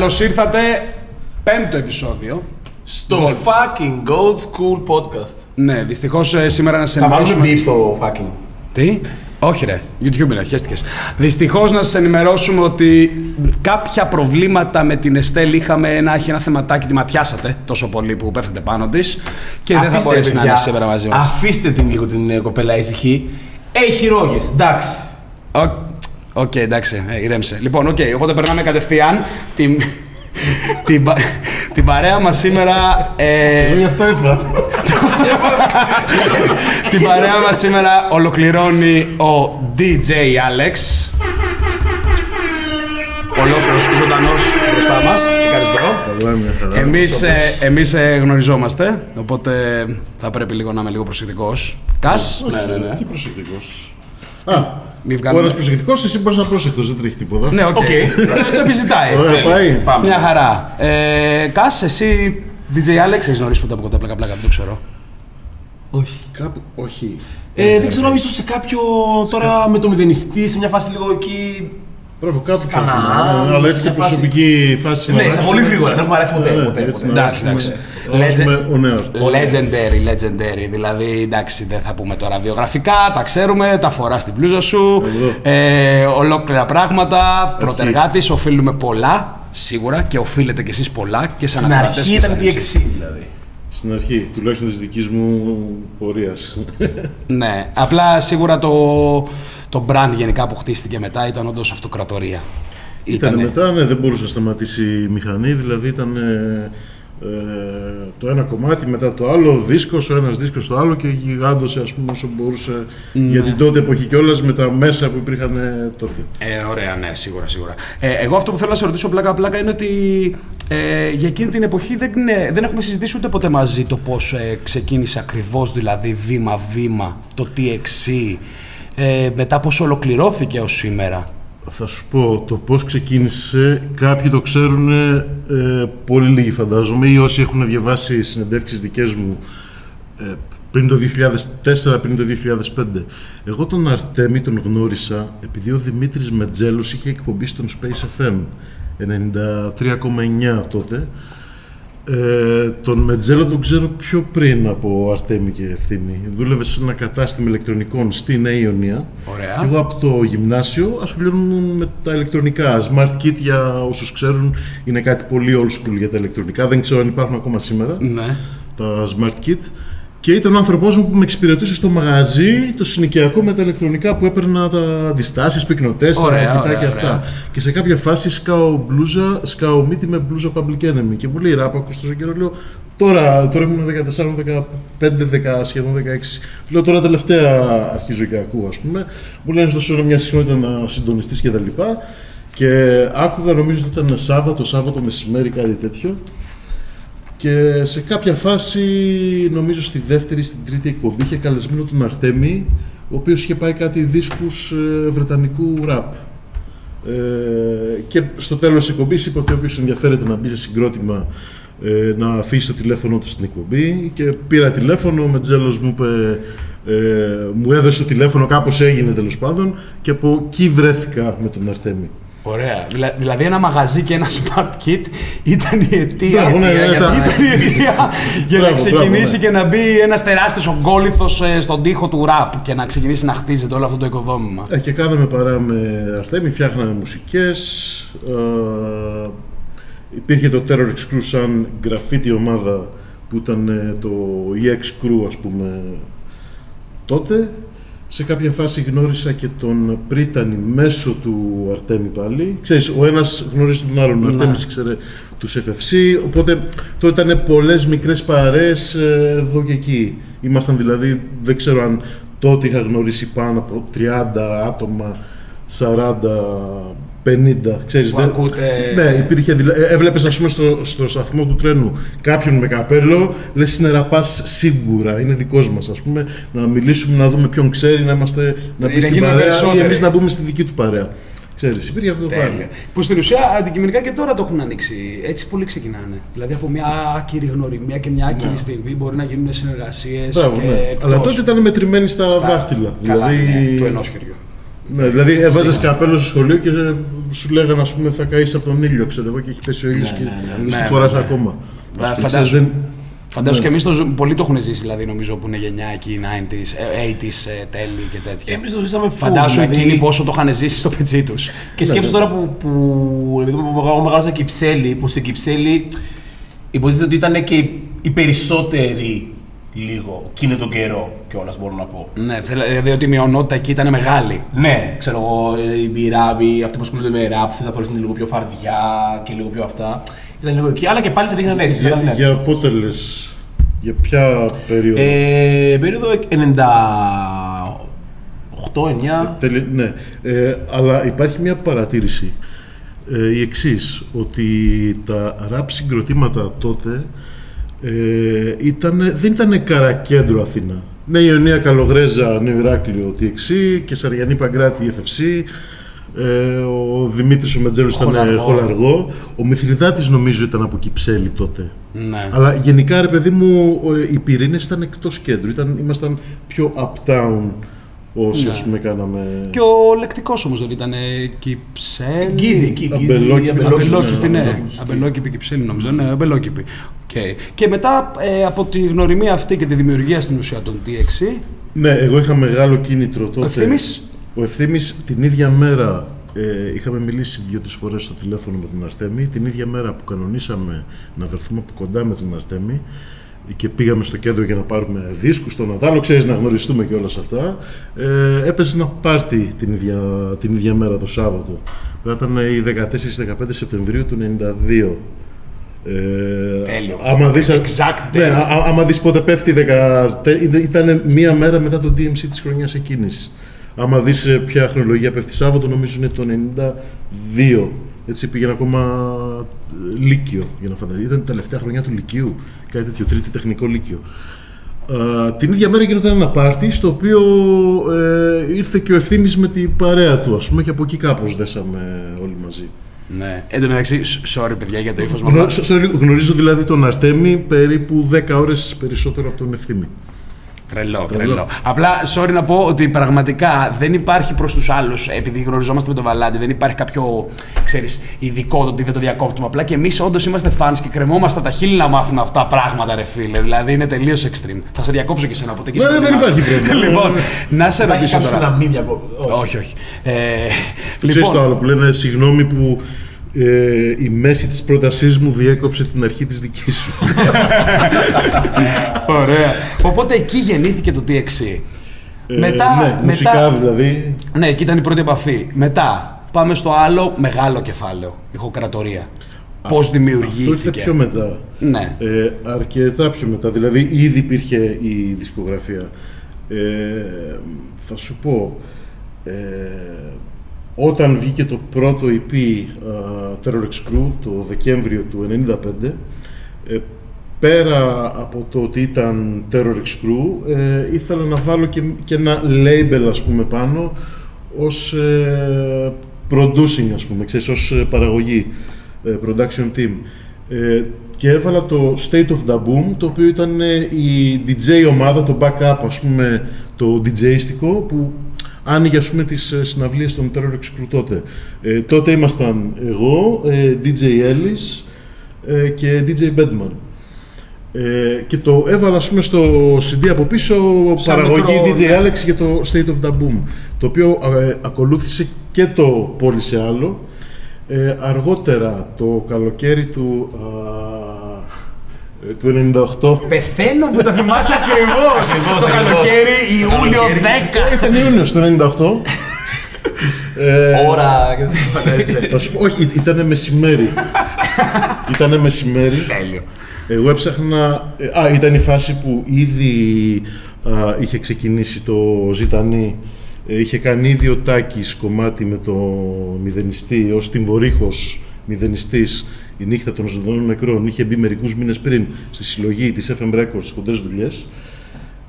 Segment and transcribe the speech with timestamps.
[0.00, 0.58] Καλώς ήρθατε.
[1.42, 2.42] Πέμπτο επεισόδιο.
[2.84, 5.34] Στο fucking Gold School Podcast.
[5.54, 7.58] Ναι, δυστυχώς σήμερα να σα Θα βάλουμε ενημερώσουμε.
[7.58, 8.26] beep στο fucking.
[8.72, 9.00] Τι;
[9.38, 10.82] Όχι ρε, YouTube είναι, χαίστηκες.
[11.16, 13.22] Δυστυχώς να σας ενημερώσουμε ότι
[13.60, 18.30] κάποια προβλήματα με την Εστέλ είχαμε να έχει ένα θεματάκι, τη ματιάσατε τόσο πολύ που
[18.30, 19.18] πέφτετε πάνω της
[19.62, 21.26] και δεν θα Αφήστε, μπορέσει να παιδιά, είναι σήμερα μαζί μας.
[21.26, 23.28] Αφήστε την λίγο την ε, κοπέλα ήσυχη.
[23.72, 24.88] Έχει ρόγες, εντάξει.
[25.52, 25.70] OK,
[26.40, 27.58] OK, εντάξει, ε, ηρέμησε.
[27.60, 29.24] Λοιπόν, οκ, οπότε περνάμε κατευθείαν
[29.56, 29.82] την,
[30.84, 31.16] την, πα-
[31.74, 32.74] την παρέα μας σήμερα.
[33.16, 34.36] Ε, Εγώ γι' αυτό ήρθα.
[36.90, 40.74] την παρέα μας σήμερα ολοκληρώνει ο DJ Alex.
[43.42, 45.20] Ολόκληρος ζωντανός μπροστά μας.
[45.22, 46.18] Τι κάνεις bro?
[46.18, 46.78] Καλά, μια χαρά.
[46.80, 49.52] Εμείς, ε, εμείς ε, γνωριζόμαστε, οπότε
[50.20, 51.78] θα πρέπει λίγο να είμαι λίγο προσεκτικός.
[52.00, 52.94] Κας, Ναι, ναι, ναι.
[52.94, 53.92] Τι προσεκτικός.
[54.44, 54.54] Α,
[55.02, 55.42] μη ο βγάλουμε...
[55.42, 57.52] ένας προσεκτικός, εσύ μπορείς να πρόσεκτο, δεν τρέχει τίποτα.
[57.52, 57.76] Ναι, οκ.
[57.76, 57.84] Οκ.
[58.54, 59.16] Το επιζητάει.
[59.16, 59.50] Ωραία, Τέλεια.
[59.50, 59.70] πάει.
[59.84, 60.06] Πάμε.
[60.06, 60.74] Μια χαρά.
[60.78, 62.42] Ε, Κας, εσύ
[62.74, 64.80] DJ Alex, έχεις γνωρίσει ποτέ από κοντά πλάκα πλάκα, δεν το ξέρω.
[65.90, 66.18] Όχι.
[66.32, 67.16] Κάπου, όχι.
[67.54, 68.78] Ε, δεν ξέρω, ίσως σε κάποιο
[69.30, 71.70] τώρα με το μηδενιστή, σε μια φάση λίγο εκεί.
[72.20, 75.12] Μπράβο, κάπου θα Κανά, έχουμε, Αλλά σε έτσι σε μια φάση- προσωπική φάση.
[75.12, 75.56] Ναι, να στα αλλάξουμε.
[75.60, 76.50] πολύ γρήγορα, δεν μου αρέσει ποτέ.
[76.54, 77.14] Ναι, ποτέ, έτσι ποτέ.
[77.14, 77.89] να Εντάξει, αλλάξουμε- εντάξει.
[78.12, 79.00] Να αλλάξουμε ο νέος.
[79.14, 80.68] Legendary, legendary.
[80.70, 85.02] Δηλαδή, εντάξει, δεν θα πούμε τώρα βιογραφικά, τα ξέρουμε, τα φορά στην πλούζα σου.
[85.06, 85.34] Εδώ.
[85.42, 87.54] Ε, ολόκληρα πράγματα.
[87.58, 92.16] Πρωτεργάτης, οφείλουμε πολλά, σίγουρα, και οφείλετε κι εσείς πολλά και σαν Στην ακροατές αρχή και
[92.16, 92.52] ήταν σαν τι MCs.
[92.52, 93.26] εξή δηλαδή.
[93.72, 95.56] Στην αρχή, τουλάχιστον της δικής μου
[95.98, 96.58] πορείας.
[97.26, 98.72] Ναι, απλά σίγουρα το,
[99.68, 102.42] το brand γενικά που χτίστηκε μετά ήταν όντως αυτοκρατορία.
[103.04, 106.16] Ήταν Ήτανε- μετά, ναι, δεν μπορούσε να σταματήσει η μηχανή, δηλαδή ήταν
[107.22, 111.08] ε, ε, το ένα κομμάτι μετά το άλλο, δίσκος, ο ένας δίσκος το άλλο και
[111.08, 115.56] γιγάντωσε ας πούμε όσο μπορούσε για την τότε εποχή κιόλας με τα μέσα που υπήρχαν
[115.56, 116.24] ε, τότε.
[116.38, 117.74] Ε, ωραία, ναι, σίγουρα, σίγουρα.
[118.00, 119.86] Ε, εγώ αυτό που θέλω να σε ρωτήσω πλάκα-πλάκα είναι ότι
[120.68, 124.32] ε, για εκείνη την εποχή δεν, ναι, δεν έχουμε συζητήσει ούτε ποτέ μαζί το πώς
[124.32, 128.36] ε, ξεκίνησε ακριβώς, δηλαδή βήμα-βήμα, το TXC,
[128.94, 131.39] ε, μετά πώς ολοκληρώθηκε ως σήμερα.
[131.68, 135.26] Θα σου πω το πώς ξεκίνησε, κάποιοι το ξέρουν ε,
[136.04, 139.38] πολύ λίγοι φαντάζομαι ή όσοι έχουν διαβάσει συνεντεύξεις δικές μου
[140.18, 140.34] ε,
[140.70, 140.98] πριν το
[141.94, 142.22] 2004, πριν το
[142.76, 143.04] 2005.
[143.44, 148.34] Εγώ τον Αρτέμι τον γνώρισα επειδή ο Δημήτρης Μετζέλος είχε εκπομπή στον Space FM
[148.98, 151.08] 93,9 τότε.
[152.12, 156.20] Ε, τον Μετζέλο τον ξέρω πιο πριν από Αρτέμι και Ευθύμη.
[156.36, 159.06] Δούλευε σε ένα κατάστημα ηλεκτρονικών στη Νέα Ιωνία.
[159.32, 159.56] Ωραία.
[159.60, 162.80] Και εγώ από το γυμνάσιο ασχολιόμουν με τα ηλεκτρονικά.
[162.82, 164.54] Smart Kit για όσους ξέρουν
[164.84, 166.68] είναι κάτι πολύ old school για τα ηλεκτρονικά.
[166.68, 168.36] Δεν ξέρω αν υπάρχουν ακόμα σήμερα Ναι.
[168.76, 169.58] τα Smart Kit.
[170.20, 174.16] Και ήταν ο άνθρωπός μου που με εξυπηρετούσε στο μαγαζί, το συνοικιακό με τα ηλεκτρονικά
[174.16, 177.06] που έπαιρνα τα αντιστάσει, πυκνοτές, τα Ωραία, κοιτάκια ωραία, αυτά.
[177.06, 177.22] ωραία.
[177.52, 181.16] Και σε κάποια φάση σκάω μπλούζα, σκάω μύτη με μπλούζα Public Enemy.
[181.16, 182.52] Και μου λέει ράπα, ακούς τόσο καιρό, λέω
[182.96, 184.34] τώρα, τώρα ήμουν 14,
[184.98, 185.26] 15,
[185.60, 186.40] 10, σχεδόν 16.
[186.68, 189.06] Λέω τώρα τελευταία αρχίζω και ακούω, ας πούμε.
[189.44, 191.96] Μου λένε στο σώμα μια συχνότητα να συντονιστείς και τα λοιπά.
[192.54, 196.16] Και άκουγα, νομίζω ότι ήταν Σάββατο, Σάββατο μεσημέρι, κάτι τέτοιο.
[197.40, 198.80] Και σε κάποια φάση,
[199.52, 202.66] νομίζω στη δεύτερη, στην τρίτη εκπομπή, είχε καλεσμένο τον Αρτέμι,
[203.10, 206.12] ο οποίος είχε πάει κάτι δίσκους ε, βρετανικού ραπ.
[207.06, 211.26] Ε, και στο τέλος της εκπομπής είπε ότι όποιος ενδιαφέρεται να μπει σε συγκρότημα
[211.82, 216.38] ε, να αφήσει το τηλέφωνο του στην εκπομπή και πήρα τηλέφωνο, ο Μετζέλος μου είπε,
[216.86, 216.96] ε,
[217.54, 222.10] μου έδωσε το τηλέφωνο, κάπως έγινε τέλος πάντων και από εκεί βρέθηκα με τον Αρτέμι.
[222.42, 222.86] Ωραία.
[222.92, 225.00] Δηλα- δηλαδή ένα μαγαζί και ένα smart kit
[225.42, 228.10] ήταν η αιτία, Μπράβο, ναι, αιτία ναι, για, τα- ήταν η αιτία
[228.48, 232.62] για να Μπράβο, ξεκινήσει μπράβο, και να μπει ένας τεράστιος ογκόλυθος στον τοίχο του ραπ
[232.62, 234.66] και να ξεκινήσει να χτίζεται όλο αυτό το οικοδόμημα.
[234.70, 237.58] Ε, και κάναμε παρά με Αρτέμι, φτιάχναμε μουσικές.
[238.28, 239.28] Ε,
[240.10, 242.86] υπήρχε το Terror X Crew σαν γραφίτη ομάδα
[243.28, 244.10] που ήταν ε, το
[244.62, 245.80] EX Crew ας πούμε
[247.04, 247.50] τότε.
[248.12, 252.58] Σε κάποια φάση γνώρισα και τον Πρίτανη μέσω του Αρτέμι πάλι.
[252.62, 254.96] Ξέρεις, ο ένας γνωρίζει τον άλλον, ο Αρτέμις ήξερε
[255.38, 256.62] τους FFC, οπότε
[256.98, 260.18] τότε ήταν πολλές μικρές παρέες ε, εδώ και εκεί.
[260.40, 262.02] Ήμασταν δηλαδή, δεν ξέρω αν
[262.38, 264.00] τότε είχα γνωρίσει πάνω από 30
[264.66, 265.18] άτομα,
[265.78, 266.94] 40,
[267.24, 268.10] 50, ξέρεις.
[268.10, 268.58] Που δεν- ακούτε-
[268.94, 269.74] Ναι, υπήρχε, δηλα...
[269.76, 274.42] ε, έβλεπες ας πούμε στο, στο σταθμό του τρένου κάποιον με καπέλο, λες είναι ραπάς
[274.44, 278.86] σίγουρα, είναι δικός μας ας πούμε, να μιλήσουμε, να δούμε ποιον ξέρει, να, είμαστε, να
[278.86, 279.84] Να μπει στην γίνουμε παρέα ή περισσότεροι.
[279.84, 281.08] εμείς να μπούμε στη δική του παρέα.
[281.56, 282.50] Ξέρεις, υπήρχε αυτό το πράγμα.
[282.50, 282.68] Τέλεια.
[282.94, 285.20] Που στην ουσία αντικειμενικά και τώρα το έχουν ανοίξει.
[285.24, 286.16] Έτσι πολύ ξεκινάνε.
[286.34, 286.84] Δηλαδή από μια
[287.16, 290.34] άκυρη γνωριμία και μια άκυρη στιγμή μπορεί να γίνουν συνεργασίες.
[290.34, 290.92] Μπράβο, ναι.
[291.04, 292.94] Αλλά τότε ήταν μετρημένοι στα, δάχτυλα.
[293.06, 294.29] Καλά, δηλαδή, ναι, του ενός χεριού.
[294.96, 296.94] Ναι, δηλαδή έβαζες καπέλο στο σχολείο και ε,
[297.30, 299.90] σου λέγανε, ας πούμε, θα καείς από τον ήλιο, ξέρω εγώ, και έχει πέσει ο
[299.90, 300.70] ήλιος Ναι, και ναι, ναι.
[300.70, 301.18] στη Ναι, φοράς ναι.
[301.18, 301.54] ακόμα.
[302.00, 302.72] Ε, Ας το φαντάζομαι- ξέρεις, δεν-
[303.32, 303.62] Φαντάζομαι Ναι.
[303.62, 306.72] και εμείς το ζω- πολλοί το έχουν ζήσει, δηλαδή νομίζω που είναι γενιά εκεί 90s,
[306.76, 308.54] ε, 80s ε, τέλη και τέτοια.
[308.54, 311.48] Εμείς το ζήσαμε full, Φαντάσου δηλαδή- εκείνοι πόσο το είχαν ζήσει στο πετσί τους.
[311.74, 315.86] Και σκέψτε τώρα που, που επειδή εγώ μεγάλωσα στην Κυψέλη, που στην Κυψέλη
[316.70, 319.29] υποτίθεται ότι ήταν και οι- οι περισσότεροι
[319.74, 322.08] λίγο εκείνο τον καιρό κιόλας μπορώ να πω.
[322.14, 324.42] Ναι, θέλ- δηλαδή ότι η μειονότητα εκεί ήταν μεγάλη.
[324.54, 325.56] Ναι, ξέρω εγώ,
[325.94, 328.78] οι ράποι, αυτοί που ασχολούνται με ραπ, θα φορέσουν λίγο πιο φαρδιά
[329.24, 330.02] και λίγο πιο αυτά.
[330.42, 331.82] Ήταν λίγο εκεί, αλλά και πάλι σε δείχναν έτσι.
[331.82, 332.22] λέγανε Για, έτσι.
[332.24, 333.28] για πότε λες,
[333.80, 336.06] για ποια περίοδο; Ε, περίοδο
[338.54, 339.36] 98-9.
[339.40, 339.92] Τελε- ναι,
[340.22, 342.32] ε, αλλά υπάρχει μια παρατήρηση.
[343.12, 344.46] Ε, η εξής ότι
[345.06, 347.04] τα ραπ συγκροτήματα τότε
[347.82, 350.82] ε, ήτανε, δεν ήταν καρακέντρο Αθήνα.
[351.04, 355.42] Ναι, Ιωνία Καλογρέζα, Νέο Ηράκλειο, TXC και Σαριανή Παγκράτη, FFC.
[356.16, 358.40] Ε, ο Δημήτρης ο Μεντζέλος ήταν Χολαργό.
[358.42, 359.10] χολαργό.
[359.36, 361.70] Ο Μηθριδάτης νομίζω ήταν από Κυψέλη τότε.
[361.92, 362.28] Ναι.
[362.32, 365.50] Αλλά γενικά, ρε παιδί μου, ο- οι πυρήνες ήταν εκτός κέντρου.
[365.50, 366.18] Ήταν, ήμασταν
[366.48, 367.38] πιο uptown
[368.14, 368.50] όσοι Ναι.
[368.50, 369.48] ας πούμε κάναμε.
[369.50, 370.92] Και ο λεκτικός όμως δεν ήταν
[371.38, 372.32] Κυψέλη.
[372.34, 374.38] Γκίζι, εκεί, γκίζι, Αμπελόκηποι, Αμπελόκηποι, Αμπελόκηποι, ναι.
[374.38, 374.76] Αμπελόκηποι.
[374.80, 375.90] Αμπελόκηποι Κυψέλη νομίζω.
[375.90, 376.64] Ναι, Αμπελόκηποι.
[377.02, 377.36] Οκ.
[377.54, 381.36] Και μετά ε, από τη γνωριμία αυτή και τη δημιουργία στην ουσία των TXC,
[381.72, 383.40] Ναι, εγώ είχα μεγάλο κίνητρο τότε.
[383.40, 388.64] ο Ευθύμης, Ο Ευθύμης την ίδια μέρα ε, είχαμε μιλήσει δύο-τρεις φορές στο τηλέφωνο με
[388.72, 389.26] τον Αρτέμι.
[389.26, 390.84] Την ίδια μέρα που κανονίσαμε
[391.14, 392.80] να βρεθούμε από κοντά με τον Αρτέμι
[393.56, 397.06] και πήγαμε στο κέντρο για να πάρουμε δίσκους στον Αδάλο, ξέρεις να γνωριστούμε και όλα
[397.06, 397.58] αυτά.
[397.96, 399.98] Ε, έπαιζε ένα πάρτι την ίδια,
[400.40, 401.60] την ίδια μέρα το Σάββατο.
[402.02, 402.62] Πρέπει να ήταν η
[403.40, 404.96] 14-15 Σεπτεμβρίου του 92.
[405.84, 406.98] Ε, Τέλειο.
[407.04, 408.32] Άμα δεις, Exact ναι, date.
[408.32, 412.18] α- α- άμα δεις πότε πέφτει, η δεκα- τε- ήταν μία μέρα μετά το DMC
[412.28, 413.32] της χρονιάς εκείνης.
[413.76, 416.24] Άμα δεις ε, ποια χρονολογία πέφτει Σάββατο, νομίζω είναι το
[417.34, 417.68] 92.
[418.10, 418.80] Έτσι πήγαινε ακόμα
[419.94, 421.02] ε, Λύκειο, για να φανταστεί.
[421.04, 422.34] Ήταν η τελευταία χρονιά του Λυκείου,
[422.72, 424.00] κάτι τέτοιο, τρίτη τεχνικό Λύκειο.
[425.00, 427.20] Α, την ίδια μέρα γινόταν ένα πάρτι στο οποίο
[427.92, 431.36] ε, ήρθε και ο ευθύμης με την παρέα του, ας πούμε, και από εκεί κάπως
[431.36, 432.68] δέσαμε όλοι μαζί.
[433.18, 433.44] Ναι.
[433.48, 435.28] Εν τω μεταξύ, σ- sorry παιδιά για το ύφος μου.
[435.30, 439.88] Γνω- sorry, γνωρίζω δηλαδή τον Αρτέμι περίπου 10 ώρες περισσότερο από τον ευθύμη.
[440.74, 441.46] Τρελό, τρελό.
[441.62, 446.04] Απλά, sorry να πω ότι πραγματικά δεν υπάρχει προς τους άλλους, επειδή γνωριζόμαστε με τον
[446.04, 447.28] Βαλάντι, δεν υπάρχει κάποιο,
[447.64, 449.46] ξέρεις, ειδικό το ότι δεν το διακόπτουμε.
[449.46, 453.04] Απλά και εμείς όντως είμαστε fans και κρεμόμαστε τα χείλη να μάθουμε αυτά πράγματα, ρε
[453.04, 453.40] φίλε.
[453.40, 454.60] Δηλαδή είναι τελείως extreme.
[454.72, 455.78] Θα σε διακόψω και εσένα από εκεί.
[455.78, 456.74] Ναι, ναι, δεν υπάρχει πρόβλημα.
[456.88, 457.12] λοιπόν,
[457.48, 458.50] να σε Υπάρχει ρωτήσω κάποιος που τώρα.
[458.50, 459.14] να μην διακόπτει.
[459.18, 459.40] Όχι.
[459.40, 459.74] Όχι, όχι.
[460.02, 460.12] Ε,
[461.08, 462.80] Ξέρεις το λοιπόν, άλλο που λένε συγγνώμη που
[463.32, 466.92] ε, η μέση της πρότασής μου διέκοψε την αρχή της δικής σου.
[469.20, 469.52] ωραία.
[469.82, 471.58] Οπότε εκεί γεννήθηκε το TXC.
[472.26, 474.16] Ε, μετά, ναι, μουσικά μετά, δηλαδή.
[474.36, 475.46] Ναι, εκεί ήταν η πρώτη επαφή.
[475.52, 479.08] Μετά πάμε στο άλλο μεγάλο κεφάλαιο, ηχοκρατορία.
[479.68, 480.80] Πώς Αυτό ήρθε δημιουργήθηκε.
[480.80, 481.38] πιο μετά.
[481.58, 481.96] Ναι.
[481.98, 483.50] Ε, αρκετά πιο μετά.
[483.50, 485.90] Δηλαδή ήδη υπήρχε η δισκογραφία.
[486.48, 486.56] Ε,
[487.78, 488.56] θα σου πω,
[489.24, 489.32] ε,
[490.74, 495.26] όταν βγήκε το πρώτο EP α, Terror X Crew το Δεκέμβριο του
[495.82, 495.90] 1995,
[496.66, 496.78] ε,
[497.40, 502.42] πέρα από το ότι ήταν Terror X Crew, ε, ήθελα να βάλω και, και ένα
[502.44, 503.92] label ας πούμε πάνω
[504.56, 505.92] ως ε,
[506.30, 508.46] producing ας πούμε, ξέρεις, ως ε, παραγωγή,
[509.04, 509.90] ε, production team.
[510.48, 510.84] Ε,
[511.16, 515.36] και έβαλα το State of the Boom, το οποίο ήταν ε, η DJ ομάδα, το
[515.40, 518.12] backup ας πούμε, το DJιστικό που
[518.64, 521.22] άνοιγε ας πούμε τις ε, συναυλίες των Terror X Crew τότε.
[521.62, 524.82] Ε, τότε ήμασταν εγώ, ε, DJ Ellis
[525.46, 526.70] ε, και DJ Bedman.
[527.72, 530.54] Ε, και το έβαλα ας πούμε στο CD από πίσω
[530.96, 531.98] Σαν παραγωγή μικρό, DJ ναι.
[531.98, 533.42] Alex για το State of the Boom
[533.78, 537.00] το οποίο ε, ακολούθησε και το πόλη σε άλλο
[537.72, 541.29] ε, αργότερα το καλοκαίρι του, α, ε,
[542.38, 542.72] του
[543.02, 545.30] 98 Πεθαίνω που το θυμάσαι ακριβώς.
[545.30, 545.92] Ακριβώς, το ακριβώς.
[545.92, 547.20] καλοκαίρι, Ιούλιο καλοκαίρι.
[547.70, 547.74] 10.
[547.74, 548.56] ήταν Ιούνιος του
[549.02, 549.10] 98
[550.36, 552.28] ε, Ώρα και δεν φαντάζεσαι.
[552.30, 553.92] θα σου πω, όχι, ήταν μεσημέρι
[555.14, 556.42] ήταν μεσημέρι Τέλειο.
[556.88, 557.94] Εγώ έψαχνα.
[557.96, 560.22] ε, Α, ήταν η φάση που ήδη
[560.64, 561.94] α, είχε ξεκινήσει το
[562.32, 562.96] Ζητανή.
[563.48, 565.72] Ε, είχε κάνει ήδη ο Τάκης κομμάτι με το
[566.42, 569.26] μηδενιστή, ως τυμβορύχος μηδενιστής
[569.60, 570.86] η νύχτα των ζωντανών νεκρών.
[570.86, 574.46] Είχε μπει μερικούς μήνες πριν στη συλλογή της FM Records, χοντρές δουλειές.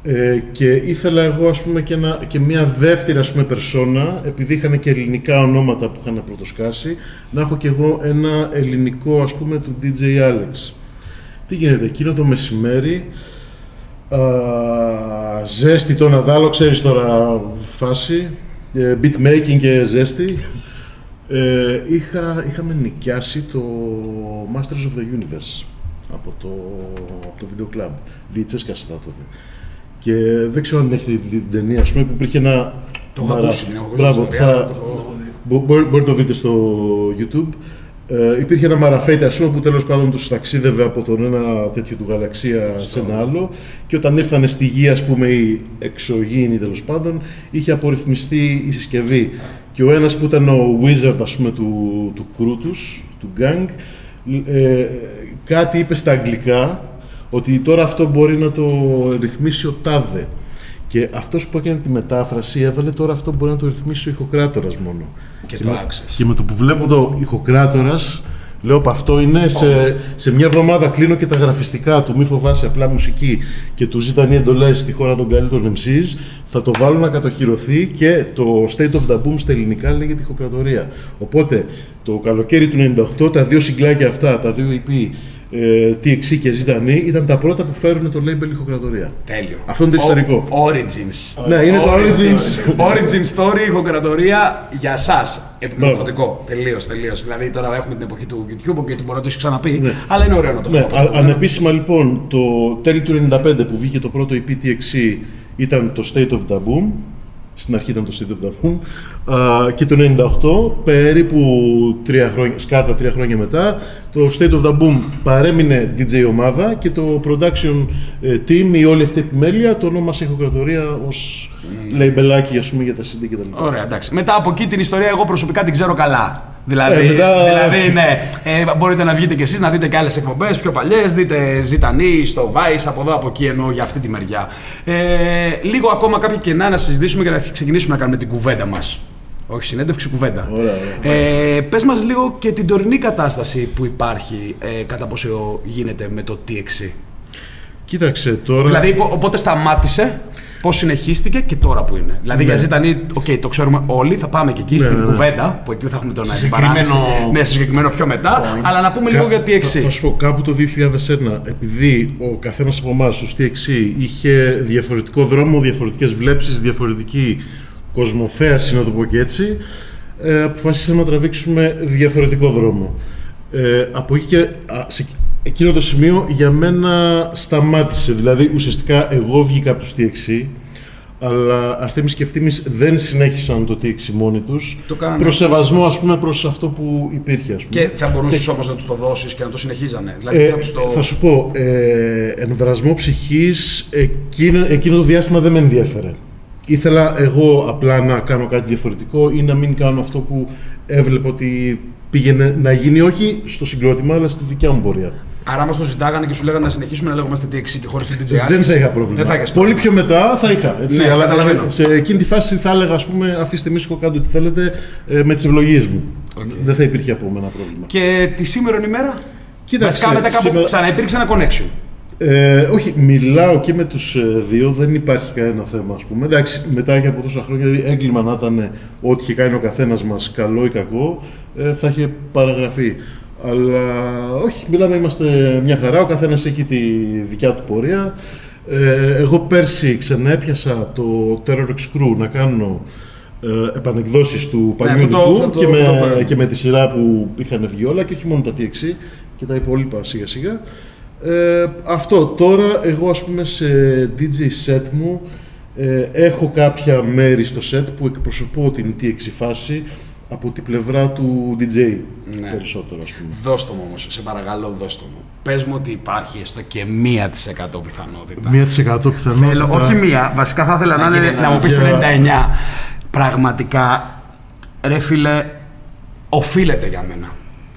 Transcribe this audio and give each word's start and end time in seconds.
Ε, 0.03 0.39
και 0.51 0.71
ήθελα 0.71 1.23
εγώ 1.23 1.47
ας 1.49 1.63
πούμε 1.63 1.81
και, 1.81 1.93
ένα, 1.93 2.19
και 2.27 2.39
μια 2.39 2.65
δεύτερη 2.65 3.17
ας 3.17 3.31
πούμε 3.31 3.43
περσόνα 3.43 4.21
επειδή 4.25 4.53
είχαν 4.53 4.79
και 4.79 4.89
ελληνικά 4.89 5.41
ονόματα 5.41 5.89
που 5.89 5.99
είχαν 6.01 6.23
πρωτοσκάσει 6.25 6.95
να 7.31 7.41
έχω 7.41 7.57
και 7.57 7.67
εγώ 7.67 7.99
ένα 8.03 8.49
ελληνικό 8.53 9.21
ας 9.21 9.35
πούμε 9.35 9.57
του 9.57 9.75
DJ 9.83 10.29
Alex 10.29 10.73
τι 11.47 11.55
γίνεται 11.55 11.85
εκείνο 11.85 12.13
το 12.13 12.23
μεσημέρι 12.23 13.05
α, 14.09 14.19
ζέστη 15.45 15.95
τον 15.95 16.13
αδάλο 16.13 16.49
ξέρεις 16.49 16.81
τώρα 16.81 17.41
φάση 17.77 18.27
ε, 18.73 18.97
beatmaking 19.03 19.57
και 19.59 19.83
ζέστη. 19.83 20.37
Ε, 21.31 21.81
είχα, 21.87 22.45
είχαμε 22.47 22.73
νοικιάσει 22.73 23.41
το 23.41 23.61
Masters 24.55 24.87
of 24.87 24.99
the 24.99 25.19
Universe 25.19 25.65
από 26.13 26.33
το, 26.39 26.47
από 27.23 27.33
το 27.39 27.45
Video 27.55 27.75
Club. 27.77 27.89
VHS 28.35 28.61
κασετά 28.67 28.93
τότε. 28.93 29.21
Και 29.99 30.13
δεν 30.51 30.61
ξέρω 30.63 30.81
αν 30.81 30.91
έχετε 30.91 31.11
δει 31.11 31.37
την 31.39 31.51
ταινία, 31.51 31.81
ας 31.81 31.91
πούμε, 31.91 32.03
που 32.03 32.11
υπήρχε 32.13 32.37
ένα... 32.37 32.73
Το 33.13 33.21
έχω 33.23 33.33
ακούσει, 33.33 33.65
την 33.65 33.75
έχω 33.75 33.85
ακούσει 33.85 34.01
Μπράβο, 34.01 34.21
την 34.25 34.29
ιστορία, 34.33 34.57
θα, 34.57 34.65
το 34.67 34.71
έχω 34.99 35.13
δει. 35.17 35.31
Μπο- 35.43 35.59
μπορεί- 35.59 35.85
Μπορείτε 35.89 36.09
να 36.09 36.15
το 36.15 36.21
δείτε 36.21 36.33
στο 36.33 36.53
YouTube. 37.19 37.47
Ε, 38.13 38.39
υπήρχε 38.39 38.65
ένα 38.65 38.75
μαραφέτη, 38.75 39.23
ας 39.23 39.37
πούμε, 39.37 39.49
που 39.49 39.59
τέλος 39.59 39.85
πάντων 39.85 40.11
τους 40.11 40.27
ταξίδευε 40.27 40.83
από 40.83 41.01
τον 41.01 41.25
ένα 41.25 41.69
τέτοιο 41.73 41.97
του 41.97 42.05
γαλαξία 42.07 42.75
σε 42.77 42.99
ένα 42.99 43.19
άλλο 43.19 43.49
και 43.87 43.95
όταν 43.95 44.17
ήρθαν 44.17 44.47
στη 44.47 44.65
γη, 44.65 44.89
ας 44.89 45.05
πούμε, 45.05 45.27
οι 45.27 45.61
εξωγήινοι 45.79 46.57
τέλος 46.57 46.83
πάντων, 46.83 47.21
είχε 47.51 47.71
απορριθμιστεί 47.71 48.63
η 48.67 48.71
συσκευή. 48.71 49.29
Και 49.71 49.83
ο 49.83 49.91
ένας 49.91 50.17
που 50.17 50.25
ήταν 50.25 50.49
ο 50.49 50.79
wizard, 50.83 51.15
ας 51.21 51.35
πούμε, 51.35 51.51
του, 51.51 52.11
του 52.15 52.25
κρού 52.37 52.57
τους, 52.57 53.03
του 53.19 53.29
gang, 53.39 53.65
ε, 54.45 54.85
κάτι 55.45 55.79
είπε 55.79 55.95
στα 55.95 56.11
αγγλικά 56.11 56.83
ότι 57.29 57.59
τώρα 57.59 57.83
αυτό 57.83 58.07
μπορεί 58.07 58.37
να 58.37 58.51
το 58.51 58.67
ρυθμίσει 59.19 59.67
ο 59.67 59.75
τάδε. 59.83 60.27
Και 60.91 61.09
αυτός 61.13 61.47
που 61.47 61.57
έκανε 61.57 61.79
τη 61.79 61.89
μετάφραση 61.89 62.61
έβαλε 62.61 62.91
τώρα 62.91 63.13
αυτό 63.13 63.33
μπορεί 63.33 63.51
να 63.51 63.57
το 63.57 63.65
ρυθμίσει 63.65 64.09
ο 64.09 64.11
ηχοκράτορας 64.11 64.77
μόνο. 64.77 65.05
Και 65.45 65.57
το 65.57 65.69
με, 65.69 65.79
άξες. 65.81 66.15
και 66.15 66.25
με 66.25 66.33
το 66.33 66.43
που 66.43 66.55
βλέπω 66.55 66.87
το 66.87 67.17
ηχοκράτορας 67.21 68.23
Λέω 68.63 68.77
από 68.77 68.89
αυτό 68.89 69.19
είναι 69.19 69.47
σε, 69.47 69.97
σε 70.15 70.33
μια 70.33 70.45
εβδομάδα 70.45 70.87
κλείνω 70.87 71.15
και 71.15 71.25
τα 71.25 71.37
γραφιστικά 71.37 72.03
του. 72.03 72.17
Μη 72.17 72.25
φοβάσαι 72.25 72.65
απλά 72.65 72.87
μουσική 72.89 73.39
και 73.75 73.87
του 73.87 73.99
ζητάνε 73.99 74.35
εντολές 74.35 74.79
στη 74.79 74.91
χώρα 74.91 75.15
των 75.15 75.29
καλύτερων 75.29 75.73
MCs. 75.73 76.17
Θα 76.45 76.61
το 76.61 76.71
βάλω 76.79 76.99
να 76.99 77.07
κατοχυρωθεί 77.07 77.87
και 77.87 78.25
το 78.33 78.65
State 78.77 78.91
of 78.91 79.11
the 79.11 79.15
Boom 79.15 79.33
στα 79.35 79.51
ελληνικά 79.51 79.91
λέγεται 79.91 80.21
ηχοκρατορία. 80.21 80.89
Οπότε 81.19 81.65
το 82.03 82.21
καλοκαίρι 82.23 82.67
του 82.67 83.05
98 83.19 83.33
τα 83.33 83.43
δύο 83.43 83.59
συγκλάκια 83.59 84.07
αυτά, 84.07 84.39
τα 84.39 84.51
δύο 84.51 84.65
EP, 84.69 85.09
ε, 85.51 85.93
TXC 86.03 86.37
και 86.41 86.51
Ζητανή, 86.51 86.93
ήταν 87.05 87.25
τα 87.25 87.37
πρώτα 87.37 87.63
που 87.63 87.73
φέρουν 87.73 88.11
το 88.11 88.21
label 88.25 88.49
ηχοκρατορία. 88.51 89.11
Τέλειο. 89.25 89.57
Αυτό 89.65 89.83
είναι 89.83 89.95
το 89.95 90.01
ιστορικό. 90.01 90.43
Ο- 90.49 90.65
Origins. 90.67 91.45
Ναι, 91.47 91.55
είναι 91.55 91.77
το 91.77 91.91
Origins. 91.93 92.79
Origin 92.91 93.35
story, 93.35 93.67
ηχοκρατορία 93.67 94.67
για 94.79 94.91
εσά. 94.91 95.23
Επιμορφωτικό. 95.59 96.43
Τελείως, 96.47 96.87
τελείως. 96.87 97.23
Δηλαδή 97.23 97.49
τώρα 97.49 97.75
έχουμε 97.75 97.93
την 97.95 98.03
εποχή 98.03 98.25
του 98.25 98.45
YouTube 98.49 98.85
και 98.85 98.95
μπορώ 99.03 99.15
να 99.15 99.21
το 99.21 99.21
έχεις 99.27 99.37
ξαναπεί. 99.37 99.81
Αλλά 100.07 100.25
είναι 100.25 100.33
ωραίο 100.35 100.53
να 100.53 100.61
το 100.61 100.69
Ναι, 100.69 100.77
έχουμε. 100.77 100.99
α- 100.99 101.09
ανεπίσημα 101.13 101.71
λοιπόν 101.71 102.21
το 102.27 102.39
τέλη 102.83 103.01
του 103.01 103.13
95 103.29 103.65
που 103.65 103.77
βγήκε 103.77 103.99
το 103.99 104.09
πρώτο 104.09 104.35
EP 104.35 104.49
TXC 104.49 105.17
ήταν 105.55 105.91
το 105.95 106.11
State 106.13 106.29
of 106.31 106.39
the 106.53 106.55
Boom. 106.57 106.83
Στην 107.61 107.75
αρχή 107.75 107.91
ήταν 107.91 108.05
το 108.05 108.11
State 108.19 108.31
of 108.31 108.45
the 108.45 108.51
Boom. 108.65 108.77
Α, 109.35 109.71
και 109.71 109.85
το 109.85 109.95
98, 110.79 110.83
περίπου 110.83 111.39
τρία 112.03 112.29
χρόνια, 112.33 112.59
σκάρτα 112.59 112.95
τρία 112.95 113.11
χρόνια 113.11 113.37
μετά, 113.37 113.77
το 114.11 114.19
State 114.39 114.51
of 114.51 114.65
the 114.65 114.77
Boom 114.79 114.99
παρέμεινε 115.23 115.93
DJ 115.97 116.25
ομάδα 116.27 116.73
και 116.73 116.89
το 116.89 117.19
production 117.27 117.87
ε, 118.21 118.37
team, 118.47 118.69
η 118.73 118.85
όλη 118.85 119.03
αυτή 119.03 119.19
η 119.19 119.21
επιμέλεια, 119.21 119.77
το 119.77 119.87
ονόμασε 119.87 120.23
ηχοκρατορία 120.23 120.99
ως 121.07 121.49
labelάκι 121.99 122.57
ας 122.57 122.69
πούμε 122.69 122.83
για 122.83 122.95
τα 122.95 123.03
CD 123.03 123.27
κτλ. 123.31 123.63
Ωραία, 123.63 123.83
εντάξει. 123.83 124.13
Μετά 124.13 124.35
από 124.35 124.49
εκεί 124.49 124.67
την 124.67 124.79
ιστορία 124.79 125.07
εγώ 125.07 125.25
προσωπικά 125.25 125.63
την 125.63 125.73
ξέρω 125.73 125.93
καλά. 125.93 126.50
Δηλαδή, 126.65 127.05
Ε, 127.05 127.11
μετά- 127.11 127.43
δηλαδή 127.43 127.91
ναι, 127.93 128.29
ε, 128.43 128.63
μπορείτε 128.77 129.03
να 129.03 129.13
βγείτε 129.13 129.35
κι 129.35 129.41
εσείς 129.41 129.59
να 129.59 129.69
δείτε 129.69 129.87
και 129.87 129.97
άλλες 129.97 130.17
εκπομπές 130.17 130.59
πιο 130.59 130.71
παλιές, 130.71 131.13
δείτε 131.13 131.61
Ζητανή 131.61 132.25
στο 132.25 132.51
Vice, 132.55 132.83
από 132.85 133.01
εδώ 133.01 133.15
από 133.15 133.27
εκεί 133.27 133.45
εννοώ 133.45 133.71
για 133.71 133.83
αυτή 133.83 133.99
τη 133.99 134.07
μεριά. 134.09 134.47
Ε, 134.85 134.93
λίγο 135.61 135.89
ακόμα 135.89 136.19
κάποια 136.19 136.37
κενά 136.37 136.69
να 136.69 136.77
συζητήσουμε 136.77 137.23
και 137.23 137.29
να 137.29 137.37
ξεκινήσουμε 137.53 137.93
να 137.93 137.99
κάνουμε 137.99 138.17
την 138.17 138.27
κουβέντα 138.27 138.65
μας. 138.65 138.99
Όχι 139.47 139.63
συνέντευξη, 139.63 140.09
κουβέντα. 140.09 140.47
Ωραία, 140.51 140.73
ωραία. 141.01 141.15
Ε, 141.15 141.61
πες 141.61 141.83
μας 141.83 142.03
λίγο 142.03 142.35
και 142.39 142.51
την 142.51 142.67
τωρινή 142.67 142.97
κατάσταση 142.97 143.59
που 143.75 143.85
υπάρχει, 143.85 144.55
ε, 144.59 144.83
κατά 144.83 145.05
πόσο 145.07 145.59
γίνεται 145.63 146.07
με 146.11 146.21
το 146.23 146.39
TXC. 146.47 146.89
Κοίταξε 147.85 148.31
τώρα... 148.33 148.63
Δηλαδή, 148.67 148.93
πο- 148.93 149.09
οπότε 149.11 149.37
σταμάτησε, 149.37 150.21
πώς 150.61 150.77
συνεχίστηκε 150.77 151.39
και 151.39 151.55
τώρα 151.55 151.83
που 151.83 151.95
είναι. 151.97 152.19
Δηλαδή, 152.21 152.43
για 152.43 152.55
ζητανή, 152.55 152.97
οκ, 153.13 153.25
το 153.41 153.47
ξέρουμε 153.47 153.81
όλοι, 153.85 154.15
θα 154.15 154.27
πάμε 154.27 154.51
και 154.53 154.61
εκεί 154.61 154.79
στην 154.79 154.91
ναι, 154.93 154.99
ναι. 154.99 155.05
κουβέντα, 155.05 155.61
που 155.65 155.71
εκεί 155.71 155.87
θα 155.87 155.95
έχουμε 155.95 156.13
τον 156.13 156.25
Στο 156.25 156.33
αντιπαράθεση. 156.33 156.83
συγκεκριμένο- 156.85 157.31
Ναι, 157.31 157.43
στο 157.43 157.53
συγκεκριμένο 157.53 157.89
πιο 157.89 158.05
μετά. 158.05 158.41
Point. 158.43 158.59
Αλλά 158.63 158.81
να 158.81 158.91
πούμε 158.91 159.09
λίγο 159.09 159.27
για 159.27 159.37
Θα, 159.37 159.43
TXC. 159.47 159.79
θα 159.83 159.89
σου 159.89 160.01
πω 160.01 160.15
κάπου 160.19 160.41
το 160.41 160.53
2001, 160.53 161.41
επειδή 161.47 162.15
ο 162.19 162.35
καθένας 162.37 162.79
από 162.79 162.89
εμάς 162.89 163.15
στο 163.15 163.25
TXC 163.37 163.93
είχε 163.97 164.63
διαφορετικό 164.65 165.25
δρόμο, 165.25 165.59
διαφορετικές 165.59 166.13
βλέψεις, 166.13 166.61
διαφορετική 166.61 167.37
κοσμοθέαση, 167.93 168.75
να 168.75 168.83
το 168.83 168.89
πω 168.91 169.05
και 169.05 169.19
έτσι, 169.19 169.57
ε, 170.23 170.43
αποφασίσαμε 170.43 170.99
να 171.01 171.05
τραβήξουμε 171.07 171.75
διαφορετικό 171.79 172.49
δρόμο. 172.51 172.95
Ε, 173.51 173.87
από 173.91 174.15
εκεί 174.15 174.25
και 174.25 174.37
α, 174.37 174.85
σε 174.87 175.05
εκείνο 175.43 175.71
το 175.71 175.81
σημείο 175.81 176.25
για 176.29 176.51
μένα 176.51 176.91
σταμάτησε. 177.33 178.13
Δηλαδή, 178.13 178.51
ουσιαστικά 178.53 179.13
εγώ 179.13 179.43
βγήκα 179.43 179.71
από 179.71 179.79
το 179.83 179.87
TXC, 179.97 180.45
αλλά 181.19 181.81
Αρτέμις 181.81 182.15
και 182.15 182.23
Ευθύμης 182.23 182.63
δεν 182.65 182.97
συνέχισαν 182.97 183.65
το 183.65 183.77
TXC 183.83 184.09
μόνοι 184.13 184.39
τους. 184.39 184.77
Το 184.87 184.95
κάνανε. 184.95 185.21
προς 185.21 185.35
σεβασμό, 185.35 185.85
ας 185.85 185.99
πούμε, 185.99 186.17
προς 186.17 186.45
αυτό 186.45 186.67
που 186.67 187.09
υπήρχε, 187.13 187.53
ας 187.53 187.63
πούμε. 187.65 187.81
Και 187.81 187.89
θα 187.95 188.07
μπορούσες 188.07 188.47
όμως 188.47 188.67
να 188.69 188.75
τους 188.75 188.85
το 188.85 188.93
δώσεις 188.95 189.33
και 189.33 189.43
να 189.43 189.49
το 189.49 189.57
συνεχίζανε. 189.57 190.15
Δηλαδή, 190.19 190.37
Ε, 190.37 190.49
θα 190.49 190.57
τους 190.57 190.71
το. 190.73 190.81
Θα 190.93 191.01
σου 191.01 191.17
πω, 191.19 191.51
ε, 191.53 192.27
εμβρασμό 192.27 192.93
ψυχής 192.93 193.87
εκείνο, 193.89 194.65
εκείνο 194.69 194.95
το 194.95 195.03
διάστημα 195.03 195.39
δεν 195.39 195.51
με 195.51 195.59
ενδιέφερε. 195.59 196.13
Ήθελα 196.65 197.15
εγώ 197.19 197.65
απλά 197.69 198.01
να 198.01 198.19
κάνω 198.19 198.47
κάτι 198.47 198.67
διαφορετικό 198.67 199.29
ή 199.29 199.41
να 199.41 199.53
μην 199.53 199.75
κάνω 199.75 199.99
αυτό 199.99 200.19
που 200.19 200.47
έβλεπα 200.85 201.29
ότι 201.29 201.79
πήγαινε 202.09 202.55
να 202.61 202.71
γίνει 202.71 203.01
όχι 203.01 203.41
στο 203.45 203.65
συγκρότημα 203.65 204.15
αλλά 204.15 204.27
στη 204.27 204.43
δικιά 204.49 204.71
μου 204.71 204.81
πορεία. 204.81 205.13
Άρα, 205.43 205.61
άμα 205.61 205.75
το 205.77 205.83
ζητάγανε 205.83 206.25
και 206.25 206.33
σου 206.33 206.43
λέγανε 206.43 206.63
να 206.65 206.69
συνεχίσουμε 206.71 207.09
να 207.09 207.15
λέγομαστε 207.15 207.47
TXC 207.51 207.77
και 207.81 207.87
χωρίς 207.87 208.07
το 208.07 208.13
DJ. 208.19 208.45
δεν 208.47 208.63
θα 208.63 208.73
είχα 208.75 208.87
πρόβλημα. 208.87 209.17
Δεν 209.17 209.25
θα 209.25 209.35
είχες 209.35 209.51
Πολύ 209.51 209.73
πιο 209.73 209.91
μετά 209.91 210.37
θα 210.37 210.51
είχα. 210.51 210.75
Έτσι, 210.81 210.97
Ναι, 210.97 211.09
αλλά, 211.11 211.23
καταλαβαίνω. 211.23 211.59
αλλά 211.61 211.69
σε 211.69 211.83
εκείνη 211.83 212.17
τη 212.17 212.23
φάση 212.25 212.55
θα 212.55 212.69
έλεγα, 212.69 212.93
ας 212.93 213.05
πούμε, 213.05 213.37
αφήστε 213.41 213.69
μίσικο 213.69 213.95
κάντε 213.95 214.17
ό,τι 214.17 214.27
θέλετε 214.27 214.73
ε, 215.07 215.23
με 215.23 215.33
τις 215.35 215.45
ευλογίες 215.45 215.87
μου. 215.87 216.03
Δεν 216.63 216.75
θα 216.75 216.83
υπήρχε 216.83 217.11
από 217.11 217.29
μένα 217.29 217.47
πρόβλημα. 217.47 217.85
Και 217.87 218.29
τη 218.37 218.43
σήμερα 218.43 218.81
ημέρα; 218.85 219.13
Κοίταξε, 219.65 219.99
Βασικά 219.99 220.13
μετά 220.21 220.29
κάπου 220.29 220.45
σήμερα- 220.47 220.65
ξαναυπήρξε 220.65 221.15
ένα 221.15 221.27
connection. 221.29 221.63
Ε, 222.17 222.59
όχι, 222.61 222.93
μιλάω 222.95 223.59
και 223.59 223.73
με 223.73 223.83
τους 223.83 224.15
ε, 224.15 224.43
δύο, 224.49 224.71
δεν 224.71 224.93
υπάρχει 224.95 225.31
κανένα 225.33 225.63
θέμα 225.63 225.95
ας 225.95 226.05
πούμε. 226.05 226.25
Εντάξει, 226.25 226.61
μετά 226.73 226.99
και 226.99 227.07
από 227.07 227.21
τόσα 227.21 227.41
χρόνια, 227.45 227.65
δηλαδή 227.67 227.89
έγκλημα 227.91 228.21
να 228.21 228.33
ήταν 228.33 228.69
ό,τι 229.01 229.23
είχε 229.23 229.33
κάνει 229.33 229.53
ο 229.55 229.59
καθένας 229.59 230.03
μας, 230.03 230.31
καλό 230.35 230.65
ή 230.65 230.69
κακό, 230.69 231.23
ε, 231.57 231.73
θα 231.73 231.87
είχε 231.87 232.09
παραγραφεί. 232.31 232.95
Αλλά 233.43 233.83
όχι, 234.33 234.65
μιλάμε, 234.69 234.95
είμαστε 234.95 235.59
μια 235.63 235.77
χαρά, 235.77 236.01
ο 236.01 236.05
καθένας 236.05 236.45
έχει 236.45 236.63
τη 236.63 236.77
δικιά 237.29 237.53
του 237.53 237.63
πορεία. 237.67 238.13
Ε, 238.69 239.15
εγώ 239.17 239.39
πέρσι 239.39 239.97
ξαναέπιασα 239.97 240.91
το 240.95 241.03
Terror 241.47 241.67
X 241.67 241.97
Crew 241.97 242.15
να 242.17 242.27
κάνω 242.27 242.81
ε, 243.41 243.77
επανεκδόσεις 243.77 244.49
του 244.49 244.57
Ναι, 244.67 244.73
παλιού 244.87 244.93
αυτό 244.93 245.07
το- 245.07 245.17
υλικού 245.23 245.43
αυτό 245.43 245.49
το- 245.49 245.59
και, 245.59 245.65
αυτό 245.65 245.77
το 245.85 245.93
με, 245.93 245.99
πέρα. 246.09 246.23
και 246.23 246.35
με 246.35 246.45
τη 246.45 246.55
σειρά 246.55 246.87
που 246.87 247.27
είχαν 247.35 247.67
βγει 247.73 247.85
όλα 247.85 248.03
και 248.03 248.13
όχι 248.13 248.27
μόνο 248.27 248.41
τα 248.41 248.51
TXC 248.57 248.93
και 249.35 249.45
τα 249.45 249.55
υπόλοιπα 249.55 250.03
σιγά 250.03 250.27
σιγά. 250.27 250.61
Ε, 251.23 251.65
αυτό 251.83 252.25
τώρα 252.25 252.65
εγώ 252.83 253.09
ας 253.09 253.23
πούμε 253.23 253.43
σε 253.43 253.65
DJ 254.19 254.69
set 254.71 254.81
μου 254.91 255.21
ε, 255.75 256.05
έχω 256.11 256.51
κάποια 256.55 257.03
μέρη 257.03 257.43
στο 257.43 257.59
set 257.71 257.83
που 257.97 258.05
εκπροσωπώ 258.05 258.71
την 258.71 258.93
TXC 259.01 259.29
φάση 259.37 259.83
από 260.33 260.51
την 260.51 260.63
πλευρά 260.63 261.09
του 261.09 261.55
DJ 261.59 261.97
Ναι. 262.41 262.49
περισσότερο 262.49 263.01
ας 263.03 263.11
πούμε. 263.13 263.33
Δώσ' 263.43 263.65
το 263.67 263.73
μου 263.73 263.83
όμως, 263.87 264.07
σε 264.09 264.21
παρακαλώ, 264.21 264.75
δώσ' 264.79 264.97
το 264.97 265.03
μου. 265.05 265.21
Πες 265.43 265.63
μου 265.63 265.73
ότι 265.75 265.91
υπάρχει 265.91 266.39
έστω 266.41 266.61
και 266.61 266.85
μία 266.85 267.29
της 267.29 267.47
εκατό 267.47 267.79
πιθανότητα. 267.79 268.49
Μία 268.49 268.65
της 268.65 268.77
εκατό 268.77 269.11
πιθανότητα. 269.11 269.47
Θέλω, 269.47 269.67
όχι 269.83 269.93
μία, 269.93 270.31
βασικά 270.35 270.65
θα 270.65 270.73
ήθελα 270.73 270.97
να, 270.97 271.09
Να 271.09 271.17
είναι, 271.17 271.27
γίνει 271.29 271.41
να 271.41 271.49
μου 271.49 271.59
πεις 271.59 271.77
για- 271.77 271.85
99. 271.87 272.49
Πραγματικά, 273.11 274.03
ρε 274.83 274.99
φίλε, 274.99 275.45
οφείλεται 276.29 276.87
για 276.87 277.05
μένα. 277.07 277.27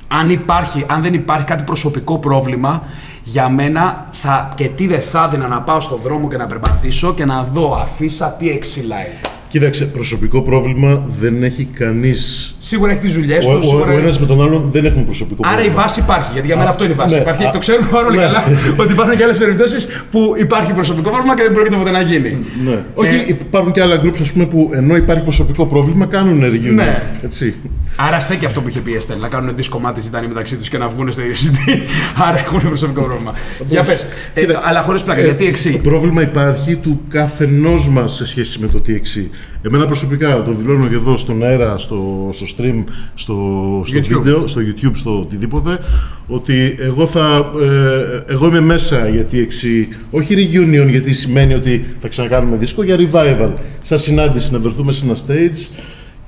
Αν, 0.09 0.31
υπάρχει, 0.31 0.85
αν 0.89 1.03
δεν 1.03 1.15
υπάρχει 1.15 1.45
κάτι 1.45 1.63
προσωπικό 1.63 2.19
πρόβλημα, 2.19 2.83
για 3.23 3.49
μένα 3.49 4.07
θα, 4.13 4.49
και 4.57 4.69
τι 4.69 4.87
δεν 4.87 5.01
θα 5.03 5.25
έδινα 5.25 5.49
να 5.49 5.63
πάω 5.63 5.81
στον 5.81 5.99
δρόμο 6.03 6.29
και 6.29 6.37
να 6.37 6.47
περπατήσω 6.47 7.15
και 7.15 7.25
να 7.25 7.43
δω 7.43 7.75
αφίσα 7.83 8.37
TXC 8.41 8.79
live. 8.79 9.29
Κοίταξε, 9.55 9.85
προσωπικό 9.85 10.43
πρόβλημα 10.43 11.03
δεν 11.21 11.43
έχει 11.43 11.65
κανείς. 11.65 12.55
Σίγουρα 12.59 12.91
έχει 12.91 13.01
τις 13.01 13.13
δουλειές 13.13 13.47
Ο, 13.47 13.49
του. 13.49 13.55
ο, 13.55 13.59
ο 13.59 13.63
σίγουρα... 13.63 13.93
ένας 13.93 14.19
με 14.21 14.27
τον 14.27 14.43
άλλον 14.43 14.69
δεν 14.73 14.85
έχουμε 14.85 15.05
προσωπικό 15.05 15.43
Άρα 15.45 15.53
η 15.53 15.57
πρόβλημα. 15.57 15.83
βάση 15.83 16.01
υπάρχει, 16.01 16.31
γιατί 16.33 16.47
για 16.47 16.57
μένα 16.57 16.69
Α, 16.69 16.71
αυτό 16.73 16.85
είναι 16.85 16.93
η 16.93 16.97
βάση. 16.97 17.15
ναι, 17.15 17.21
υπάρχει, 17.21 17.45
α, 17.45 17.51
το 17.51 17.59
ξέρουμε 17.59 17.89
πάρα 17.91 18.05
πολύ 18.05 18.17
ναι. 18.19 18.23
καλά 18.25 18.45
ότι 18.77 18.93
υπάρχουν 18.93 19.17
και 19.17 19.23
άλλες 19.25 19.39
περιπτώσεις 19.39 19.87
που 20.11 20.35
υπάρχει 20.39 20.73
προσωπικό 20.73 21.11
πρόβλημα 21.11 21.35
και 21.37 21.43
δεν 21.43 21.53
πρόκειται 21.53 21.77
ποτέ 21.77 21.91
να 21.91 22.01
γίνει. 22.01 22.39
Ναι. 22.65 22.71
Ε, 22.71 22.79
Όχι, 22.95 23.15
υπάρχουν 23.29 23.73
και 23.73 23.81
άλλα 23.81 24.01
groups 24.03 24.21
ας 24.21 24.33
πούμε, 24.33 24.45
που 24.47 24.71
ενώ 24.75 24.97
υπάρχει 24.97 25.23
προσωπικό 25.23 25.67
πρόβλημα 25.67 26.07
κάνουν 26.07 26.43
reunion. 26.45 26.75
Ναι. 26.75 27.03
Έτσι. 27.25 27.55
Άρα 27.97 28.21
στέκει 28.21 28.47
αυτό 28.47 28.61
που 28.61 28.69
είχε 28.69 28.81
πει 28.81 28.91
η 28.91 28.95
Εστέλ, 28.95 29.19
να 29.21 29.29
κάνουν 29.29 29.57
δίσκο 29.57 29.77
κομμάτι 29.77 30.01
ζητάνε 30.01 30.27
μεταξύ 30.27 30.57
τους 30.57 30.69
και 30.69 30.79
να 30.79 30.89
βγουν 30.89 31.13
στο 31.13 31.23
UCD. 31.23 31.79
Άρα 32.29 32.39
έχουν 32.39 32.61
προσωπικό 32.69 33.03
πρόβλημα. 33.03 33.33
Για 33.69 33.83
πες. 33.83 34.09
Κοίτα, 34.35 34.61
αλλά 34.65 34.81
χωρίς 34.83 35.03
πλάκα, 35.03 35.21
Ε, 35.21 35.25
γιατί 35.25 35.47
εξή; 35.47 35.73
Το 35.73 35.79
πρόβλημα 35.79 36.23
υπάρχει 36.23 36.77
του 36.77 37.01
καθενός 37.09 37.89
μας 37.89 38.15
σε 38.15 38.27
σχέση 38.27 38.59
με 38.59 38.67
το 38.67 38.83
TXC. 38.87 39.25
Εμένα 39.63 39.87
προσωπικά 39.87 40.43
το 40.43 40.53
δηλώνω 40.53 40.89
και 40.89 40.95
εδώ 40.95 41.17
στον 41.17 41.43
αέρα, 41.43 41.79
στο, 41.79 42.31
στο 42.33 42.47
stream, 42.57 42.85
στο, 43.15 43.83
στο 43.85 43.99
YouTube. 43.99 44.23
βίντεο, 44.23 44.47
στο 44.47 44.61
YouTube, 44.61 44.93
στο 44.95 45.21
οτιδήποτε, 45.21 45.79
ότι 46.27 46.77
εγώ, 46.79 47.07
θα, 47.07 47.53
ε, 47.63 48.33
εγώ 48.33 48.47
είμαι 48.47 48.61
μέσα 48.61 49.09
για 49.09 49.27
TXC, 49.33 49.95
όχι 50.11 50.35
reunion 50.37 50.89
γιατί 50.91 51.13
σημαίνει 51.15 51.55
ότι 51.55 51.85
θα 52.01 52.09
ξανακάνουμε 52.09 52.57
δίσκο, 52.57 52.83
για 52.83 52.97
revival. 52.99 53.53
Σαν 53.83 53.99
συνάντηση 53.99 54.53
να 54.53 54.59
βρεθούμε 54.59 54.93
σε 54.93 55.05
ένα 55.05 55.15
stage 55.15 55.69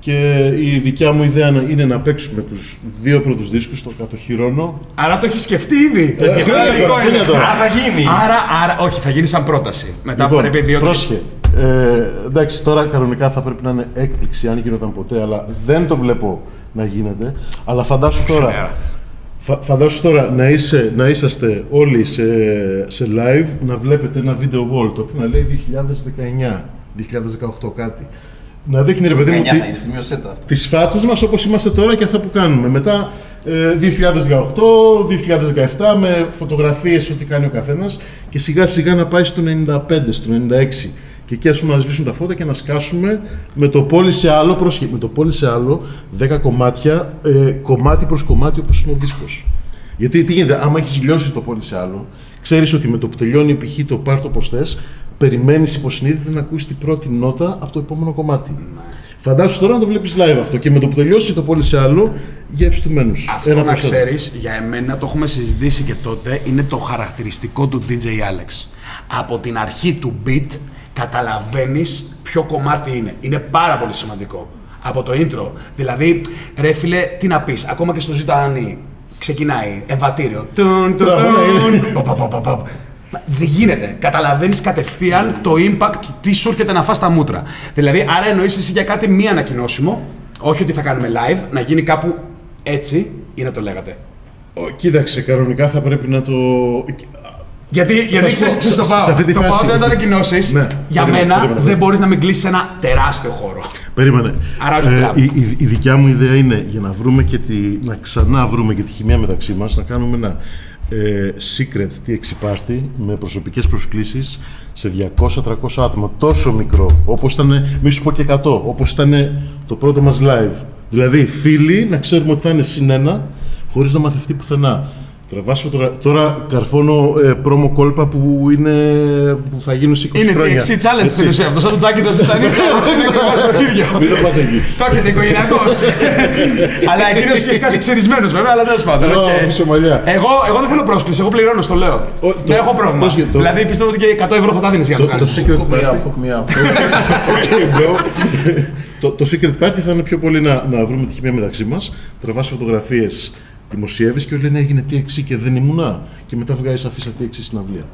και 0.07 0.51
η 0.61 0.79
δικιά 0.79 1.13
μου 1.13 1.23
ιδέα 1.23 1.49
είναι 1.69 1.85
να 1.85 2.01
παίξουμε 2.01 2.43
τους 2.43 2.77
δύο 3.03 3.21
πρώτους 3.21 3.51
δίσκους, 3.51 3.83
το 3.83 3.91
κατοχυρώνω. 3.99 4.81
Άρα 4.95 5.19
το 5.19 5.27
έχεις 5.27 5.43
σκεφτεί 5.43 5.75
ήδη. 5.75 6.17
Ε, 6.19 6.43
χρόνια 6.43 6.87
τώρα, 6.87 7.01
χρόνια 7.01 7.25
τώρα. 7.25 7.39
Άρα 7.39 7.55
θα 7.55 7.67
γίνει. 7.67 8.07
Άρα, 8.25 8.65
άρα, 8.65 8.79
όχι, 8.81 9.01
θα 9.01 9.11
γίνει 9.11 9.27
σαν 9.27 9.45
πρόταση. 9.45 9.95
Μετά 10.03 10.29
πρέπει 10.29 10.61
δύο 10.61 10.79
Λοιπόν, 10.79 10.83
πρόσχε. 10.83 11.23
Ε, 11.57 12.27
εντάξει, 12.27 12.65
τώρα 12.65 12.85
κανονικά 12.87 13.31
θα 13.31 13.41
πρέπει 13.43 13.63
να 13.63 13.71
είναι 13.71 13.87
έκπληξη 13.95 14.49
αν 14.49 14.59
γινόταν 14.59 14.93
ποτέ, 14.93 15.21
αλλά 15.21 15.45
δεν 15.67 15.87
το 15.87 15.97
βλέπω 15.97 16.43
να 16.73 16.85
γίνεται. 16.85 17.33
Αλλά 17.65 17.83
φαντάσου 17.83 18.25
τώρα, 18.27 18.47
Ξημέρα. 18.47 18.75
φα, 19.39 19.57
φαντάσου 19.63 20.03
τώρα 20.03 20.31
να, 20.31 20.49
είσαι, 20.49 20.93
να 20.97 21.09
είσαστε 21.09 21.65
όλοι 21.71 22.05
σε, 22.05 22.25
σε 22.91 23.07
live, 23.11 23.49
να 23.67 23.77
βλέπετε 23.77 24.19
ένα 24.19 24.37
video 24.41 24.61
wall 24.61 24.93
το 24.95 25.01
οποίο 25.01 25.21
να 25.21 25.27
λέει 25.27 25.61
2019, 26.47 26.63
2018 27.67 27.73
κάτι. 27.77 28.07
Να 28.71 28.83
δείχνει 28.83 29.09
ρε 29.09 29.15
παιδί 29.15 29.31
μου 29.31 29.41
9 29.41 29.43
τι, 29.43 29.59
θα 29.59 29.67
είναι, 29.67 29.79
σημειώσέ 29.79 30.17
τα 30.17 30.31
αυτά. 30.31 30.45
τις 30.47 30.67
φάτσες 30.67 31.05
μας 31.05 31.23
όπως 31.23 31.45
είμαστε 31.45 31.71
τώρα 31.71 31.95
και 31.95 32.05
αυτά 32.05 32.21
που 32.21 32.31
κάνουμε. 32.31 32.69
Μετά 32.69 33.13
ε, 33.45 33.77
2018, 34.33 34.43
2017 35.95 35.99
με 36.01 36.27
φωτογραφίες 36.33 37.11
ό,τι 37.11 37.25
κάνει 37.25 37.45
ο 37.45 37.51
καθένας 37.51 37.99
και 38.31 38.39
σιγά 38.39 38.67
σιγά 38.67 38.95
να 38.95 39.07
πάει 39.07 39.25
στο 39.25 39.43
95, 39.67 39.81
στο 40.11 40.31
96 40.85 40.89
και 41.27 41.35
εκεί 41.35 41.49
ας 41.49 41.61
πούμε 41.61 41.75
να 41.75 41.81
σβήσουν 41.81 42.05
τα 42.05 42.13
φώτα 42.13 42.35
και 42.35 42.45
να 42.45 42.53
σκάσουμε 42.53 43.21
με 43.55 43.69
το 43.69 43.83
πόλι 43.83 44.13
σε 44.13 44.31
άλλο, 44.31 44.55
πρόσχε, 44.55 44.89
με 44.93 44.99
το 44.99 45.09
πόλι 45.09 45.33
σε 45.33 45.51
άλλο 45.51 45.83
10 46.19 46.39
κομμάτια, 46.43 47.13
ε, 47.25 47.51
κομμάτι 47.51 48.05
προς 48.05 48.23
κομμάτι 48.23 48.61
όπως 48.61 48.83
είναι 48.83 48.93
ο 48.93 48.97
δίσκος. 49.01 49.47
Γιατί 49.97 50.25
τι 50.25 50.33
γίνεται, 50.33 50.61
άμα 50.63 50.79
έχεις 50.79 51.03
λιώσει 51.03 51.31
το 51.31 51.41
πόλι 51.41 51.63
σε 51.63 51.79
άλλο, 51.79 52.07
ξέρεις 52.43 52.73
ότι 52.73 52.89
με 52.89 52.99
το 52.99 53.09
που 53.09 53.17
τελειώνει 53.17 53.55
π.χ. 53.55 53.87
το 53.87 53.97
πάρ 53.97 54.21
το 54.21 54.29
πως 54.29 54.51
θες, 55.19 55.29
περιμένεις 55.29 55.75
υποσυνείδητα 55.75 56.31
να 56.31 56.41
ακούσεις 56.41 56.67
την 56.67 56.79
πρώτη 56.79 57.09
νότα 57.09 57.59
από 57.61 57.73
το 57.73 57.79
επόμενο 57.79 58.13
κομμάτι. 58.13 58.57
Φαντάσου 59.19 59.61
τώρα 59.61 59.73
να 59.73 59.79
το 59.81 59.87
βλέπεις 59.87 60.15
live 60.17 60.39
αυτό 60.41 60.57
και 60.57 60.71
με 60.71 60.79
το 60.79 60.89
που 60.89 60.95
τελειώσει 60.95 61.33
το 61.33 61.43
πόλι 61.43 61.63
σε 61.63 61.81
άλλο, 61.81 62.15
γεύσεις 62.49 62.83
του 62.83 62.91
μένους. 62.91 63.29
Αυτό 63.35 63.51
Ένα 63.51 63.59
να 63.59 63.65
προς 63.73 63.85
ένα. 63.85 63.91
ξέρεις, 63.91 64.33
για 64.41 64.53
εμένα 64.53 64.97
το 64.99 65.07
έχουμε 65.07 65.27
συζητήσει 65.27 65.83
και 65.83 65.95
τότε, 66.03 66.41
είναι 66.47 66.63
το 66.63 66.77
χαρακτηριστικό 66.77 67.67
του 67.67 67.83
DJ 67.89 68.03
Alex. 68.05 68.67
Από 69.07 69.39
την 69.39 69.59
αρχή 69.59 69.95
του 69.95 70.15
beat 70.27 70.47
καταλαβαίνεις 70.93 72.17
ποιο 72.23 72.43
κομμάτι 72.43 72.97
είναι. 72.97 73.15
Είναι 73.21 73.39
πάρα 73.39 73.79
πολύ 73.79 73.93
σημαντικό. 73.93 74.49
Από 74.83 75.03
το 75.03 75.13
intro. 75.13 75.51
Δηλαδή, 75.77 76.21
ρε 76.57 76.73
φίλε, 76.73 77.01
τι 77.19 77.27
να 77.27 77.41
πεις, 77.41 77.65
ακόμα 77.65 77.95
και 77.95 78.01
στο 78.01 78.13
ζητάνι 78.15 78.79
ξεκινάει 79.19 79.83
εμβατήριο. 79.87 80.47
Τουν, 80.55 80.97
τουν, 80.97 81.07
Μπράβο, 81.07 81.69
ναι, 81.71 81.81
τουν. 82.41 82.63
Πα, 83.11 83.19
πα, 83.19 83.25
πα, 83.25 83.29
πα, 83.29 83.29
πα. 83.29 83.31
Μα 83.31 83.37
Δεν 83.39 83.49
γίνεται. 83.49 83.97
Καταλαβαίνεις 83.99 84.61
κατευθείαν 84.61 85.39
το 85.43 85.53
impact 85.59 85.95
του 86.01 86.15
τι 86.21 86.33
σου 86.35 86.49
έρχεται 86.49 86.73
να 86.73 86.83
φας 86.83 86.99
τα 86.99 87.09
μούτρα. 87.09 87.43
Δηλαδή, 87.75 88.01
άρα 88.01 88.27
εννοείς 88.31 88.57
εσύ 88.57 88.73
για 88.73 88.85
κάτι 88.85 89.09
μη 89.09 89.29
ανακοινώσιμο, 89.29 90.07
όχι 90.41 90.63
ότι 90.63 90.73
θα 90.73 90.81
κάνουμε 90.83 91.09
live, 91.13 91.39
να 91.51 91.61
γίνει 91.61 91.83
κάπου 91.83 92.15
έτσι 92.63 93.11
ή 93.35 93.43
να 93.43 93.51
το 93.53 93.61
λέγατε. 93.61 93.97
Ο, 94.55 94.71
Κοίταξε, 94.77 95.21
κανονικά 95.21 95.69
θα 95.69 95.81
πρέπει 95.81 96.09
να 96.09 96.23
το. 96.23 96.33
Γιατί, 97.69 97.95
γιατί 98.01 98.31
σου 98.31 98.31
πω, 98.31 98.35
ξέρεις, 98.35 98.57
ξέρεις 98.57 98.77
το 98.77 98.83
σε- 98.85 98.95
πάω. 98.95 99.05
σε 99.05 99.11
αυτή 99.11 99.25
τη 99.25 99.33
το 99.33 99.41
φάση- 99.41 99.53
πάω 99.57 99.67
όταν 99.69 99.79
το 99.81 99.85
ανακοινώσεις. 99.85 100.53
Ναι, 100.53 100.67
για 100.89 101.03
περίμενε, 101.05 101.27
μένα 101.27 101.35
περίμενε, 101.35 101.61
δεν 101.61 101.73
ναι. 101.73 101.79
μπορείς 101.79 102.01
να 102.01 102.07
μην 102.07 102.21
κλείσει 102.21 102.47
ένα 102.47 102.77
τεράστιο 102.81 103.31
χώρο. 103.31 103.63
Περίμενε. 103.95 104.35
Άρα 104.59 104.77
όχι 104.77 104.87
κλαμπ. 104.97 105.17
η, 105.17 105.23
η, 105.35 105.57
η 105.59 105.65
δικιά 105.67 105.97
μου 105.97 106.07
ιδέα 106.09 106.35
είναι 106.37 106.65
για 106.69 106.81
να 106.81 106.93
βρούμε 106.93 107.23
και 107.23 107.39
τη, 107.39 107.55
να 107.83 107.95
ξανά 108.01 108.47
βρούμε 108.47 108.75
και 108.75 108.83
τη 108.83 108.91
χημεία 108.93 109.19
μεταξύ 109.19 109.53
μας, 109.53 109.77
να 109.77 109.83
κάνουμε 109.83 110.17
ένα 110.17 110.29
ε, 110.29 110.35
secret 111.57 111.91
TX 112.07 112.47
party 112.47 112.81
με 112.97 113.17
προσωπικές 113.17 113.67
προσκλήσεις 113.67 114.39
σε 114.73 114.93
200-300 115.17 115.53
άτομα. 115.77 116.11
Τόσο 116.19 116.53
μικρό, 116.53 117.03
όπως 117.05 117.35
ήταν, 117.35 117.79
μη 117.83 117.91
σου 117.91 118.03
πω 118.03 118.13
και 118.13 118.25
100, 118.29 118.41
όπως 118.45 118.93
ήταν 118.93 119.43
το 119.67 119.75
πρώτο 119.75 120.03
μας 120.03 120.19
live. 120.23 120.65
Δηλαδή, 120.91 121.27
φίλοι, 121.27 121.87
να 121.91 121.97
ξέρουμε 121.97 122.33
ότι 122.33 122.41
θα 122.41 122.51
είναι 122.51 122.63
συν 122.63 122.91
ένα, 122.91 123.29
χωρίς 123.73 123.93
να 123.93 124.01
μαθευτεί 124.01 124.35
πουθενά. 124.35 124.91
Τραβάς 125.31 125.61
φωτογρα... 125.61 125.91
Τώρα 126.03 126.45
καρφώνω 126.53 127.15
ε, 127.25 127.29
πρόμο 127.29 127.73
κόλπα 127.73 128.07
που, 128.07 128.49
είναι, 128.57 128.71
που 129.51 129.57
θα 129.61 129.73
γίνουν 129.75 129.95
σε 129.95 130.09
20 130.15 130.21
Είναι 130.21 130.33
χρόνια. 130.33 130.61
TXC 130.61 130.71
challenge 130.85 131.03
Έτσι. 131.03 131.17
στην 131.17 131.29
ουσία. 131.29 131.47
Αυτό 131.47 131.61
σαν 131.61 131.71
τον 131.71 131.73
Τάκη 131.73 131.75
το 131.75 131.77
Ζήτα 131.79 132.13
Νι. 132.13 132.45
Είναι 132.45 132.55
ακριβώς 133.09 133.41
το 133.57 133.61
ίδιο. 133.71 133.85
Μην 134.01 134.09
το 134.11 134.17
πας 134.23 134.37
εκεί. 134.37 134.59
Το 134.79 134.85
έχετε 134.91 135.09
οικογενειακώς. 135.09 135.73
Αλλά 136.91 137.05
εκείνος 137.15 137.39
είχε 137.39 137.55
σκάσει 137.55 137.79
ξυρισμένος 137.79 138.31
βέβαια, 138.33 138.51
αλλά 138.53 138.65
τέλος 138.65 138.83
πάντων. 138.89 139.09
Ω, 139.11 139.21
οκ. 139.23 139.29
αφήσω 139.29 139.65
μαλλιά. 139.65 140.03
Εγώ, 140.05 140.31
εγώ 140.49 140.59
δεν 140.61 140.69
θέλω 140.69 140.83
πρόσκληση, 140.83 141.21
εγώ 141.21 141.31
πληρώνω, 141.31 141.63
στο 141.63 141.75
λέω. 141.75 141.95
Ο- 142.21 142.33
το- 142.33 142.35
Δεν 142.47 142.57
έχω 142.57 142.73
πρόβλημα. 142.75 143.01
πρόσεχε, 143.01 143.27
το- 143.33 143.39
Δηλαδή 143.39 143.67
πιστεύω 143.67 143.91
ότι 143.91 143.99
και 143.99 144.07
100 144.19 144.37
ευρώ 144.41 144.53
θα 144.53 144.61
τα 144.61 144.71
δίνεις 144.71 144.87
για 144.89 144.99
να 144.99 145.05
το 145.05 145.11
Το- 145.11 145.19
το 145.19 145.25
κάνεις. 145.25 145.45
secret 145.47 145.59
Hook 145.61 145.69
me 145.73 145.77
party. 145.77 145.91
up, 145.93 145.99
hook 146.07 146.17
me 146.23 146.29
up. 146.37 146.45
Okay, 147.35 147.65
bro. 147.77 147.91
το, 149.01 149.11
το 149.11 149.25
secret 149.33 149.65
party 149.65 149.79
θα 149.87 149.93
είναι 149.93 150.03
πιο 150.03 150.19
πολύ 150.19 150.41
να, 150.41 150.55
να 150.71 150.85
βρούμε 150.87 151.05
τη 151.07 151.13
χημεία 151.13 151.33
μεταξύ 151.33 151.65
μας. 151.65 151.95
Τραβά 152.23 152.43
φωτογραφίες, 152.43 153.33
δημοσιεύεις 153.71 154.27
και 154.27 154.35
όλοι 154.35 154.43
λένε 154.43 154.59
έγινε 154.59 154.85
TXC 154.91 155.23
και 155.27 155.37
δεν 155.37 155.57
ήμουνα. 155.57 156.03
Και 156.27 156.37
μετά 156.37 156.55
βγάζεις 156.57 156.85
αφίσα 156.85 157.11
TXC 157.21 157.39
στην 157.41 157.59
αυλία. 157.59 157.85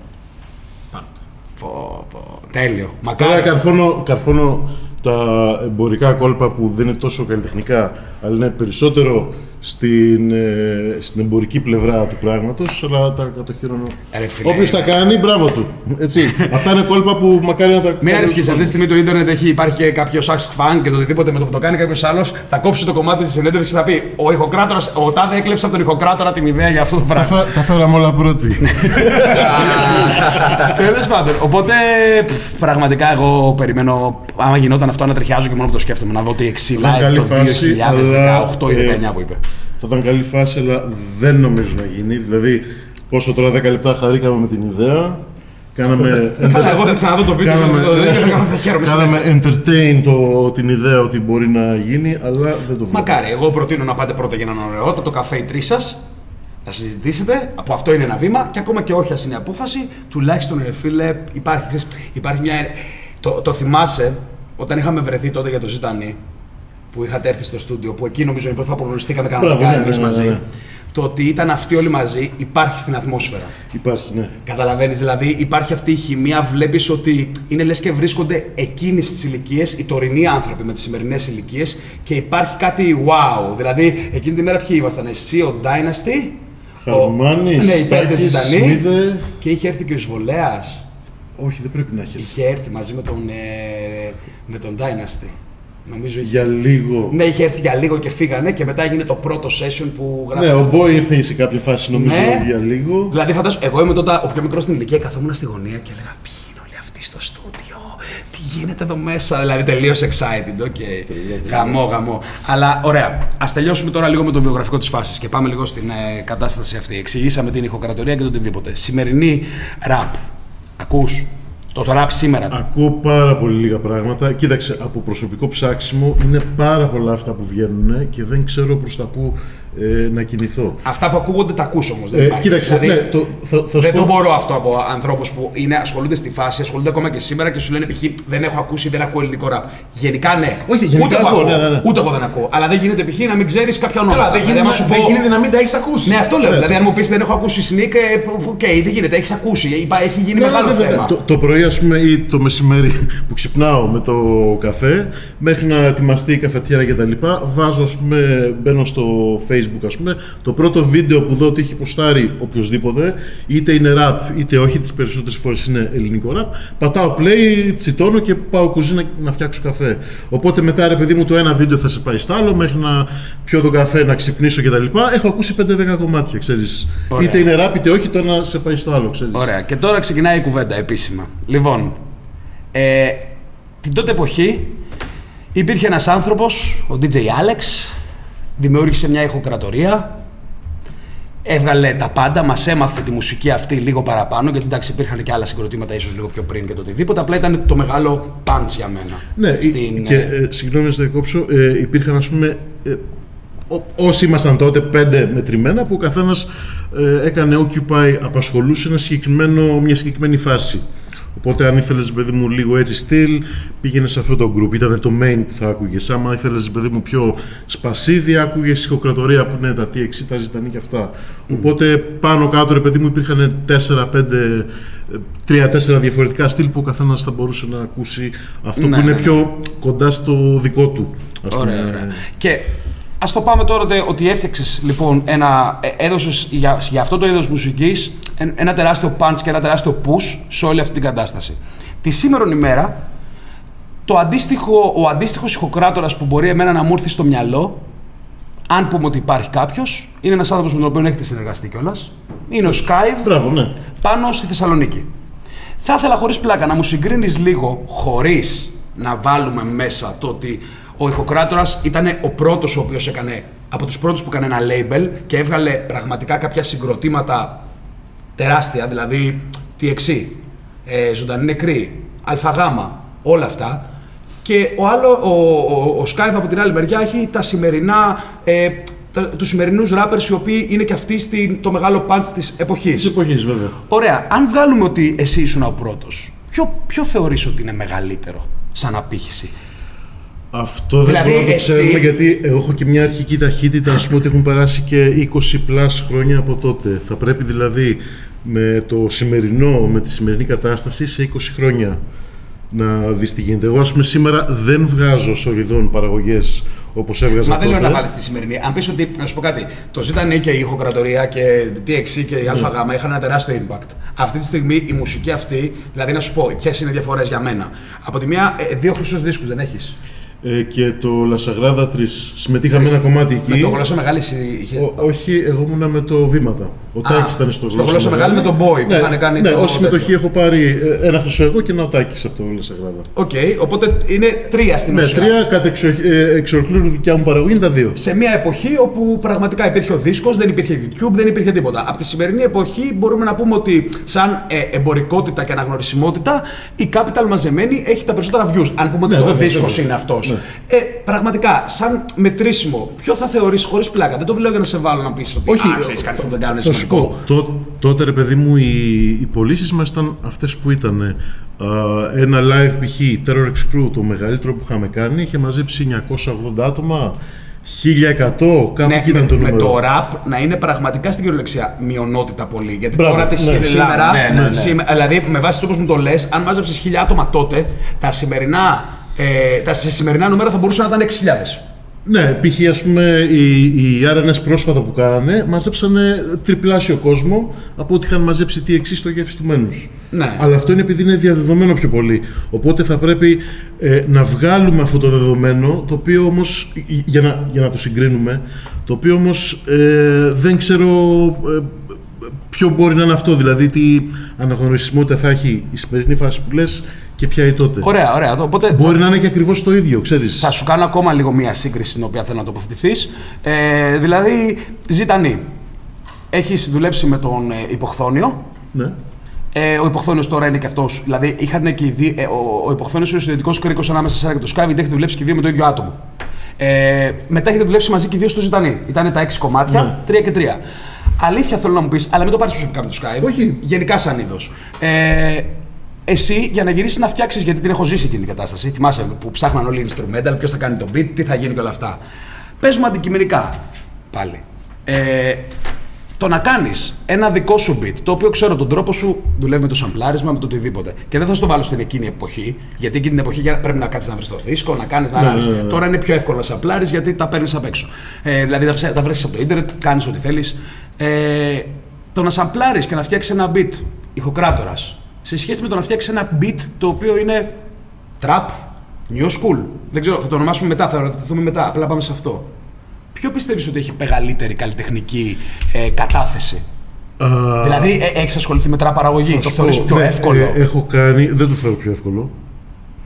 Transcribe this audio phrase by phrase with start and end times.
[1.61, 2.40] Πω, πω.
[2.52, 2.85] Τέλειο.
[2.87, 3.42] Τώρα Μακάρι.
[3.42, 4.70] καρφώνω, καρφώνω
[5.02, 9.28] τα εμπορικά κόλπα που δεν είναι τόσο καλλιτεχνικά, αλλά είναι περισσότερο
[9.64, 13.83] στην, ε, στην εμπορική πλευρά του πράγματος, αλλά τα κατοχυρώνω.
[14.18, 14.51] Ρε φίλε.
[14.51, 15.66] Όποιος τα κάνει, μπράβο του.
[15.98, 16.35] Έτσι.
[16.53, 18.94] Αυτά είναι κόλπα που μακάρι να τα Μην κάνει ανησυχεί, ο αυτή τη στιγμή το
[18.96, 21.77] ίντερνετ έχει, υπάρχει και κάποιο sax fan και το οτιδήποτε με το που το κάνει
[21.77, 25.37] κάποιος άλλος θα κόψει το κομμάτι της συνέντευξης και θα πει Ο ηχοκράτορας, ο Τάδε
[25.37, 27.37] έκλεψε από τον ηχοκράτορα την ιδέα για αυτό το Τα, πράγμα.
[27.37, 28.48] φα- τα φέραμε όλα πρώτη.
[30.77, 31.35] Τέλος πάντων.
[31.40, 31.72] Οπότε
[32.27, 36.12] πφ, πραγματικά εγώ περιμένω, άμα γινόταν αυτό, να τριχιάζω και μόνο που το σκέφτομαι.
[36.12, 39.35] Να δω τι εξή ήταν live καλή το φάση, 2018 ή αλλά, 19 που είπε.
[39.82, 42.16] Θα ήταν καλή φάση, αλλά δεν νομίζω να γίνει.
[42.16, 42.60] Δηλαδή,
[43.10, 45.18] πόσο τώρα 10 λεπτά χαρήκαμε με την ιδέα.
[45.74, 48.86] Κάναμε, Καλά, εγώ θα ξαναδώ το βίντεο κάναμε, και το δείτε και θα θα χαίρομαι.
[48.86, 49.50] κάναμε συνέχεια.
[49.50, 52.90] entertain το, την ιδέα ότι μπορεί να γίνει, αλλά δεν το βλέπω.
[52.92, 56.02] Μακάρι, εγώ προτείνω να πάτε πρώτα για έναν ωραιότατο καφέ οι τρεις σας,
[56.64, 57.52] να συζητήσετε.
[57.54, 61.16] Από αυτό είναι ένα βήμα και ακόμα και όχι, ας είναι απόφαση, τουλάχιστον ρε φίλε,
[61.32, 62.54] υπάρχει, ξέρεις, υπάρχει μια.
[63.20, 64.12] Το, το θυμάσαι
[64.56, 66.16] όταν είχαμε βρεθεί τότε για το Ζητανί,
[66.92, 69.57] που είχατε έρθει στο στούντιο, που εκεί νομίζω είναι η πρώτη φορά που γνωριστήκαμε κανονικά
[69.57, 70.22] Μπράβο, ναι, εμείς ναι, ναι, μαζί.
[70.22, 70.38] ναι.
[70.92, 73.44] Το ότι ήταν αυτοί όλοι μαζί υπάρχει στην ατμόσφαιρα.
[73.72, 74.28] Υπάρχει, ναι.
[74.44, 79.72] Καταλαβαίνεις, δηλαδή υπάρχει αυτή η χημεία, βλέπεις ότι είναι λες και βρίσκονται εκείνε τι ηλικίες,
[79.72, 83.57] οι τωρινοί άνθρωποι με τις σημερινές ηλικίες και υπάρχει κάτι wow.
[83.57, 86.31] Δηλαδή εκείνη τη μέρα ποιοι ήμασταν, εσύ, ο Dynasty,
[86.85, 89.20] Χαρμάνη, ναι, οι πέντε Στάκης, Ζητανοί Σμίδε.
[89.38, 90.64] και είχε έρθει και ο Σβολέα.
[91.37, 92.12] Όχι, δεν πρέπει να έχει.
[92.14, 92.26] έρθει.
[92.40, 94.12] Είχε έρθει μαζί με τον, ε,
[94.46, 95.28] με τον Dynasty.
[95.90, 96.28] Νομίζω είχε.
[96.28, 97.08] Για λίγο.
[97.12, 100.46] Ναι, είχε έρθει για λίγο και φύγανε και μετά έγινε το πρώτο session που γράφει.
[100.46, 102.42] Ναι, ο Μπόι ήρθε σε κάποια φάση νομίζω Ναι.
[102.46, 103.08] για λίγο.
[103.10, 106.14] Δηλαδή, φαντάζομαι, εγώ είμαι τότε ο πιο μικρός στην ηλικία, καθόμουν στη γωνία και έλεγα
[106.22, 107.76] Ποιοι είναι όλοι αυτοί στο στούντιο,
[108.30, 110.62] τι γίνεται εδώ μέσα; Δηλαδή τελείως excited.
[110.66, 111.12] Okay.
[111.50, 112.20] Γαμό, γαμό.
[112.46, 113.06] Αλλά ωραία.
[113.38, 116.76] Α τελειώσουμε τώρα λίγο με το βιογραφικό της φάσης και πάμε λίγο στην ε, κατάσταση
[116.76, 116.96] αυτή.
[116.96, 118.74] Εξηγήσαμε την ηχοκρατορία και το οτιδήποτε.
[118.74, 119.42] Σημερινή
[119.80, 120.14] ραπ.
[120.76, 121.26] Ακούς;
[121.72, 122.48] Το rap σήμερα.
[122.52, 124.32] Ακούω πάρα πολύ λίγα πράγματα.
[124.32, 129.04] Κοίταξε, από προσωπικό ψάξιμο είναι πάρα πολλά αυτά που βγαίνουν και δεν ξέρω προς τα
[129.04, 129.35] πού
[129.80, 130.74] ε, να κινηθώ.
[130.82, 132.11] Αυτά που ακούγονται τα ακούς όμως.
[132.11, 132.42] Δεν Ε, υπάρχει.
[132.48, 135.50] κοίταξε, Δηλαδή, ναι, το, θα, θα σου δεν πω- το μπορώ αυτό από ανθρώπους που
[135.54, 138.02] είναι, ασχολούνται στη φάση, ασχολούνται ακόμα και σήμερα και σου λένε π.χ.
[138.28, 139.64] δεν έχω ακούσει, δεν ακούω ελληνικό ραπ.
[139.94, 140.56] Γενικά ναι.
[140.66, 141.82] Όχι, γενικά ούτε, εγώ ακούω, ακούω, ναι, ναι, ναι.
[141.85, 142.48] ούτε εγώ δεν ακούω.
[142.52, 143.18] Αλλά δεν γίνεται π.χ.
[143.18, 144.22] να μην ξέρεις κάποια ονόματα.
[144.22, 146.08] Καλά, δεν Δηλαδή, γίνεται, άμα σου δεν πω- γίνεται να μην τα έχεις ακούσει.
[146.08, 146.50] Ναι, αυτό λέω.
[146.50, 146.56] Ναι.
[146.56, 149.68] Δηλαδή, αν μου πεις δεν έχω ακούσει Snik, ε, οκ, δεν γίνεται, έχεις ακούσει.
[149.68, 150.90] Είπα, Έχει γίνει Ναι, μεγάλο ναι, βέβαια.
[150.90, 151.06] θέμα.
[151.06, 152.90] Το, το πρωί, ας πούμε, ή το μεσημέρι
[153.28, 154.14] που ξυπνάω με το
[154.61, 155.08] καφέ,
[155.38, 158.16] μέχρι να ετοιμαστεί η καφετιέρα και τα λοιπά, βάζω, ας πούμε,
[158.62, 159.02] μπαίνω στο
[159.48, 163.14] facebook, ας πούμε, το πρώτο βίντεο που δω ότι έχει ποστάρει οποιοδήποτε,
[163.46, 166.46] είτε είναι rap, είτε όχι, τις περισσότερες φορές είναι ελληνικό rap,
[166.79, 169.98] πατάω play, τσιτώνω και πάω κουζίνα να φτιάξω καφέ.
[170.29, 173.07] Οπότε μετά, ρε παιδί μου, το ένα βίντεο θα σε πάει στο άλλο, μέχρι να
[173.44, 175.14] πιω τον καφέ, να ξυπνήσω και τα λοιπά.
[175.14, 176.88] Έχω ακούσει 5-10 κομμάτια, ξέρεις.
[177.09, 177.29] Ωραία.
[177.29, 179.35] Είτε είναι rap, είτε όχι, το ένα σε πάει στο άλλο, ξέρεις.
[179.35, 179.61] Ωραία.
[179.61, 181.29] Και τώρα ξεκινάει η κουβέντα επίσημα.
[181.46, 181.92] Λοιπόν,
[182.72, 183.09] ε,
[183.81, 184.66] την τότε εποχή
[185.53, 187.90] υπήρχε ένας άνθρωπος, ο DJ Alex,
[188.62, 190.16] δημιούργησε μια ηχοκρατορία,
[191.42, 195.46] έβγαλε τα πάντα, μας έμαθε τη μουσική αυτή λίγο παραπάνω, γιατί εντάξει υπήρχαν και άλλα
[195.46, 199.20] συγκροτήματα ίσως λίγο πιο πριν και το οτιδήποτε, απλά ήταν το μεγάλο punch για μένα.
[199.35, 202.94] Ναι, Στην, και ε, ε, συγγνώμη να το διακόψω, ε, υπήρχαν ας πούμε, ε,
[203.68, 206.46] ό- όσοι ήμασταν τότε πέντε μετρημένα που ο καθένας
[206.98, 210.83] ε, έκανε occupy, απασχολούσε ένα συγκεκριμένο, μια συγκεκριμένη φάση.
[211.36, 213.42] Οπότε αν ήθελες παιδί μου λίγο έτσι στυλ,
[213.80, 216.10] πήγαινε σε αυτό το group, ήταν το main που θα άκουγες.
[216.10, 217.34] Άμα ήθελες παιδί μου πιο
[217.66, 221.10] σπασίδι, άκουγες ηχοκρατορία που είναι τα TXC, τα ζητανή και αυτά.
[221.52, 224.64] Οπότε πάνω κάτω ρε παιδί μου υπήρχαν 4-5
[225.46, 228.30] τρία-τέσσερα διαφορετικά στυλ που ο καθένας θα μπορούσε να ακούσει
[228.62, 229.22] αυτό Ναι, που είναι ναι, ναι.
[229.22, 231.14] πιο κοντά στο δικό του.
[231.46, 231.88] Ας Ωραία, πούμε.
[231.88, 232.08] ωραία.
[232.38, 232.58] Και
[233.22, 235.78] ας το πάμε τώρα τε- ότι έφτιαξες λοιπόν ένα.
[235.96, 238.12] έδωσες για, για αυτό το είδος μουσικής
[238.54, 241.56] ένα τεράστιο punch και ένα τεράστιο push σε όλη αυτή την κατάσταση.
[242.02, 243.08] Τη σήμερον ημέρα,
[244.04, 247.78] το αντίστοιχο, ο αντίστοιχος ηχοκράτορας που μπορεί εμένα να μου έρθει στο μυαλό,
[248.68, 252.12] αν πούμε ότι υπάρχει κάποιος, είναι ένας άνθρωπος με τον οποίο έχετε συνεργαστεί κιόλας.
[252.48, 253.72] Είναι ο Skype Μπράβο, ναι.
[254.00, 255.04] πάνω στη Θεσσαλονίκη.
[255.76, 260.61] Θα ήθελα χωρίς πλάκα να μου συγκρίνεις λίγο, χωρίς να βάλουμε μέσα το ότι
[260.96, 265.09] ο ηχοκράτορας ήταν ο πρώτος ο οποίος έκανε, από τους πρώτους που έκανε ένα label
[265.26, 267.66] και έβγαλε πραγματικά κάποια συγκροτήματα
[268.35, 269.40] τεράστια, δηλαδή
[269.81, 270.24] TXC,
[270.87, 272.38] ε, Ζωντανή Νεκρή, ΑΓ,
[273.22, 273.90] όλα αυτά.
[274.42, 275.31] Και ο, άλλο, ο,
[275.74, 278.68] ο, ο Skype από την άλλη μεριά έχει τα σημερινά, ε,
[279.12, 282.94] τα, τους σημερινούς rappers οι οποίοι είναι και αυτοί στην, το μεγάλο punch της εποχής.
[282.94, 283.70] Της εποχής, βέβαια.
[283.88, 284.26] Ωραία.
[284.31, 289.50] Αν βγάλουμε ότι εσύ ήσουν ο πρώτος, ποιο, ποιο θεωρείς ότι είναι μεγαλύτερο σαν απήχηση;
[290.54, 293.92] Αυτό δεν Δηλαδή, μπορούμε να το εσύ- ξέρουμε γιατί εγώ έχω και μια αρχική ταχύτητα,
[293.92, 297.00] ας πούμε ότι έχουν περάσει και 20 πλάς χρόνια από τότε.
[297.08, 297.96] Θα πρέπει δηλαδή
[298.42, 301.98] με το σημερινό, με τη σημερινή κατάσταση σε 20 χρόνια
[302.70, 303.66] να δεις τι γίνεται.
[303.66, 306.62] Εγώ ας πούμε σήμερα δεν βγάζω σοριδών παραγωγές
[306.94, 307.80] όπως έβγαζα Μα δεν τότε.
[307.80, 308.60] λέω να βάλεις τη σημερινή.
[308.64, 311.40] Αν πεις ότι, να σου πω κάτι, το ζήτανε και η ηχοκρατορία και
[311.86, 312.58] TXC και η ΑΓ
[312.94, 313.88] είχαν ένα τεράστιο impact.
[314.14, 317.40] Αυτή τη στιγμή η μουσική αυτή, δηλαδή να σου πω ποιε είναι οι διαφορέ για
[317.40, 317.70] μένα.
[318.04, 319.94] Από τη μία, ε, δύο χρυσούς δίσκους δεν έχεις.
[320.44, 321.98] Ε, και το Λασαγράδα 3
[322.35, 323.50] συμμετείχα με ένα κομμάτι εκεί.
[323.50, 324.18] Με το γλώσσα μεγάλη
[324.61, 324.78] είχε.
[324.78, 326.70] Ο- όχι, εγώ ήμουνα με το Βήματα.
[326.94, 329.50] Ο Τάκης ήταν στο στο Γλώσσα Μεγάλη με τον Boy που ναι, είχαν κάνει Ναι,
[329.50, 330.18] το ως συμμετοχή τέτοιο.
[330.18, 330.62] έχω πάρει
[331.02, 333.00] ε, ένα χρυσό εγώ και ένα ο Τάκης από το Λασαγράδα.
[333.14, 335.20] Οκ, οπότε είναι τρία στην Ναι, ουσία.
[335.22, 337.90] τρία κατ' εξω, ε, εξ ολοκλήρου δικιά μου παραγωγή είναι τα δύο.
[337.92, 341.85] σε μια εποχή όπου πραγματικά υπήρχε ο δίσκος, δεν υπήρχε YouTube, δεν υπήρχε τίποτα.
[341.88, 346.42] Από τη σημερινή εποχή μπορούμε να πούμε ότι σαν ε, εμπορικότητα και αναγνωρισιμότητα
[346.76, 348.70] η Capital μαζεμένη έχει τα περισσότερα views.
[348.74, 349.85] Αν πούμε Ναι, ότι ο βέβαια, δίσκος βέβαια.
[349.85, 350.31] είναι αυτός.
[350.32, 350.76] Ναι.
[350.76, 354.78] Ε, πραγματικά, σαν μετρήσιμο, ποιο θα θεωρήσει χωρίς πλάκα; Δεν το λέω για να σε
[354.78, 357.08] βάλω να πεις ότι Όχι, «Α, ξέρεις κάτι αυτό δεν κάνουν θα σου σημαντικό».
[357.26, 361.16] πω, τό- τότε ρε παιδί μου οι, οι πωλήσεις μας ήταν αυτές που ήταν.
[362.16, 362.98] ένα live π.χ.
[363.26, 365.86] Terror X Crew, το μεγαλύτερο που είχαμε κάνει, είχε μαζέψει
[366.58, 367.14] 980 άτομα,
[367.82, 369.56] 1100, κάπου Ναι, εκεί ήταν με, το με νούμερο.
[369.72, 372.72] το rap να είναι πραγματικά στην κυριολεξία μειονότητα πολύ.
[372.72, 373.62] Γιατί Μπράβο, τώρα τη ναι.
[373.62, 374.52] σήμερα, Ναι, ναι, ναι.
[374.52, 377.66] σήμε- δηλαδή με βάση όπω μου το λες, αν μάζεψε χίλια άτομα τότε,
[378.00, 378.84] τα σημερινά,
[379.16, 381.62] ε, τα σε σημερινά νούμερα θα μπορούσαν να ήταν 6.000.
[382.05, 382.68] Ναι, π.χ.
[382.70, 388.61] ας πούμε οι, οι RNS πρόσφατα που κάνανε μαζέψανε τριπλάσιο κόσμο από ό,τι είχαν μαζέψει
[388.61, 389.90] τι εξής στο γεύση του μένους.
[390.11, 390.37] Ναι.
[390.38, 392.20] Αλλά αυτό είναι επειδή είναι διαδεδομένο πιο πολύ.
[392.51, 393.38] Οπότε θα πρέπει
[393.79, 397.79] ε, να βγάλουμε αυτό το δεδομένο, το οποίο όμως, ε, για να, για να το
[397.79, 398.40] συγκρίνουμε,
[398.85, 400.88] το οποίο όμως ε, δεν ξέρω
[401.59, 401.62] ε,
[402.51, 404.03] ποιο μπορεί να είναι αυτό, δηλαδή τι
[404.37, 406.83] αναγνωρισιμότητα θα έχει η σημερινή φάση που λες
[407.22, 407.80] και και ποια η τότε.
[407.82, 408.35] Ωραία, ωραία.
[408.35, 410.38] Το- Οπότε Μπορεί να είναι και ακριβώς το ίδιο, ξέρεις.
[410.38, 413.11] θα σου κάνω ακόμα λίγο μία σύγκριση στην οποία θέλω να τοποθετηθείς.
[413.42, 414.58] Ε, δηλαδή,
[414.88, 415.38] Ζητανή.
[416.30, 418.44] Έχεις δουλέψει με τον ε, υποχθόνιο.
[418.72, 418.92] Ναι.
[419.52, 421.00] Ε, ο υποχθόνιο τώρα είναι και αυτός.
[421.04, 424.18] Δηλαδή, είχαν και οι δύο, ε, ο, ο υποχθόνιο είναι ο συνδετικό κρίκο ανάμεσα σε
[424.20, 425.94] εσένα και το Σκάβι, έχετε δουλέψει και οι δύο με το ίδιο άτομο.
[426.56, 428.78] Ε, μετά έχετε δουλέψει μαζί και οι δύο στο Ζητανή.
[428.88, 429.94] Ήταν τα έξι κομμάτια, Ναι.
[430.06, 430.61] τρία και τρία.
[431.20, 433.24] Αλήθεια θέλω να μου πεις, αλλά μην το πάρεις προσωπικά με το Skype.
[433.26, 433.56] Όχι.
[433.61, 434.52] Γενικά σαν είδος.
[434.78, 435.40] Ε,
[436.04, 438.70] εσύ για να γυρίσεις να φτιάξεις, γιατί την έχω ζήσει εκείνη την κατάσταση.
[438.70, 441.60] Θυμάσαι που ψάχναν όλοι οι instrumental, ποιος θα κάνει τον beat, τι θα γίνει και
[441.60, 441.98] όλα αυτά.
[442.60, 443.54] Παίζουμε αντικειμενικά
[444.10, 444.42] πάλι.
[444.84, 445.34] Ε,
[446.16, 449.68] το να κάνεις ένα δικό σου beat, το οποίο ξέρω τον τρόπο σου δουλεύει με
[449.68, 450.94] το σαμπλάρισμα, με το οτιδήποτε.
[451.08, 453.86] Και δεν θα στο βάλω στην εκείνη εποχή, γιατί εκείνη την εποχή για- πρέπει να
[453.86, 455.10] κάτσεις να βρεις το δίσκο, να κάνεις.
[455.10, 455.62] Ναι, να ναι, ναι, ναι.
[455.62, 457.88] Τώρα είναι πιο εύκολο να σαμπλάρεις γιατί τα παίρνεις απ' έξω.
[458.22, 460.58] Ε, δηλαδή τα, ψε- τα βρίσκει από το ίντερνετ, κάνεις ό,τι θέλεις.
[460.96, 461.60] Ε,
[462.12, 463.68] το να σαμπλάρεις και να φτιάξεις ένα beat
[464.14, 467.54] ηχοκράτορας σε σχέση με το να φτιάξεις ένα beat το οποίο είναι
[468.22, 468.46] trap,
[469.14, 469.58] new school.
[469.90, 471.66] Δεν ξέρω, θα το ονομάσουμε μετά, θα ρωτηθούμε μετά.
[471.66, 472.44] Απλά πάμε σε αυτό.
[473.12, 475.37] Ποιο πιστεύεις ότι έχει μεγαλύτερη καλλιτεχνική
[475.72, 476.62] ε, κατάθεση;
[477.16, 477.28] Α,
[477.62, 480.44] δηλαδή, ε, έχεις ασχοληθεί με τραπ παραγωγή, θα το σου θεωρείς πω, πιο ναι, εύκολο;
[480.44, 482.30] ε, έχω κάνει, δεν το θεωρώ πιο εύκολο.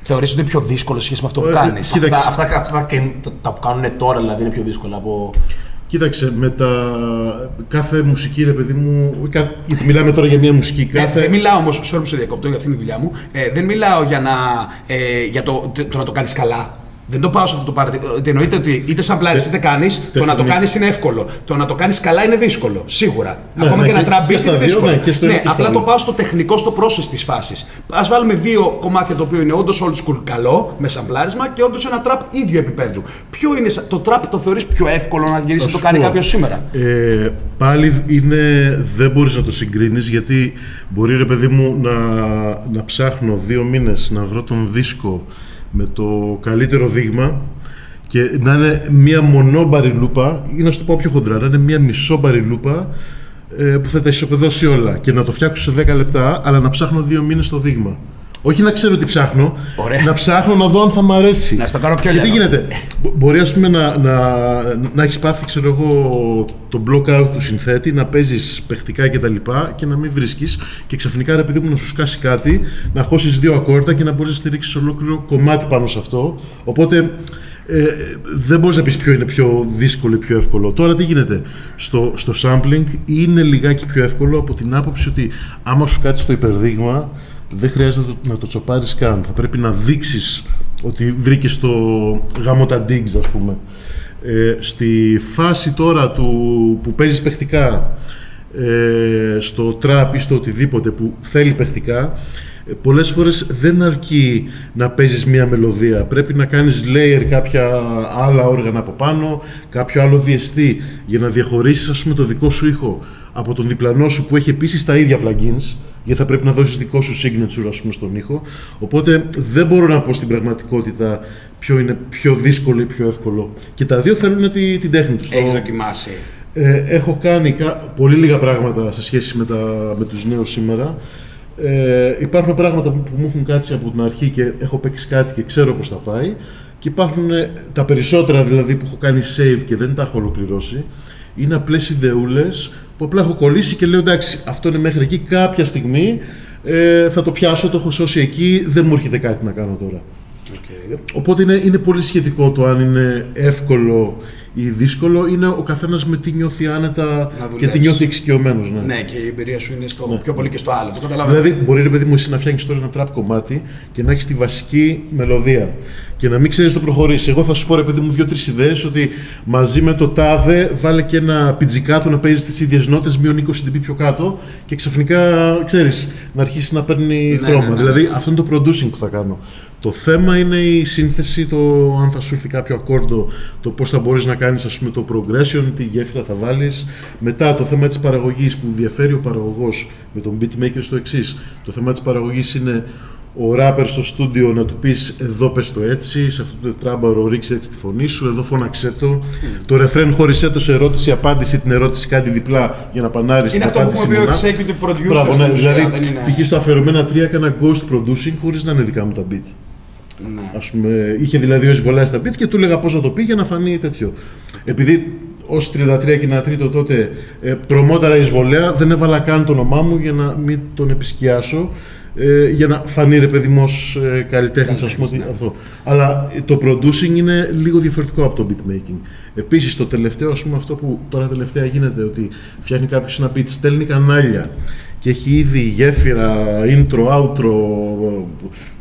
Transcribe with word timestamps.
Θεωρείς 0.02 0.31
ότι 0.31 0.40
είναι 0.40 0.48
πιο 0.48 0.61
δύσκολο 0.61 0.98
σε 0.98 1.07
σχέση 1.07 1.20
με 1.20 1.26
αυτό 1.26 1.40
που 1.40 1.46
Ε, 1.46 1.52
κάνεις; 1.52 1.90
κοίταξε. 1.90 2.29
Αυτά, 2.29 2.42
αυτά, 2.42 2.61
αυτά 2.61 2.83
και 2.83 3.02
τα, 3.22 3.33
τα 3.42 3.52
που 3.52 3.61
κάνουν 3.61 3.96
τώρα 3.98 4.20
δηλαδή 4.20 4.42
είναι 4.42 4.50
πιο 4.50 4.62
δύσκολα 4.62 4.96
από. 4.96 5.31
Κοίταξε, 5.87 6.33
με 6.37 6.49
τα... 6.51 6.70
κάθε 7.68 8.03
μουσική, 8.03 8.44
ρε 8.44 8.53
παιδί 8.53 8.72
μου, 8.72 9.14
κα- 9.31 9.53
γιατί 9.66 9.85
μιλάμε 9.85 10.12
τώρα 10.12 10.27
για 10.27 10.38
μια 10.38 10.53
μουσική, 10.53 10.85
κάθε... 10.85 11.18
Ε, 11.18 11.22
δεν 11.22 11.31
μιλάω 11.31 11.59
όμως, 11.59 11.81
sorry 11.92 11.99
που 11.99 12.05
σε 12.07 12.16
διακόπτω, 12.16 12.49
για 12.49 12.57
αυτήν 12.57 12.72
τη 12.72 12.79
δουλειά 12.79 12.99
μου. 12.99 13.12
Ε, 13.33 13.51
δεν 13.51 13.64
μιλάω 13.64 14.03
για, 14.03 14.20
να, 14.20 14.33
ε, 14.87 15.25
για 15.25 15.42
το, 15.42 15.72
το 15.88 15.99
να 15.99 16.05
το 16.05 16.12
κάνεις 16.12 16.33
καλά. 16.33 16.79
Δεν 17.09 17.21
το 17.21 17.31
πάω 17.31 17.47
σε 17.47 17.55
αυτό 17.55 17.66
το 17.66 17.73
παράδειγμα. 17.73 18.11
Ότι 18.16 18.31
εννοείται 18.31 18.57
ότι 18.57 18.85
είτε 18.87 19.03
σαν 19.03 19.19
πλάτη 19.19 19.47
είτε 19.49 19.59
κάνεις, 19.59 20.03
το 20.12 20.19
να 20.19 20.27
το 20.27 20.33
τεχνική. 20.35 20.51
κάνεις 20.53 20.75
είναι 20.75 20.87
εύκολο. 20.87 21.27
Το 21.45 21.55
να 21.57 21.66
το 21.66 21.75
κάνεις 21.75 22.01
καλά 22.01 22.25
είναι 22.25 22.37
δύσκολο. 22.37 22.85
Σίγουρα. 22.87 23.38
Ναι, 23.55 23.64
Ακόμα 23.66 23.81
ναι, 23.83 23.87
και 23.88 23.92
να 23.92 23.99
και- 23.99 24.05
τραμπεί 24.05 24.33
και 24.33 24.38
στα 24.38 24.49
είναι 24.49 24.59
δύο, 24.59 24.66
δύσκολο. 24.66 24.90
ναι, 24.90 24.97
και 24.97 25.12
στο 25.12 25.25
ένα 25.25 25.35
και 25.35 25.40
στο 25.40 25.51
απλά 25.53 25.66
άλλο. 25.66 25.75
το 25.75 25.81
πάω 25.85 25.99
στο 25.99 26.12
τεχνικό, 26.12 26.57
στο 26.57 26.75
process 26.81 27.05
της 27.11 27.23
φάσης. 27.23 27.66
Α 27.90 28.01
βάλουμε 28.09 28.35
δύο 28.35 28.77
κομμάτια 28.81 29.14
το 29.14 29.23
οποίο 29.23 29.40
είναι 29.40 29.53
όντως 29.53 29.83
old 29.85 29.95
school 30.11 30.21
καλό, 30.25 30.75
με 30.79 30.88
σαμπλάρισμα 30.88 31.49
και 31.49 31.62
όντως 31.62 31.87
ένα 31.87 32.01
τραπ 32.01 32.21
ίδιο 32.35 32.59
επίπεδου. 32.59 33.03
Ποιο 33.31 33.57
είναι 33.57 33.69
σα- 33.69 33.87
το 33.87 33.99
τραπ 33.99 34.27
το 34.27 34.38
θεωρείς 34.38 34.64
πιο 34.66 34.88
εύκολο 34.88 35.29
να 35.29 35.38
γυρίσει 35.47 35.59
Θα 35.59 35.64
να 35.66 35.71
το 35.73 35.77
σου 35.79 35.83
κάνει 35.85 35.99
πω. 35.99 36.05
κάποιος 36.05 36.27
σήμερα; 36.27 36.61
Ε, 36.73 37.29
πάλι 37.59 38.03
είναι, 38.07 38.37
δεν 38.97 39.11
μπορείς 39.11 39.37
να 39.37 39.42
το 39.42 39.51
συγκρίνεις 39.53 40.09
γιατί 40.09 40.53
μπορεί 40.88 41.16
ρε 41.16 41.25
παιδί 41.25 41.49
μου 41.49 41.79
να, 41.83 41.92
να 42.73 42.85
ψάχνω 42.85 43.40
δύο 43.47 43.62
μήνες 43.64 44.11
να 44.11 44.25
βρω 44.25 44.42
τον 44.42 44.69
δίσκο 44.73 45.27
με 45.76 45.86
το 45.92 46.38
καλύτερο 46.42 46.88
δείγμα 46.88 47.40
και 48.06 48.38
να 48.40 48.54
είναι 48.54 48.86
μία 48.90 49.22
μονόμπαρη 49.22 49.88
λούπα 49.88 50.46
ή 50.56 50.62
να 50.62 50.70
σου 50.70 50.78
το 50.78 50.84
πω 50.84 50.96
πιο 50.96 51.10
χοντρά, 51.10 51.38
να 51.38 51.46
είναι 51.46 51.58
μία 51.58 51.78
μισόμπαρη 51.78 52.40
λούπα 52.40 52.88
ε, 53.56 53.76
που 53.82 53.90
θα 53.90 54.02
τα 54.02 54.08
ισοπεδώσει 54.08 54.66
όλα 54.66 54.98
και 54.98 55.12
να 55.12 55.24
το 55.24 55.32
φτιάξω 55.32 55.72
σε 55.72 55.82
10 55.92 55.94
λεπτά 55.94 56.40
αλλά 56.44 56.60
να 56.60 56.70
ψάχνω 56.70 57.02
δύο 57.02 57.22
μήνες 57.22 57.48
το 57.48 57.58
δείγμα. 57.58 57.96
Όχι 58.48 58.62
να 58.62 58.70
ξέρω 58.70 58.96
τι 58.96 59.04
ψάχνω, 59.04 59.56
Ωραία. 59.76 60.02
να 60.02 60.12
ψάχνω 60.12 60.54
να 60.54 60.66
δω 60.66 60.82
αν 60.82 60.90
θα 60.90 61.02
μ' 61.02 61.12
αρέσει. 61.12 61.56
Να 61.56 61.66
στο 61.66 61.78
κάνω 61.78 61.94
πιο 61.94 62.11
Και 62.11 62.18
τι 62.18 62.26
λιανό. 62.26 62.32
γίνεται, 62.32 62.66
Μπο- 63.02 63.12
μπορεί 63.16 63.38
ας 63.38 63.52
πούμε 63.54 63.68
να, 63.68 63.96
να, 63.98 64.14
να 64.94 65.02
έχεις 65.02 65.18
πάθει 65.18 65.44
ξέρω 65.44 65.66
εγώ 65.68 66.44
το 66.68 66.82
block 66.90 67.20
out 67.20 67.28
του 67.32 67.40
συνθέτη, 67.40 67.92
να 67.92 68.06
παίζεις 68.06 68.62
παιχτικά 68.66 69.09
και 69.09 69.18
τα 69.18 69.28
λοιπά 69.28 69.72
και 69.76 69.87
να 69.87 69.96
μην 69.96 70.11
βρίσκεις 70.14 70.59
και 70.87 70.96
ξαφνικά 70.96 71.37
ρε 71.37 71.42
παιδί 71.42 71.61
μου 71.61 71.70
να 71.70 71.76
σου 71.76 71.87
σκάσει 71.87 72.18
κάτι, 72.18 72.61
να 72.94 73.02
χώσεις 73.02 73.38
δύο 73.38 73.54
ακόρτα 73.54 73.92
και 73.94 74.04
να 74.04 74.12
μπορείς 74.12 74.32
να 74.32 74.38
στηρίξεις 74.38 74.74
ολόκληρο 74.76 75.24
κομμάτι 75.28 75.66
πάνω 75.68 75.87
σε 75.87 75.98
αυτό. 75.98 76.40
Οπότε 76.64 77.11
ε, 77.66 77.85
δεν 78.46 78.59
μπορείς 78.61 78.76
να 78.76 78.82
πεις 78.82 78.96
ποιο 78.96 79.12
είναι 79.12 79.24
πιο 79.24 79.66
δύσκολο 79.76 80.14
ή 80.14 80.18
πιο 80.18 80.37
εύκολο. 80.37 80.72
Τώρα 80.72 80.94
τι 80.94 81.02
γίνεται, 81.04 81.42
στο, 81.76 82.12
στο 82.16 82.32
sampling 82.42 82.85
είναι 83.06 83.42
λιγάκι 83.42 83.87
πιο 83.87 84.04
εύκολο 84.04 84.38
από 84.38 84.54
την 84.54 84.74
άποψη 84.74 85.09
ότι 85.09 85.30
άμα 85.62 85.87
σου 85.87 86.00
κάτσει 86.02 86.26
το 86.26 86.32
υπερδείγμα 86.32 87.11
δεν 87.54 87.70
χρειάζεται 87.70 88.06
να 88.06 88.12
το, 88.14 88.28
να 88.28 88.38
το 88.38 88.46
τσοπάρεις 88.46 88.94
καν. 88.94 89.22
Θα 89.26 89.32
πρέπει 89.32 89.59
να 89.59 89.70
δείξεις 89.70 90.44
ότι 90.82 91.14
βρήκες 91.18 91.59
το 91.59 91.68
γάμο 92.42 92.66
τα 92.66 92.85
digs 92.88 93.18
ας 93.18 93.28
πούμε. 93.28 93.56
Ε, 94.22 94.56
στη 94.61 95.20
φάση 95.35 95.72
τώρα 95.72 96.11
του, 96.11 96.24
που 96.82 96.92
παίζεις 96.92 97.22
παιχτικά 97.22 97.96
ε, 98.59 99.40
στο 99.40 99.78
trap 99.82 100.09
ή 100.14 100.18
στο 100.18 100.35
οτιδήποτε 100.35 100.90
που 100.90 101.14
θέλει 101.20 101.52
παιχτικά 101.52 102.12
ε, 102.66 102.72
πολλές 102.82 103.11
φορές 103.11 103.46
δεν 103.61 103.82
αρκεί 103.82 104.44
να 104.72 104.90
παίζεις 104.90 105.24
μία 105.24 105.46
μελωδία 105.46 106.04
πρέπει 106.04 106.35
να 106.35 106.44
κάνεις 106.44 106.85
layer 106.87 107.24
κάποια 107.30 107.82
άλλα 108.16 108.46
όργανα 108.46 108.78
από 108.78 108.90
πάνω 108.90 109.42
κάποιο 109.70 110.02
άλλο 110.02 110.18
διεστή 110.18 110.82
για 111.06 111.18
να 111.18 111.28
διαχωρίσεις 111.28 111.88
ας 111.88 112.02
πούμε 112.02 112.14
το 112.14 112.24
δικό 112.24 112.50
σου 112.50 112.68
ήχο 112.68 112.98
από 113.32 113.54
τον 113.54 113.68
διπλανό 113.68 114.09
σου 114.09 114.24
που 114.24 114.37
έχει 114.37 114.50
επίσης 114.50 114.85
τα 114.85 114.96
ίδια 114.96 115.18
plugins 115.24 115.74
γιατί 116.07 116.21
θα 116.21 116.27
πρέπει 116.27 116.45
να 116.45 116.53
δώσεις 116.53 116.77
δικό 116.77 117.01
σου 117.01 117.12
signature 117.12 117.69
ας 117.69 117.81
πούμε 117.81 117.92
στον 117.92 118.16
ήχο 118.16 118.42
οπότε 118.79 119.25
δεν 119.53 119.66
μπορώ 119.66 119.87
να 119.88 120.01
πω 120.01 120.12
στην 120.12 120.29
πραγματικότητα 120.29 121.21
ποιο 121.59 121.79
είναι 121.79 121.97
πιο 122.09 122.35
δύσκολο 122.35 122.81
ή 122.81 122.85
πιο 122.85 123.09
εύκολο 123.09 123.53
και 123.75 123.85
τα 123.85 124.01
δύο 124.01 124.14
θέλουν 124.14 124.51
τη, 124.51 124.79
την 124.79 124.90
τέχνη 124.90 125.16
τους 125.16 125.31
Έχεις 125.31 125.45
Το- 125.45 125.53
δοκιμάσει. 125.59 126.11
ε, 126.55 126.85
έχω 126.88 127.19
κάνει 127.23 127.53
κα- 127.53 127.92
πολύ 127.97 128.16
λίγα 128.16 128.38
πράγματα 128.38 128.92
σε 128.92 129.03
σχέση 129.03 129.37
με, 129.37 129.45
τα, 129.45 129.55
με 129.99 130.05
τους 130.05 130.25
νέους 130.25 130.51
σήμερα. 130.51 130.97
Ε, 131.62 132.14
υπάρχουν 132.19 132.55
πράγματα 132.55 132.90
που, 132.90 132.99
που 133.03 133.11
μου 133.16 133.27
έχουν 133.27 133.45
κάτσει 133.45 133.75
από 133.75 133.90
την 133.90 134.01
αρχή 134.01 134.29
και 134.29 134.53
έχω 134.59 134.79
παίξει 134.79 135.07
κάτι 135.09 135.33
και 135.35 135.42
ξέρω 135.42 135.75
πώς 135.75 135.88
θα 135.88 135.95
πάει. 135.97 136.35
Και 136.79 136.88
υπάρχουν 136.88 137.31
ε, 137.31 137.51
τα 137.73 137.85
περισσότερα 137.85 138.45
δηλαδή 138.45 138.75
που 138.75 138.85
έχω 138.87 138.97
κάνει 138.97 139.21
save 139.37 139.61
και 139.66 139.77
δεν 139.77 139.95
τα 139.95 140.03
έχω 140.03 140.19
ολοκληρώσει. 140.19 140.85
Είναι 141.37 141.55
απλές 141.55 141.90
ιδεούλες 141.90 142.73
που 142.98 143.04
απλά 143.04 143.22
έχω 143.22 143.35
κολλήσει 143.35 143.74
και 143.74 143.87
λέω 143.87 143.98
εντάξει 143.98 144.38
αυτό 144.46 144.68
είναι 144.68 144.78
μέχρι 144.78 145.02
εκεί. 145.02 145.18
Κάποια 145.18 145.64
στιγμή 145.64 146.18
ε, 146.64 147.11
θα 147.11 147.22
το 147.22 147.32
πιάσω, 147.32 147.68
το 147.68 147.76
έχω 147.76 147.90
σώσει 147.90 148.20
εκεί, 148.20 148.64
δεν 148.66 148.87
μου 148.87 148.94
έρχεται 148.94 149.18
κάτι 149.18 149.44
να 149.44 149.50
κάνω 149.50 149.76
τώρα. 149.80 150.02
Οπότε 151.14 151.42
είναι, 151.42 151.61
είναι 151.64 151.78
πολύ 151.78 152.02
σχετικό 152.02 152.50
το 152.50 152.66
αν 152.66 152.80
είναι 152.80 153.26
εύκολο 153.32 154.16
ή 154.59 154.69
δύσκολο. 154.71 155.27
Είναι 155.27 155.47
ο 155.47 155.62
καθένας 155.62 156.07
με 156.07 156.16
τι 156.16 156.33
νιώθει 156.33 156.66
άνετα 156.66 157.05
Να 157.05 157.25
και 157.25 157.49
τι 157.49 157.49
δουλέψει. 157.57 157.79
νιώθει 157.79 158.05
εξοικειωμένος. 158.05 158.71
Ναι. 158.71 158.95
Ναι, 158.95 159.03
και 159.03 159.16
η 159.16 159.27
εμπειρία 159.27 159.59
σου 159.59 159.73
είναι 159.73 159.88
στο 159.88 160.21
πιο 160.23 160.35
πολύ 160.35 160.49
και 160.49 160.59
στο 160.59 160.71
άλλο. 160.71 160.90
Το 160.95 161.01
καταλαβαίνω. 161.01 161.40
Δηλαδή, 161.40 161.62
μπορεί 161.64 161.83
ρε 161.83 161.88
παιδί 161.88 162.05
μου 162.05 162.14
εσύ 162.14 162.31
να 162.31 162.38
φτιάχνεις 162.38 162.66
τώρα 162.66 162.79
ένα 162.79 162.88
τραπ 162.88 163.11
κομμάτι 163.12 163.62
και 163.92 164.03
να 164.03 164.12
έχεις 164.12 164.27
τη 164.27 164.35
βασική 164.35 165.03
μελωδία 165.16 165.75
και 166.16 166.29
να 166.29 166.38
μην 166.38 166.51
ξέρεις 166.51 166.73
το 166.73 166.81
προχωρήσει. 166.81 167.31
Εγώ 167.31 167.45
θα 167.45 167.55
σου 167.55 167.66
πω 167.66 167.75
ρε 167.77 167.83
παιδί 167.83 168.01
μου 168.01 168.12
δύο-τρεις 168.12 168.47
ιδέες 168.47 168.85
ότι 168.85 169.09
μαζί 169.45 169.83
με 169.83 169.95
το 169.95 170.09
τάδε 170.09 170.71
βάλε 170.81 171.03
και 171.03 171.16
ένα 171.16 171.55
πιτζικάτο 171.59 172.11
να 172.11 172.19
παίζει 172.19 172.45
τι 172.53 172.64
ίδιες 172.64 172.87
νότες 172.87 173.16
μείον 173.19 173.47
20 173.47 173.51
dB 173.51 173.81
πιο 173.83 173.95
κάτω 173.95 174.38
και 174.66 174.75
ξαφνικά 174.75 175.21
ξέρεις 175.64 176.09
να 176.33 176.42
αρχίσει 176.42 176.75
να 176.75 176.83
παίρνει 176.83 177.38
Ναι, 177.40 177.47
χρώμα. 177.47 177.64
ναι, 177.64 177.71
ναι. 177.71 177.77
Δηλαδή, 177.77 178.11
αυτό 178.14 178.31
είναι 178.31 178.40
το 178.42 178.47
producing 178.53 178.88
που 178.90 178.99
θα 178.99 179.09
κάνω. 179.09 179.38
Το 179.87 179.92
θέμα 179.92 180.38
είναι 180.38 180.57
η 180.57 180.85
σύνθεση, 180.85 181.46
το 181.46 181.57
αν 182.03 182.11
θα 182.11 182.20
σου 182.20 182.35
έρθει 182.35 182.49
κάποιο 182.49 182.75
ακόρντο, 182.75 183.29
το 183.61 183.70
πώς 183.70 183.90
θα 183.90 183.99
μπορείς 183.99 184.25
να 184.25 184.35
κάνεις 184.35 184.64
ας 184.64 184.79
πούμε 184.79 184.90
το 184.90 185.05
progression, 185.12 185.64
τι 185.77 185.85
γέφυρα 185.85 186.25
θα 186.25 186.35
βάλεις. 186.40 186.87
Μετά 187.18 187.55
το 187.55 187.64
θέμα 187.64 187.88
της 187.88 187.99
παραγωγής 187.99 188.57
που 188.57 188.66
διαφέρει 188.77 189.12
ο 189.12 189.18
παραγωγός 189.18 189.90
με 190.14 190.20
τον 190.20 190.38
beatmaker 190.40 190.79
στο 190.81 190.96
εξής. 190.96 191.37
Το 191.64 191.72
θέμα 191.72 191.92
της 191.92 192.01
παραγωγής 192.01 192.55
είναι 192.55 192.85
ο 193.38 193.55
rapper 193.59 193.83
στο 193.87 194.05
στούντιο 194.05 194.53
να 194.53 194.64
του 194.64 194.75
πεις 194.77 195.14
εδώ 195.20 195.49
πες 195.49 195.72
το 195.72 195.83
έτσι, 195.83 196.31
σε 196.31 196.42
αυτό 196.42 196.55
το 196.62 196.68
τετράμπαρο 196.72 197.27
ρίξε 197.27 197.55
έτσι 197.55 197.70
τη 197.70 197.77
φωνή 197.77 198.07
σου, 198.07 198.27
εδώ 198.27 198.42
φώναξέ 198.42 198.92
το. 199.01 199.22
Το 199.66 199.77
ρεφρέν 199.77 200.14
χώρισέ 200.14 200.51
το 200.51 200.59
σε 200.61 200.72
ερώτηση 200.72 201.11
απάντηση, 201.11 201.59
την 201.59 201.70
ερώτηση 201.70 202.09
κάτι 202.09 202.31
διπλά 202.31 202.88
για 202.92 203.03
να 203.03 203.09
πανάρεις 203.11 203.53
την 203.53 203.61
Είναι 203.61 203.64
αυτό 203.70 203.79
που 203.79 203.85
απάντηση 203.85 204.03
έχουμε 204.03 204.16
πει 204.16 204.22
ο 204.22 204.25
μονά. 204.25 204.40
executive 204.40 204.88
producer. 204.88 205.09
Μπράβο, 205.09 205.33
στην 205.35 205.46
ναι, 205.46 205.53
ουσία, 205.53 205.72
δηλαδή 205.72 205.99
δεν 205.99 206.09
είναι- 206.11 206.20
π.χ. 206.40 206.44
στο 206.46 206.57
αφιερωμένα 206.57 207.05
3 207.12 207.16
έκανα 207.16 207.57
ghost 207.61 207.92
producing 207.94 208.33
χωρίς 208.42 208.64
να 208.64 208.72
είναι 208.72 208.83
δικά 208.83 209.05
μου 209.05 209.12
τα 209.12 209.25
beat. 209.31 209.44
Ναι. 210.18 210.50
Ας 210.57 210.70
πούμε, 210.70 211.16
είχε 211.20 211.38
δηλαδή 211.38 211.66
ο 211.66 211.70
Ισβολά 211.70 212.07
στα 212.07 212.18
beat 212.18 212.37
και 212.37 212.46
του 212.46 212.57
έλεγα 212.57 212.79
πώ 212.79 212.88
να 212.88 213.00
το 213.00 213.11
πει 213.11 213.22
για 213.22 213.35
να 213.35 213.44
φανεί 213.44 213.79
τέτοιο. 213.79 214.12
Επειδή 214.64 215.12
ως 215.46 215.72
33 215.74 216.05
και 216.05 216.12
ένα 216.12 216.40
τρίτο 216.40 216.68
τότε 216.68 217.11
ε, 217.42 217.55
προμόταρα 217.68 218.16
Ισβολέα, 218.16 218.72
δεν 218.72 218.90
έβαλα 218.90 219.18
καν 219.18 219.44
το 219.44 219.52
όνομά 219.52 219.83
μου 219.83 219.96
για 219.96 220.12
να 220.12 220.37
μην 220.44 220.61
τον 220.74 220.90
επισκιάσω. 220.90 221.70
ε, 222.16 222.50
για 222.50 222.66
να 222.66 222.83
φανεί 222.87 223.18
ρε 223.18 223.26
παιδί 223.26 223.48
μου 223.48 223.62
ως 223.62 223.98
ε, 224.02 224.26
καλλιτέχνης, 224.31 224.83
ας 224.83 224.94
πούμε, 224.94 225.07
ότι 225.07 225.24
αυτό. 225.31 225.55
Αλλά 225.85 226.31
ε, 226.35 226.40
το 226.40 226.59
producing 226.62 227.16
είναι 227.16 227.50
λίγο 227.62 227.79
διαφορετικό 227.79 228.24
από 228.24 228.35
το 228.35 228.46
beatmaking. 228.50 228.98
Επίσης, 229.35 229.76
το 229.76 229.87
τελευταίο, 229.87 230.31
ας 230.31 230.42
πούμε, 230.42 230.57
αυτό 230.57 230.74
που 230.74 231.00
τώρα 231.09 231.29
τελευταία 231.29 231.64
γίνεται, 231.64 232.02
ότι 232.02 232.29
φτιάχνει 232.61 232.87
κάποιος 232.87 233.18
ένα 233.18 233.33
beat, 233.37 233.46
στέλνει 233.46 233.85
κανάλια 233.85 234.50
και 235.07 235.12
έχει 235.12 235.31
ήδη 235.31 235.61
γέφυρα, 235.61 236.37
intro, 236.64 237.07
outro, 237.07 237.53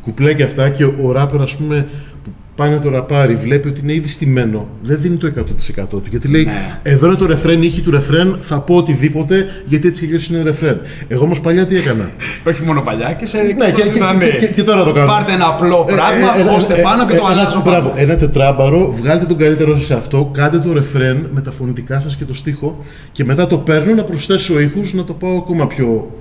κουπλέ 0.02 0.34
και 0.34 0.44
αυτά 0.44 0.70
και 0.70 0.84
ο 0.84 1.12
ράπερ, 1.12 1.42
ας 1.42 1.56
πούμε, 1.56 1.88
που 2.12 2.15
πάει 2.56 2.70
να 2.70 2.80
το 2.80 2.90
ραπάρει, 2.90 3.36
βλέπει 3.36 3.68
ότι 3.68 3.80
είναι 3.84 3.94
ήδη 3.94 4.08
στημένο, 4.08 4.68
δεν 4.82 4.98
δίνει 5.02 5.16
το 5.16 5.28
100% 5.28 5.88
του. 5.90 6.04
Γιατί 6.10 6.28
λέει, 6.28 6.44
Ναι. 6.44 6.80
εδώ 6.84 7.06
είναι 7.08 7.16
το 7.16 7.26
ρεφρέν, 7.26 7.58
η 7.62 7.66
ήχη 7.66 7.82
του 7.82 7.92
ρεφρέν, 7.92 8.38
θα 8.42 8.60
πω 8.60 8.76
οτιδήποτε, 8.76 9.46
γιατί 9.66 9.88
έτσι 9.88 10.02
και 10.02 10.08
αλλιώς 10.08 10.28
είναι 10.30 10.42
ρεφρέν. 10.42 10.80
Εγώ 11.08 11.24
όμως 11.24 11.42
παλιά 11.42 11.66
τι 11.66 11.76
έκανα. 11.78 12.10
Όχι 12.50 12.62
μόνο 12.64 12.82
παλιά 12.82 13.14
και 13.14 13.26
σε 13.26 13.38
Ναι, 13.38 13.72
και, 13.72 13.82
και, 13.94 14.00
να 14.00 14.16
και, 14.16 14.38
και, 14.40 14.48
και 14.48 14.64
τώρα 14.64 14.84
το 14.84 14.92
κάνω. 14.94 15.08
Πάρτε 15.08 15.32
ένα 15.34 15.48
απλό 15.48 15.86
Ε, 15.90 15.94
πράγμα, 15.94 16.38
ε, 16.38 16.42
ε, 16.42 16.44
χώστε 16.44 16.74
ε, 16.74 16.82
πάνω 16.82 17.06
και 17.06 17.14
ε, 17.14 17.18
το 17.18 17.26
ένα- 17.32 17.42
αλλάζω 17.42 17.62
Μπράβο, 17.66 17.90
πάνω. 17.90 18.02
ένα 18.02 18.16
τετράμπαρο, 18.18 18.92
βγάλτε 18.92 19.26
τον 19.26 19.38
καλύτερο 19.38 19.76
σας 19.76 19.86
σε 19.86 19.94
αυτό, 19.94 20.30
κάντε 20.34 20.60
το 20.60 20.74
ρεφρέν 20.74 21.28
με 21.34 21.42
τα 21.42 21.52
φωνητικά 21.52 22.00
σας 22.00 22.16
και 22.16 22.26
το 22.26 22.34
στίχο 22.34 22.84
και 23.12 23.24
μετά 23.26 23.48
το 23.48 23.58
παίρνω 23.58 23.94
να 23.94 24.04
προσθέσω 24.04 24.60
ήχους 24.60 24.94
να 24.94 25.04
το 25.04 25.14
πάω 25.14 25.38
ακόμα 25.38 25.68
πιο, 25.68 26.12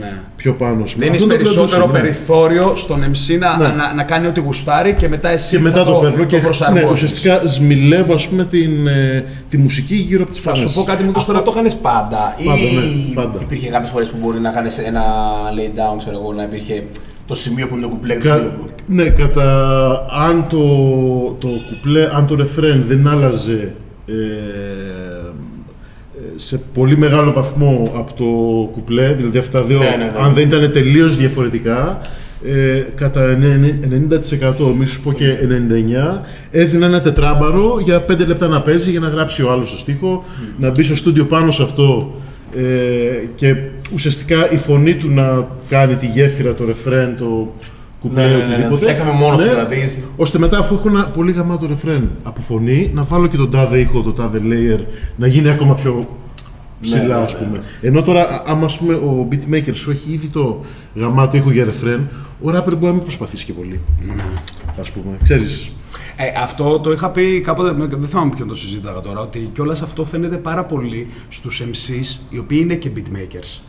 Ναι. 0.00 0.12
πιο 0.36 0.54
πάνω. 0.54 0.82
ας 0.82 0.92
πούμε. 0.92 1.04
Δίνεις 1.04 1.22
Αυτό 1.22 1.34
είναι 1.34 1.42
το 1.42 1.50
περισσότερο 1.50 1.84
producing, 1.84 1.92
ναι. 1.92 2.00
περιθώριο 2.00 2.76
στον 2.76 3.04
MC 3.04 3.38
να, 3.38 3.56
Ναι. 3.56 3.66
να, 3.68 3.94
να 3.94 4.02
κάνει 4.02 4.26
ό,τι 4.26 4.40
γουστάρει 4.40 4.92
και 4.94 5.08
μετά 5.08 5.28
εσύ 5.28 5.56
Και 5.56 5.62
μετά 5.62 5.78
θα 5.78 5.84
το 5.84 5.92
παίρνω 5.98 6.24
και 6.24 6.36
ναι, 6.36 6.42
προσαρμόζεις. 6.42 6.90
ουσιαστικά 6.90 7.46
σμιλεύω 7.46 8.14
ας 8.14 8.28
πούμε 8.28 8.44
την, 8.44 8.86
ε, 8.86 9.24
τη 9.48 9.58
μουσική 9.58 9.94
γύρω 9.94 10.22
από 10.22 10.30
τις 10.30 10.40
Θα 10.40 10.54
φωνές. 10.54 10.70
σου 10.70 10.74
πω 10.78 10.84
κάτι 10.84 11.02
μου 11.02 11.12
το 11.12 11.18
Αυτό 11.18 11.32
τώρα. 11.32 11.44
το 11.44 11.50
έκανε 11.54 11.70
πάντα. 11.82 12.34
Πάντα, 12.44 12.58
ή 12.60 12.74
ναι, 13.08 13.14
πάντα. 13.14 13.38
υπήρχε 13.42 13.68
κάποιες 13.68 13.90
φορές 13.90 14.08
που 14.08 14.16
μπορεί 14.22 14.40
να 14.40 14.50
κάνεις 14.50 14.78
ένα 14.78 15.02
lay 15.56 15.78
down, 15.78 15.98
ξέρω 15.98 16.18
εγώ, 16.22 16.32
να 16.32 16.42
υπήρχε 16.42 16.84
το 17.26 17.34
σημείο 17.34 17.66
που 17.68 17.74
είναι 17.74 17.82
το 17.82 17.88
κουπλέ. 17.88 18.14
το 18.14 18.28
Κα- 18.28 18.34
σημείο 18.34 18.50
που- 18.60 18.68
ναι, 18.86 19.04
κατά 19.04 19.46
αν 20.28 20.46
το, 20.48 20.58
το 21.40 21.48
κουπλέ, 21.68 22.02
αν 22.16 22.26
το 22.26 22.34
ρεφρέν 22.34 22.84
δεν 22.86 23.08
άλλαζε 23.08 23.74
ε, 24.06 24.12
ε, 24.12 25.13
σε 26.36 26.60
πολύ 26.74 26.96
μεγάλο 26.98 27.32
βαθμό 27.32 27.92
από 27.96 28.12
το 28.12 28.24
κουπλέ, 28.72 29.14
δηλαδή 29.14 29.38
αυτά 29.38 29.58
τα 29.58 29.64
δύο, 29.64 29.78
Ναι, 29.78 29.84
ναι, 29.84 29.96
ναι. 29.96 30.12
αν 30.24 30.32
δεν 30.34 30.48
ήταν 30.48 30.72
τελείως 30.72 31.16
διαφορετικά, 31.16 32.00
ε, 32.46 32.82
κατά 32.94 33.38
90% 34.68 34.74
μη 34.78 34.86
σου 34.86 35.02
πω 35.02 35.12
και 35.12 35.36
99% 35.42 36.20
έδινα 36.50 36.86
ένα 36.86 37.00
τετράμπαρο 37.00 37.80
για 37.84 38.04
5 38.10 38.26
λεπτά 38.26 38.48
να 38.48 38.60
παίζει 38.60 38.90
για 38.90 39.00
να 39.00 39.08
γράψει 39.08 39.42
ο 39.42 39.50
άλλος 39.50 39.70
το 39.70 39.78
στίχο, 39.78 40.24
να 40.58 40.70
μπει 40.70 40.82
στο 40.82 40.96
στούντιο 40.96 41.24
πάνω 41.24 41.50
σε 41.50 41.62
αυτό 41.62 42.14
ε, 42.56 42.62
και 43.34 43.56
ουσιαστικά 43.94 44.50
η 44.52 44.56
φωνή 44.56 44.94
του 44.94 45.10
να 45.10 45.46
κάνει 45.68 45.94
τη 45.94 46.06
γέφυρα, 46.06 46.54
το 46.54 46.64
ρεφρέν, 46.64 47.16
το 47.18 47.54
κουπλέ, 48.00 48.22
Ναι, 48.22 48.28
ναι, 48.28 48.36
ναι, 48.36 48.38
ναι, 48.38 48.44
οτιδήποτε. 48.44 48.70
το 48.70 48.76
φτιάξαμε 48.76 49.10
μόνος 49.12 49.42
του, 49.42 49.48
δηλαδή. 49.48 50.02
Ώστε 50.16 50.38
μετά, 50.38 50.58
αφού 50.58 50.74
έχω 50.74 50.88
ένα 50.88 51.06
πολύ 51.06 51.32
γαμάτο 51.32 51.66
ρεφρέν 51.66 52.10
από 52.22 52.40
φωνή, 52.40 52.90
να 52.94 53.02
βάλω 53.02 53.26
και 53.26 53.36
τον 53.36 53.50
τάδε 53.50 53.78
ήχο, 53.78 54.00
το 54.02 54.12
τάδε 54.12 54.40
layer, 54.44 54.80
να 55.16 55.26
γίνει 55.26 55.48
ακόμα 55.48 55.74
πιο 55.74 56.08
ψηλά, 56.90 57.02
Ναι, 57.02 57.14
ναι, 57.14 57.20
ας 57.20 57.36
πούμε. 57.36 57.62
Ενώ 57.80 58.02
τώρα, 58.02 58.20
α- 58.20 58.42
άμα 58.46 58.64
ας 58.64 58.78
πούμε, 58.78 58.94
ο 58.94 59.28
beatmaker 59.30 59.74
σου 59.74 59.90
έχει 59.90 60.12
ήδη 60.12 60.26
το 60.26 60.60
γαμάτο 60.94 61.36
ήχο 61.36 61.50
για 61.50 61.64
ρεφρέν, 61.64 62.08
ο 62.42 62.48
rapper 62.48 62.64
μπορεί 62.72 62.84
να 62.84 62.92
μην 62.92 63.02
προσπαθήσει 63.02 63.44
και 63.44 63.52
πολύ. 63.52 63.80
Ας 64.80 64.90
πούμε, 64.90 65.16
ξέρεις. 65.22 65.68
Ε, 66.16 66.42
αυτό 66.42 66.80
το 66.80 66.92
είχα 66.92 67.10
πει 67.10 67.40
κάποτε, 67.40 67.72
με- 67.72 67.86
δεν 67.86 68.08
θυμάμαι 68.08 68.32
ποιον 68.36 68.48
το 68.48 68.54
συζήταγα 68.54 69.00
τώρα, 69.00 69.20
ότι 69.20 69.50
κιόλας 69.54 69.82
αυτό 69.82 70.04
φαίνεται 70.04 70.36
πάρα 70.36 70.64
πολύ 70.64 71.06
στους 71.28 71.62
MCs 71.62 72.18
οι 72.30 72.38
οποίοι 72.38 72.58
είναι 72.62 72.74
και 72.74 72.90
beatmakers. 72.96 73.60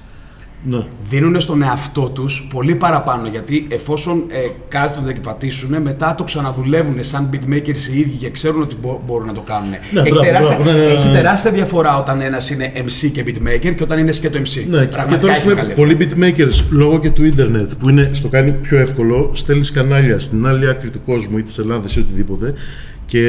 Ναι. 0.69 0.83
Δίνουν 1.09 1.41
στον 1.41 1.61
εαυτό 1.61 2.09
τους 2.09 2.47
πολύ 2.53 2.75
παραπάνω 2.75 3.27
γιατί 3.31 3.65
εφόσον 3.69 4.23
ε, 4.27 4.37
κάτι 4.67 4.97
το 4.97 5.03
δεκπατήσουν, 5.05 5.81
μετά 5.81 6.15
το 6.15 6.23
ξαναδουλεύουν 6.23 7.03
σαν 7.03 7.29
beatmakers 7.33 7.93
οι 7.93 7.99
ίδιοι 7.99 8.15
και 8.19 8.29
ξέρουν 8.29 8.61
ότι 8.61 8.75
μπο- 8.81 9.01
μπορούν 9.05 9.27
να 9.27 9.33
το 9.33 9.41
κάνουν. 9.41 9.73
έχει, 9.73 9.93
μπράβο, 9.93 10.19
τεράστια, 10.19 10.55
μπράβο, 10.55 10.71
ναι, 10.71 10.77
ναι, 10.77 10.85
ναι, 10.85 10.91
έχει 10.91 11.07
ναι. 11.07 11.13
τεράστια 11.13 11.51
διαφορά 11.51 11.97
όταν 11.97 12.21
ένας 12.21 12.49
είναι 12.49 12.71
MC 12.75 13.09
και 13.13 13.23
beatmaker 13.27 13.75
και 13.75 13.83
όταν 13.83 13.99
είναι 13.99 14.11
και 14.11 14.29
το 14.29 14.39
MC. 14.39 14.65
Ναι, 14.69 14.79
και 14.79 14.85
Πραγματικά 14.87 15.21
τώρα 15.21 15.33
έχει 15.33 15.41
πούμε, 15.41 15.53
μεγάλη 15.53 15.73
πολλοί 15.73 15.97
beatmakers 15.99 16.63
λόγω 16.69 16.99
και 16.99 17.09
του 17.09 17.25
ίντερνετ 17.25 17.71
που 17.79 17.89
είναι 17.89 18.09
στο 18.13 18.27
κάνει 18.27 18.51
πιο 18.51 18.77
εύκολο, 18.79 19.31
στέλνεις 19.33 19.71
κανάλια 19.71 20.19
στην 20.19 20.47
άλλη 20.47 20.69
άκρη 20.69 20.89
του 20.89 21.01
κόσμου 21.05 21.37
ή 21.37 21.43
της 21.43 21.57
Ελλάδας 21.57 21.95
ή 21.95 21.99
οτιδήποτε 21.99 22.53
και 23.05 23.21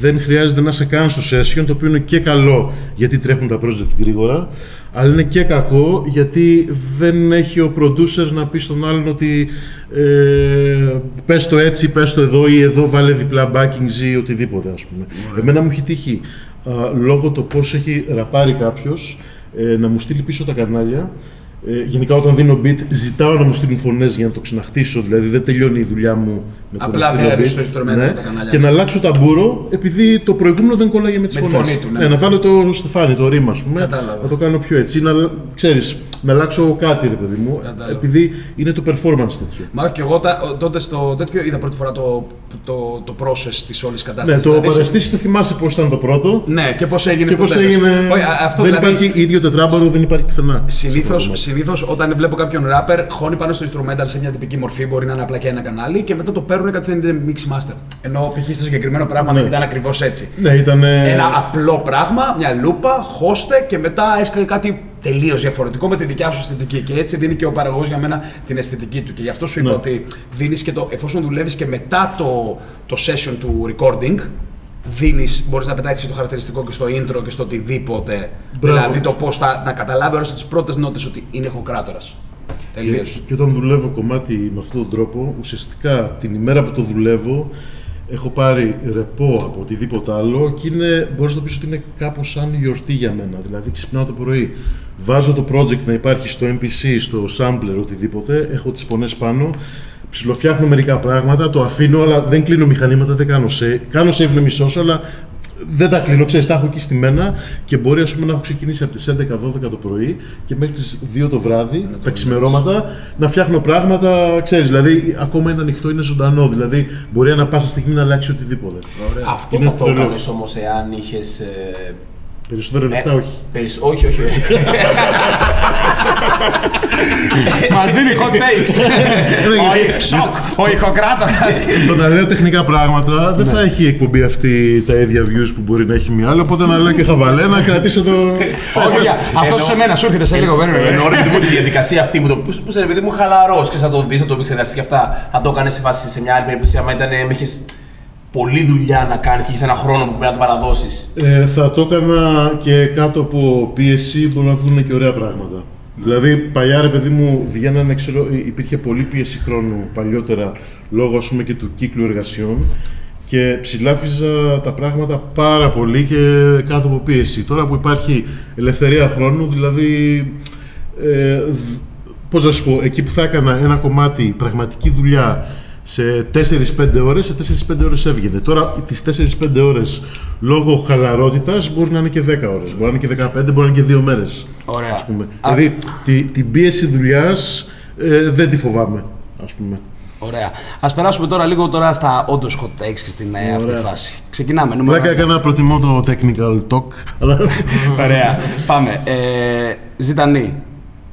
δεν 0.00 0.20
χρειάζεται 0.20 0.60
να 0.60 0.72
σε 0.72 0.84
καν 0.84 1.10
στο 1.10 1.36
session 1.38 1.64
το 1.66 1.72
οποίο 1.72 1.88
είναι 1.88 1.98
και 1.98 2.20
καλό 2.20 2.72
γιατί 2.94 3.18
τρέχουν 3.18 3.48
τα 3.48 3.58
project 3.62 3.88
γρήγορα 3.98 4.48
αλλά 4.92 5.12
είναι 5.12 5.22
και 5.22 5.42
κακό 5.42 6.04
γιατί 6.06 6.68
δεν 6.98 7.32
έχει 7.32 7.60
ο 7.60 7.72
producer 7.78 8.30
να 8.32 8.46
πει 8.46 8.58
στον 8.58 8.88
άλλον 8.88 9.08
ότι 9.08 9.48
ε, 9.94 10.96
πες 11.26 11.48
το 11.48 11.58
έτσι, 11.58 11.92
πες 11.92 12.14
το 12.14 12.20
εδώ 12.20 12.48
ή 12.48 12.60
εδώ 12.60 12.88
βάλε 12.88 13.12
διπλά 13.12 13.50
backings 13.54 14.10
ή 14.10 14.16
οτιδήποτε 14.16 14.70
ας 14.74 14.86
πούμε. 14.86 15.06
Εμένα 15.38 15.60
μου 15.60 15.68
έχει 15.70 15.82
τύχει 15.82 16.20
α, 16.64 16.72
λόγω 17.00 17.30
το 17.30 17.42
πώς 17.42 17.74
έχει 17.74 18.04
ραπάρει 18.08 18.52
κάποιος 18.52 19.18
ε, 19.56 19.76
να 19.76 19.88
μου 19.88 19.98
στείλει 19.98 20.22
πίσω 20.22 20.44
τα 20.44 20.52
κανάλια. 20.52 21.12
Ε, 21.66 21.82
γενικά 21.86 22.14
όταν 22.14 22.36
δίνω 22.36 22.60
beat 22.64 22.76
ζητάω 22.90 23.34
να 23.34 23.42
μου 23.44 23.52
στείλουν 23.52 23.78
φωνές 23.78 24.16
για 24.16 24.26
να 24.26 24.32
το 24.32 24.40
ξαναχτίσω, 24.40 25.00
δηλαδή 25.00 25.28
δεν 25.28 25.44
τελειώνει 25.44 25.78
η 25.78 25.82
δουλειά 25.82 26.14
μου 26.14 26.44
με 26.72 26.78
το 26.78 26.84
Απλά 26.84 27.12
να 27.12 27.18
στείλω 27.18 27.28
δεν 27.36 27.44
beat. 27.44 27.46
στο 27.48 27.62
instrumental 27.62 27.96
ναι, 27.96 28.12
τα 28.12 28.20
κανάλια. 28.22 28.50
Και 28.50 28.58
να 28.58 28.68
αλλάξω 28.68 28.98
ταμπούρο 29.00 29.66
επειδή 29.70 30.18
το 30.18 30.34
προηγούμενο 30.34 30.76
δεν 30.76 30.88
κόλλαγε 30.90 31.18
με 31.18 31.26
τις 31.26 31.34
Με 31.36 31.40
τη 31.42 31.48
φωνές. 31.48 31.68
φωνή 31.70 31.80
του, 31.80 31.98
ναι. 31.98 32.08
να 32.08 32.16
βάλω 32.16 32.38
το 32.38 32.70
στεφάνι, 32.72 33.14
το 33.14 33.28
ρήμα 33.28 33.52
ας 33.52 33.62
πούμε, 33.62 33.80
Κατάλαβα. 33.80 34.22
να 34.22 34.28
το 34.28 34.36
κάνω 34.36 34.58
πιο 34.58 34.76
έτσι, 34.78 35.02
να, 35.02 35.12
ξέρεις, 35.54 35.96
να 36.20 36.32
αλλάξω 36.32 36.76
κάτι 36.80 37.08
ρε 37.08 37.14
παιδί 37.14 37.36
μου, 37.36 37.56
Κατάλαβα. 37.62 37.90
επειδή 37.90 38.30
είναι 38.56 38.72
το 38.72 38.82
performance 38.86 39.32
τέτοιο. 39.38 39.64
Μα 39.72 39.82
όχι 39.82 39.92
και 39.92 40.00
εγώ 40.00 40.18
τα- 40.20 40.40
ο- 40.44 40.54
τότε 40.56 40.78
στο 40.78 41.14
τέτοιο 41.18 41.42
είδα 41.44 41.58
πρώτη 41.58 41.76
φορά 41.76 41.92
το, 41.92 42.26
το, 42.64 43.02
το 43.04 43.14
process 43.24 43.54
της 43.66 43.82
όλης 43.84 44.06
Ναι, 44.06 44.12
κατάσταση. 44.12 44.44
το 44.44 44.60
παρεστήσει 44.70 45.10
το 45.10 45.16
θυμάσαι 45.16 45.54
πώς 45.54 45.72
ήταν 45.72 45.88
το 45.90 45.96
πρώτο; 45.96 46.42
Ναι, 46.46 46.72
και 46.78 46.86
πώς 46.86 47.06
έγινε 47.06 47.24
και 47.24 47.32
στο 47.32 47.42
πώς 47.42 47.52
τέλος. 47.52 47.72
έγινε, 47.74 48.08
Όχι, 48.12 48.22
α- 48.22 48.38
αυτό 48.44 48.62
δεν 48.62 48.70
δηλαδή, 48.74 48.92
υπάρχει 49.04 49.20
ίδιο 49.20 49.40
τετράμπαρο, 49.40 49.88
δεν 49.88 50.02
υπάρχει 50.02 50.24
πουθενά. 50.24 50.62
Συνήθω, 50.66 51.06
σε 51.08 51.14
αυτό 51.14 51.28
το 51.30 51.36
συνήθως, 51.36 51.82
όταν 51.88 52.14
βλέπω 52.16 52.36
κάποιον 52.36 52.64
rapper, 52.66 53.04
χώνει 53.08 53.36
πάνω 53.36 53.52
στο 53.52 53.66
instrumental 53.66 54.02
σε 54.04 54.18
μια 54.18 54.30
τυπική 54.30 54.56
μορφή, 54.56 54.86
μπορεί 54.86 55.06
να 55.06 55.12
είναι 55.12 55.22
απλά 55.22 55.38
και 55.38 55.48
ένα 55.48 55.60
κανάλι 55.60 56.02
και 56.02 56.14
μετά 56.14 56.32
το 56.32 56.40
παίρνουν 56.40 56.72
κάτι 56.72 56.92
δεν 56.98 56.98
είναι 57.16 57.20
mix 57.34 57.52
master. 57.54 57.74
Ενώ 58.02 58.32
π.χ. 58.34 58.54
στο 58.54 58.64
συγκεκριμένο 58.64 59.06
πράγμα 59.06 59.32
Ναι. 59.32 59.38
δεν 59.38 59.48
ήταν 59.48 59.62
ακριβώς 59.62 60.02
έτσι. 60.02 60.28
Ναι, 60.36 60.50
ήταν. 60.52 60.82
Ένα 60.84 61.30
απλό 61.36 61.82
πράγμα, 61.84 62.22
μια 62.38 62.58
λούπα, 62.62 62.90
χώστε 63.16 63.66
και 63.68 63.78
μετά 63.78 64.04
έσκαγε 64.20 64.44
κάτι 64.44 64.82
τελείως 65.00 65.40
διαφορετικό 65.40 65.88
με 65.88 65.96
τη 65.96 66.04
δικιά 66.04 66.30
σου 66.30 66.38
αισθητική. 66.40 66.80
Και 66.80 66.94
έτσι 66.94 67.16
δίνει 67.16 67.34
και 67.34 67.44
ο 67.46 67.52
παραγωγός 67.52 67.86
για 67.88 67.98
μένα 67.98 68.22
την 68.46 68.56
αισθητική 68.56 69.02
του. 69.02 69.12
Και 69.14 69.22
γι' 69.22 69.28
αυτό 69.28 69.46
σου 69.46 69.60
είπα 69.60 69.68
Ναι. 69.68 69.74
ότι 69.74 70.06
δίνεις 70.34 70.62
και 70.62 70.72
το, 70.72 70.88
εφόσον 70.90 71.22
δουλεύεις 71.22 71.54
και 71.54 71.66
μετά 71.66 72.14
το, 72.18 72.58
το 72.86 72.96
session 72.98 73.36
του 73.40 73.74
recording, 73.76 74.16
δίνεις, 74.96 75.44
μπορείς 75.48 75.66
να 75.66 75.74
πετάξεις 75.74 76.08
το 76.08 76.14
χαρακτηριστικό 76.14 76.64
και 76.64 76.72
στο 76.72 76.86
intro 76.86 77.22
και 77.24 77.30
στο 77.30 77.42
οτιδήποτε. 77.42 78.30
Μπράβο. 78.60 78.76
Δηλαδή 78.78 79.00
το 79.00 79.12
πώς 79.12 79.36
θα 79.38 79.62
να 79.64 79.72
καταλάβει 79.72 80.14
όλες 80.16 80.32
τις 80.32 80.44
πρώτες 80.44 80.76
νότες 80.76 81.04
ότι 81.06 81.26
είναι 81.30 81.46
ηχοκράτορας. 81.46 82.16
Και, 82.46 82.54
Τελείως. 82.80 83.22
και 83.26 83.34
όταν 83.34 83.52
δουλεύω 83.52 83.88
κομμάτι 83.88 84.50
με 84.54 84.60
αυτόν 84.60 84.80
τον 84.80 84.90
τρόπο, 84.90 85.34
ουσιαστικά 85.38 86.16
την 86.20 86.34
ημέρα 86.34 86.62
που 86.62 86.70
το 86.72 86.82
δουλεύω, 86.82 87.48
έχω 88.10 88.30
πάρει 88.30 88.76
ρεπό 88.92 89.32
από 89.46 89.60
οτιδήποτε 89.60 90.12
άλλο 90.12 90.54
και 90.60 90.68
είναι, 90.68 91.08
μπορείς 91.16 91.34
να 91.34 91.42
πεις 91.42 91.56
ότι 91.56 91.66
είναι 91.66 91.82
κάπως 91.98 92.30
σαν 92.30 92.54
γιορτή 92.54 92.92
για 92.92 93.12
μένα. 93.12 93.38
Δηλαδή 93.46 93.70
ξυπνάω 93.70 94.04
το 94.04 94.12
πρωί, 94.12 94.56
βάζω 95.04 95.32
το 95.32 95.44
project 95.52 95.78
να 95.86 95.92
υπάρχει 95.92 96.28
στο 96.28 96.46
MPC, 96.46 96.96
στο 97.00 97.24
sampler, 97.38 97.80
οτιδήποτε, 97.80 98.48
έχω 98.52 98.70
τις 98.70 98.82
φωνές 98.82 99.14
πάνω, 99.14 99.50
ψιλοφτιάχνω 100.10 100.66
μερικά 100.66 100.98
πράγματα, 100.98 101.50
το 101.50 101.62
αφήνω, 101.62 102.02
αλλά 102.02 102.20
δεν 102.22 102.44
κλείνω 102.44 102.66
μηχανήματα, 102.66 103.14
δεν 103.14 103.26
κάνω 103.26 103.46
save. 103.46 103.80
Κάνω 103.90 104.10
save 104.10 104.30
να 104.34 104.40
μισώσω, 104.40 104.80
αλλά 104.80 105.00
δεν 105.68 105.88
τα 105.90 105.98
κλείνω, 105.98 106.24
ξέρεις, 106.24 106.46
τα 106.46 106.54
έχω 106.54 106.66
εκεί 106.66 106.80
στημένα 106.80 107.34
και 107.64 107.76
μπορεί 107.76 108.00
ας 108.02 108.14
πούμε, 108.14 108.26
να 108.26 108.32
έχω 108.32 108.40
ξεκινήσει 108.40 108.84
από 108.84 108.92
τις 108.92 109.08
11-12 109.08 109.60
το 109.70 109.76
πρωί 109.76 110.16
και 110.44 110.56
μέχρι 110.56 110.74
τις 110.74 110.98
2 111.14 111.28
το 111.30 111.40
βράδυ, 111.40 111.88
τα 112.02 112.10
ξημερώματα, 112.10 112.84
να 113.16 113.28
φτιάχνω 113.28 113.58
πράγματα, 113.60 114.40
ξέρεις, 114.42 114.66
δηλαδή 114.66 115.16
ακόμα 115.18 115.50
είναι 115.50 115.60
ανοιχτό, 115.60 115.90
είναι 115.90 116.02
ζωντανό, 116.02 116.48
δηλαδή 116.48 116.86
μπορεί 117.12 117.30
ανά 117.30 117.46
πάσα 117.46 117.66
στιγμή 117.68 117.94
να 117.94 118.02
αλλάξει 118.02 118.30
οτιδήποτε. 118.30 118.78
Αυτό 119.26 119.56
Είναι 119.56 119.64
θα 119.64 119.74
το 119.74 119.84
τρελό. 119.84 120.00
έκανες 120.00 120.28
όμως 120.28 120.56
εάν 120.56 120.92
είχες. 120.92 121.40
Ε, 121.40 121.94
Περισσότερα 122.48 122.86
λεφτά 122.86 123.10
ε, 123.10 123.14
όχι. 123.14 123.28
περισ- 123.52 123.82
όχι, 123.82 124.06
όχι. 124.06 124.22
όχι. 124.24 124.40
Μας 127.74 127.92
δίνει 127.92 128.10
hot 128.20 128.34
takes. 128.34 128.74
Ο- 129.96 130.00
Σοκ, 130.00 130.34
ο 130.56 130.68
ηχοκράτορας. 130.70 131.66
το 131.86 131.94
να 131.96 132.08
λέω 132.08 132.26
τεχνικά 132.26 132.64
πράγματα 132.64 133.32
δεν 133.32 133.46
Ναι. 133.46 133.52
θα 133.52 133.60
έχει 133.60 133.82
η 133.84 133.86
εκπομπή 133.86 134.22
αυτή 134.22 134.82
τα 134.86 134.94
ίδια 134.94 135.22
views 135.22 135.52
που 135.54 135.60
μπορεί 135.60 135.86
να 135.86 135.94
έχει 135.94 136.10
μια 136.10 136.28
άλλη, 136.28 136.40
οπότε 136.40 136.66
να 136.66 136.78
λέω 136.78 136.92
και 136.92 137.04
χαβαλέ 137.04 137.46
να 137.46 137.60
κρατήσω 137.60 138.02
το... 138.02 138.10
Όχι, 138.10 139.08
Αυτό 139.34 139.44
Εννοώ- 139.44 139.60
σε 139.60 139.76
μένα 139.76 139.96
σου 139.96 140.06
έρχεται 140.06 140.24
σε 140.24 140.38
λίγο, 140.38 140.56
περίμενε. 140.56 140.88
Εννοώ 140.88 141.08
ρε 141.08 141.16
παιδί 141.16 141.28
μου 141.28 141.38
τη 141.38 141.46
διαδικασία 141.46 142.02
αυτή 142.02 142.20
που 142.20 142.28
το 142.28 142.36
που 142.36 142.54
που 142.64 142.70
σε 142.72 142.80
ρε 142.80 142.86
παιδί 142.86 143.00
μου 143.00 143.10
χαλαρός 143.10 143.68
και 143.70 143.76
θα 143.76 143.90
το 143.90 144.04
δεις, 144.08 144.20
θα 144.20 144.26
το 144.26 144.32
επεξεργαστείς 144.34 144.74
και 144.74 144.80
αυτά. 144.80 145.28
Θα 145.32 145.40
το 145.40 145.50
έκανες 145.50 145.74
σε 145.74 145.80
φάση 145.80 146.08
σε 146.08 146.20
μια 146.20 146.34
άλλη 146.34 146.44
περίπτωση. 146.44 146.76
Άμα 146.76 146.92
ήταν, 146.92 147.08
με 147.08 147.26
έχεις 147.30 147.64
πολλή 148.32 148.64
δουλειά 148.66 149.06
να 149.10 149.16
κάνεις 149.16 149.44
και 149.44 149.50
έχεις 149.50 149.62
ένα 149.62 149.74
χρόνο 149.74 150.04
που 150.04 150.14
πρέπει 150.18 150.24
να 150.24 150.32
το 150.32 150.38
παραδώσεις. 150.46 151.12
Ε, 151.22 151.46
θα 151.46 151.70
το 151.70 151.80
έκανα 151.90 152.52
και 152.62 152.84
κάτω 152.86 153.20
από 153.20 153.70
πίεση 153.74 154.28
μπορεί 154.28 154.46
να 154.46 154.54
βγουν 154.54 154.86
και 154.86 154.94
ωραία 154.94 155.12
πράγματα. 155.12 155.64
Δηλαδή, 155.96 156.36
παλιά 156.36 156.80
ρε 156.80 156.88
παιδί 156.88 157.08
μου, 157.08 157.46
βγαίνανε, 157.52 157.94
ξέρω, 157.94 158.26
υπήρχε 158.46 158.76
πολλή 158.78 159.02
πίεση 159.02 159.38
χρόνου 159.38 159.88
παλιότερα 159.94 160.52
λόγω 160.90 161.16
ας 161.16 161.28
πούμε 161.28 161.42
και 161.42 161.54
του 161.54 161.70
κύκλου 161.76 162.04
εργασιών 162.04 162.56
και 163.26 163.58
ψηλάφιζα 163.60 164.60
τα 164.60 164.72
πράγματα 164.72 165.16
πάρα 165.34 165.70
πολύ 165.70 166.04
και 166.04 166.16
κάτω 166.68 166.86
από 166.88 167.00
πίεση. 167.04 167.42
Τώρα 167.44 167.66
που 167.66 167.74
υπάρχει 167.74 168.24
ελευθερία 168.56 169.08
χρόνου, 169.08 169.46
δηλαδή, 169.52 169.86
ε, 171.02 171.40
δ- 171.40 171.78
πώς 172.30 172.44
να 172.44 172.50
σου 172.52 172.64
πω, 172.64 172.80
εκεί 172.82 173.02
που 173.02 173.10
θα 173.10 173.22
έκανα 173.22 173.58
ένα 173.62 173.74
κομμάτι 173.74 174.34
πραγματική 174.38 174.90
δουλειά 174.90 175.46
σε 175.90 176.26
4-5 176.34 177.00
ώρες, 177.04 177.26
σε 177.26 177.34
4-5 177.34 177.84
ώρες 177.84 178.06
έβγαινε. 178.06 178.38
Τώρα 178.38 178.70
τις 178.86 179.02
4-5 179.02 179.60
ώρες 179.62 180.02
λόγω 180.40 180.76
χαλαρότητας 180.76 181.70
μπορεί 181.70 181.90
να 181.90 181.98
είναι 181.98 182.08
και 182.08 182.20
10 182.20 182.24
ώρες, 182.54 182.74
μπορεί 182.76 182.82
να 182.82 182.88
είναι 182.88 182.98
και 182.98 183.06
15, 183.08 183.52
μπορεί 183.52 183.70
να 183.70 183.78
είναι 183.78 183.86
και 183.86 183.94
2 183.94 184.00
μέρες. 184.00 184.46
Ωραία. 184.64 184.94
Ας 184.94 185.04
πούμε. 185.06 185.28
Α, 185.40 185.54
Δηλαδή 185.54 185.78
τη, 186.04 186.24
την 186.24 186.50
πίεση 186.50 186.86
δουλειάς 186.86 187.68
ε, 187.98 188.30
δεν 188.30 188.50
τη 188.50 188.56
φοβάμαι, 188.56 189.04
ας 189.44 189.52
πούμε. 189.54 189.80
Ωραία. 190.18 190.50
Α 190.80 190.92
περάσουμε 190.94 191.26
τώρα 191.26 191.46
λίγο 191.46 191.68
τώρα 191.68 191.92
στα 191.92 192.24
όντως 192.28 192.58
hot 192.62 192.82
takes 192.82 193.00
και 193.04 193.10
στην 193.10 193.34
ε, 193.34 193.54
αυτή 193.54 193.68
Ωραία. 193.68 193.80
φάση. 193.80 194.22
Ξεκινάμε. 194.30 194.74
Νούμερο 194.74 195.00
Πλάκα 195.00 195.14
ένα. 195.14 195.22
έκανα, 195.22 195.40
προτιμώ 195.40 195.78
το 195.78 196.00
technical 196.06 196.60
talk, 196.74 196.92
αλλά 197.20 197.38
Ωραία. 198.04 198.38
Πάμε. 198.66 199.02
Ε, 199.04 199.74
ζητανή. 199.96 200.54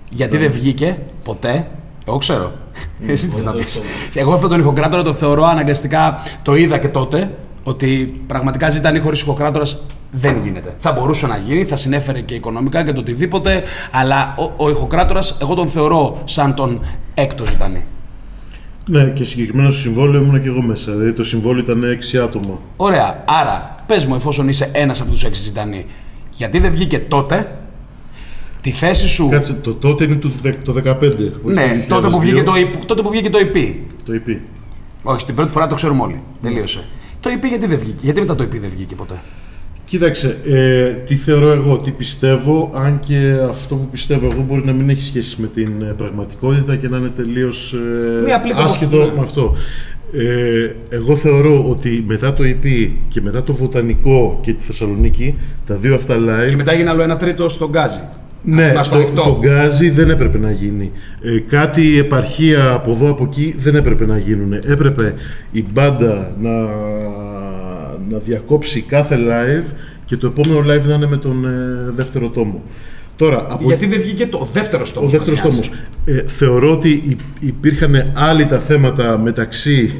Γιατί 0.10 0.38
δεν 0.38 0.52
βγήκε 0.52 0.98
ποτέ; 1.24 1.68
Εγώ 2.06 2.18
ξέρω. 2.18 2.52
Εσύ 3.08 3.30
τι 3.30 3.44
να 3.44 3.52
πεις. 3.52 3.82
Εγώ 4.14 4.34
αυτόν 4.34 4.50
τον 4.50 4.60
ηχοκράτορα 4.60 5.04
το 5.04 5.14
θεωρώ 5.14 5.46
αναγκαστικά. 5.46 6.20
Το 6.42 6.56
είδα 6.56 6.78
και 6.78 6.88
τότε. 6.88 7.32
Ότι 7.64 8.22
πραγματικά 8.28 8.70
ζητανή 8.70 9.00
χωρίς 9.00 9.22
ηχοκράτορας 9.22 9.78
δεν 10.12 10.42
γίνεται. 10.44 10.76
Θα 10.78 10.92
μπορούσε 10.92 11.28
να 11.28 11.38
γίνει, 11.38 11.64
θα 11.64 11.76
συνέφερε 11.76 12.22
και 12.22 12.34
οικονομικά 12.34 12.84
και 12.84 12.94
το 12.94 13.00
οτιδήποτε. 13.00 13.64
Αλλά 13.92 14.36
ο, 14.38 14.66
ο 14.66 14.70
ηχοκράτορας, 14.70 15.38
εγώ 15.42 15.54
τον 15.54 15.68
θεωρώ 15.68 16.22
σαν 16.26 16.54
τον 16.54 16.82
έκτο 17.14 17.46
ζητανή. 17.46 17.84
ναι, 18.90 19.04
και 19.04 19.24
συγκεκριμένα 19.24 19.70
στο 19.70 19.80
συμβόλαιο 19.80 20.22
ήμουν 20.22 20.42
και 20.42 20.48
εγώ 20.48 20.62
μέσα. 20.62 20.92
Δηλαδή 20.92 21.14
το 21.14 21.24
συμβόλαιο 21.24 21.64
ήταν 21.64 21.84
6 22.14 22.18
άτομα. 22.18 22.60
Ωραία. 22.78 23.24
Άρα, 23.26 23.76
πες 23.86 24.06
μου, 24.06 24.16
εφόσον 24.16 24.48
είσαι 24.48 24.70
ένας 24.72 25.02
από 25.02 25.12
τους 25.12 25.24
έξι 25.24 25.42
ζητανοί, 25.42 25.86
γιατί 26.32 26.60
δεν 26.60 26.72
βγήκε 26.72 27.00
τότε 27.00 27.52
τη 28.66 28.72
θέση 28.72 29.08
σου. 29.08 29.28
Κάτσε, 29.30 29.54
το 29.54 29.74
τότε 29.74 30.04
είναι 30.04 30.16
το, 30.16 30.32
δε- 30.42 30.54
το 30.64 30.76
15. 30.86 31.02
όχι 31.02 31.20
Ναι, 31.44 31.86
το 31.88 31.96
τότε 31.96 32.08
που, 32.08 32.18
2002, 32.18 32.20
βγήκε 32.22 32.44
το, 32.44 32.52
EP 32.56 32.78
τότε 32.86 33.02
που 33.02 33.10
βγήκε 33.10 33.30
το 33.30 33.40
EP. 33.42 33.74
Το 34.06 34.14
EP. 34.26 34.38
Όχι, 35.04 35.26
την 35.26 35.36
πρώτη 35.36 35.52
φορά 35.52 35.68
το 35.68 35.76
ξέρουμε 35.76 36.02
όλοι. 36.02 36.22
Τελείωσε. 36.42 36.84
Το 37.20 37.30
EP 37.34 37.48
γιατί 37.48 37.68
δεν 37.68 37.78
βγήκε, 37.78 38.00
γιατί 38.02 38.20
μετά 38.20 38.36
το 38.36 38.44
EP 38.44 38.60
δεν 38.60 38.70
βγήκε 38.70 38.96
ποτέ; 38.96 39.14
Κοίταξε, 39.86 40.38
ε, 40.46 40.84
τι 40.94 41.16
θεωρώ 41.16 41.52
εγώ, 41.52 41.78
τι 41.78 41.92
πιστεύω, 41.92 42.72
αν 42.76 43.00
και 43.00 43.36
αυτό 43.50 43.76
που 43.76 43.88
πιστεύω 43.92 44.28
εγώ 44.32 44.42
μπορεί 44.42 44.66
να 44.66 44.74
μην 44.74 44.90
έχει 44.90 45.02
σχέση 45.02 45.42
με 45.42 45.48
την 45.48 45.72
ε, 45.82 45.94
πραγματικότητα 45.98 46.76
και 46.76 46.88
να 46.88 46.98
είναι 46.98 47.12
τελείως 47.16 47.76
Μία 48.24 48.34
ε, 48.34 48.36
απλή 48.36 48.52
άσχετο 48.56 48.92
τοποθέτηση. 48.92 49.18
με 49.18 49.24
αυτό. 49.24 49.56
Ε, 50.14 50.76
εγώ 50.90 51.16
θεωρώ 51.16 51.70
ότι 51.70 52.04
μετά 52.08 52.34
το 52.34 52.44
EP 52.44 52.90
και 53.08 53.22
μετά 53.22 53.44
το 53.44 53.54
Βοτανικό 53.54 54.40
και 54.42 54.54
τη 54.54 54.64
Θεσσαλονίκη, 54.64 55.36
τα 55.66 55.76
δύο 55.76 55.96
αυτά 55.96 56.16
live, 56.16 56.50
Και 56.50 56.56
μετά 56.56 56.72
έγινε 56.72 56.90
άλλο 56.90 57.02
ένα 57.02 57.18
τρίτο 57.18 57.50
στον 57.50 57.70
Γκάζι. 57.70 58.02
Ναι, 58.46 58.72
Να 58.72 58.84
στο 58.84 58.94
το, 58.96 59.00
ανοιχτό. 59.02 59.22
το 59.24 59.40
γκάζι 59.42 59.90
δεν 59.90 60.10
έπρεπε 60.10 60.38
να 60.38 60.52
γίνει. 60.52 60.92
Ε, 61.22 61.40
κάτι 61.40 61.98
επαρχία 62.00 62.72
από 62.72 62.92
εδώ 62.92 63.10
από 63.12 63.24
εκεί 63.24 63.56
δεν 63.58 63.76
έπρεπε 63.76 64.06
να 64.06 64.18
γίνουν. 64.18 64.54
Έπρεπε 64.54 65.14
η 65.52 65.66
μπάντα 65.72 66.36
να, 66.40 66.52
να 68.10 68.18
διακόψει 68.18 68.82
κάθε 68.82 69.18
live 69.20 69.74
και 70.06 70.18
το 70.18 70.28
επόμενο 70.28 70.60
live 70.60 70.84
να 70.88 70.94
είναι 70.94 71.08
με 71.08 71.18
τον 71.18 71.46
ε, 71.46 71.92
δεύτερο 71.96 72.30
τόμο. 72.30 72.64
Τώρα, 73.16 73.46
από 73.50 73.64
Γιατί 73.64 73.86
δεν 73.88 74.00
βγήκε 74.02 74.28
το 74.28 74.48
δεύτερο 74.54 74.86
στόμο. 74.86 75.08
ο 75.08 75.10
δεύτερος 75.10 75.42
τόμος. 75.42 75.70
Ε, 76.06 76.24
θεωρώ 76.28 76.72
ότι 76.72 76.90
υ- 76.90 77.20
υπήρχαν 77.40 78.12
άλλοι 78.16 78.46
τα 78.46 78.60
θέματα 78.60 79.18
μεταξύ 79.18 79.96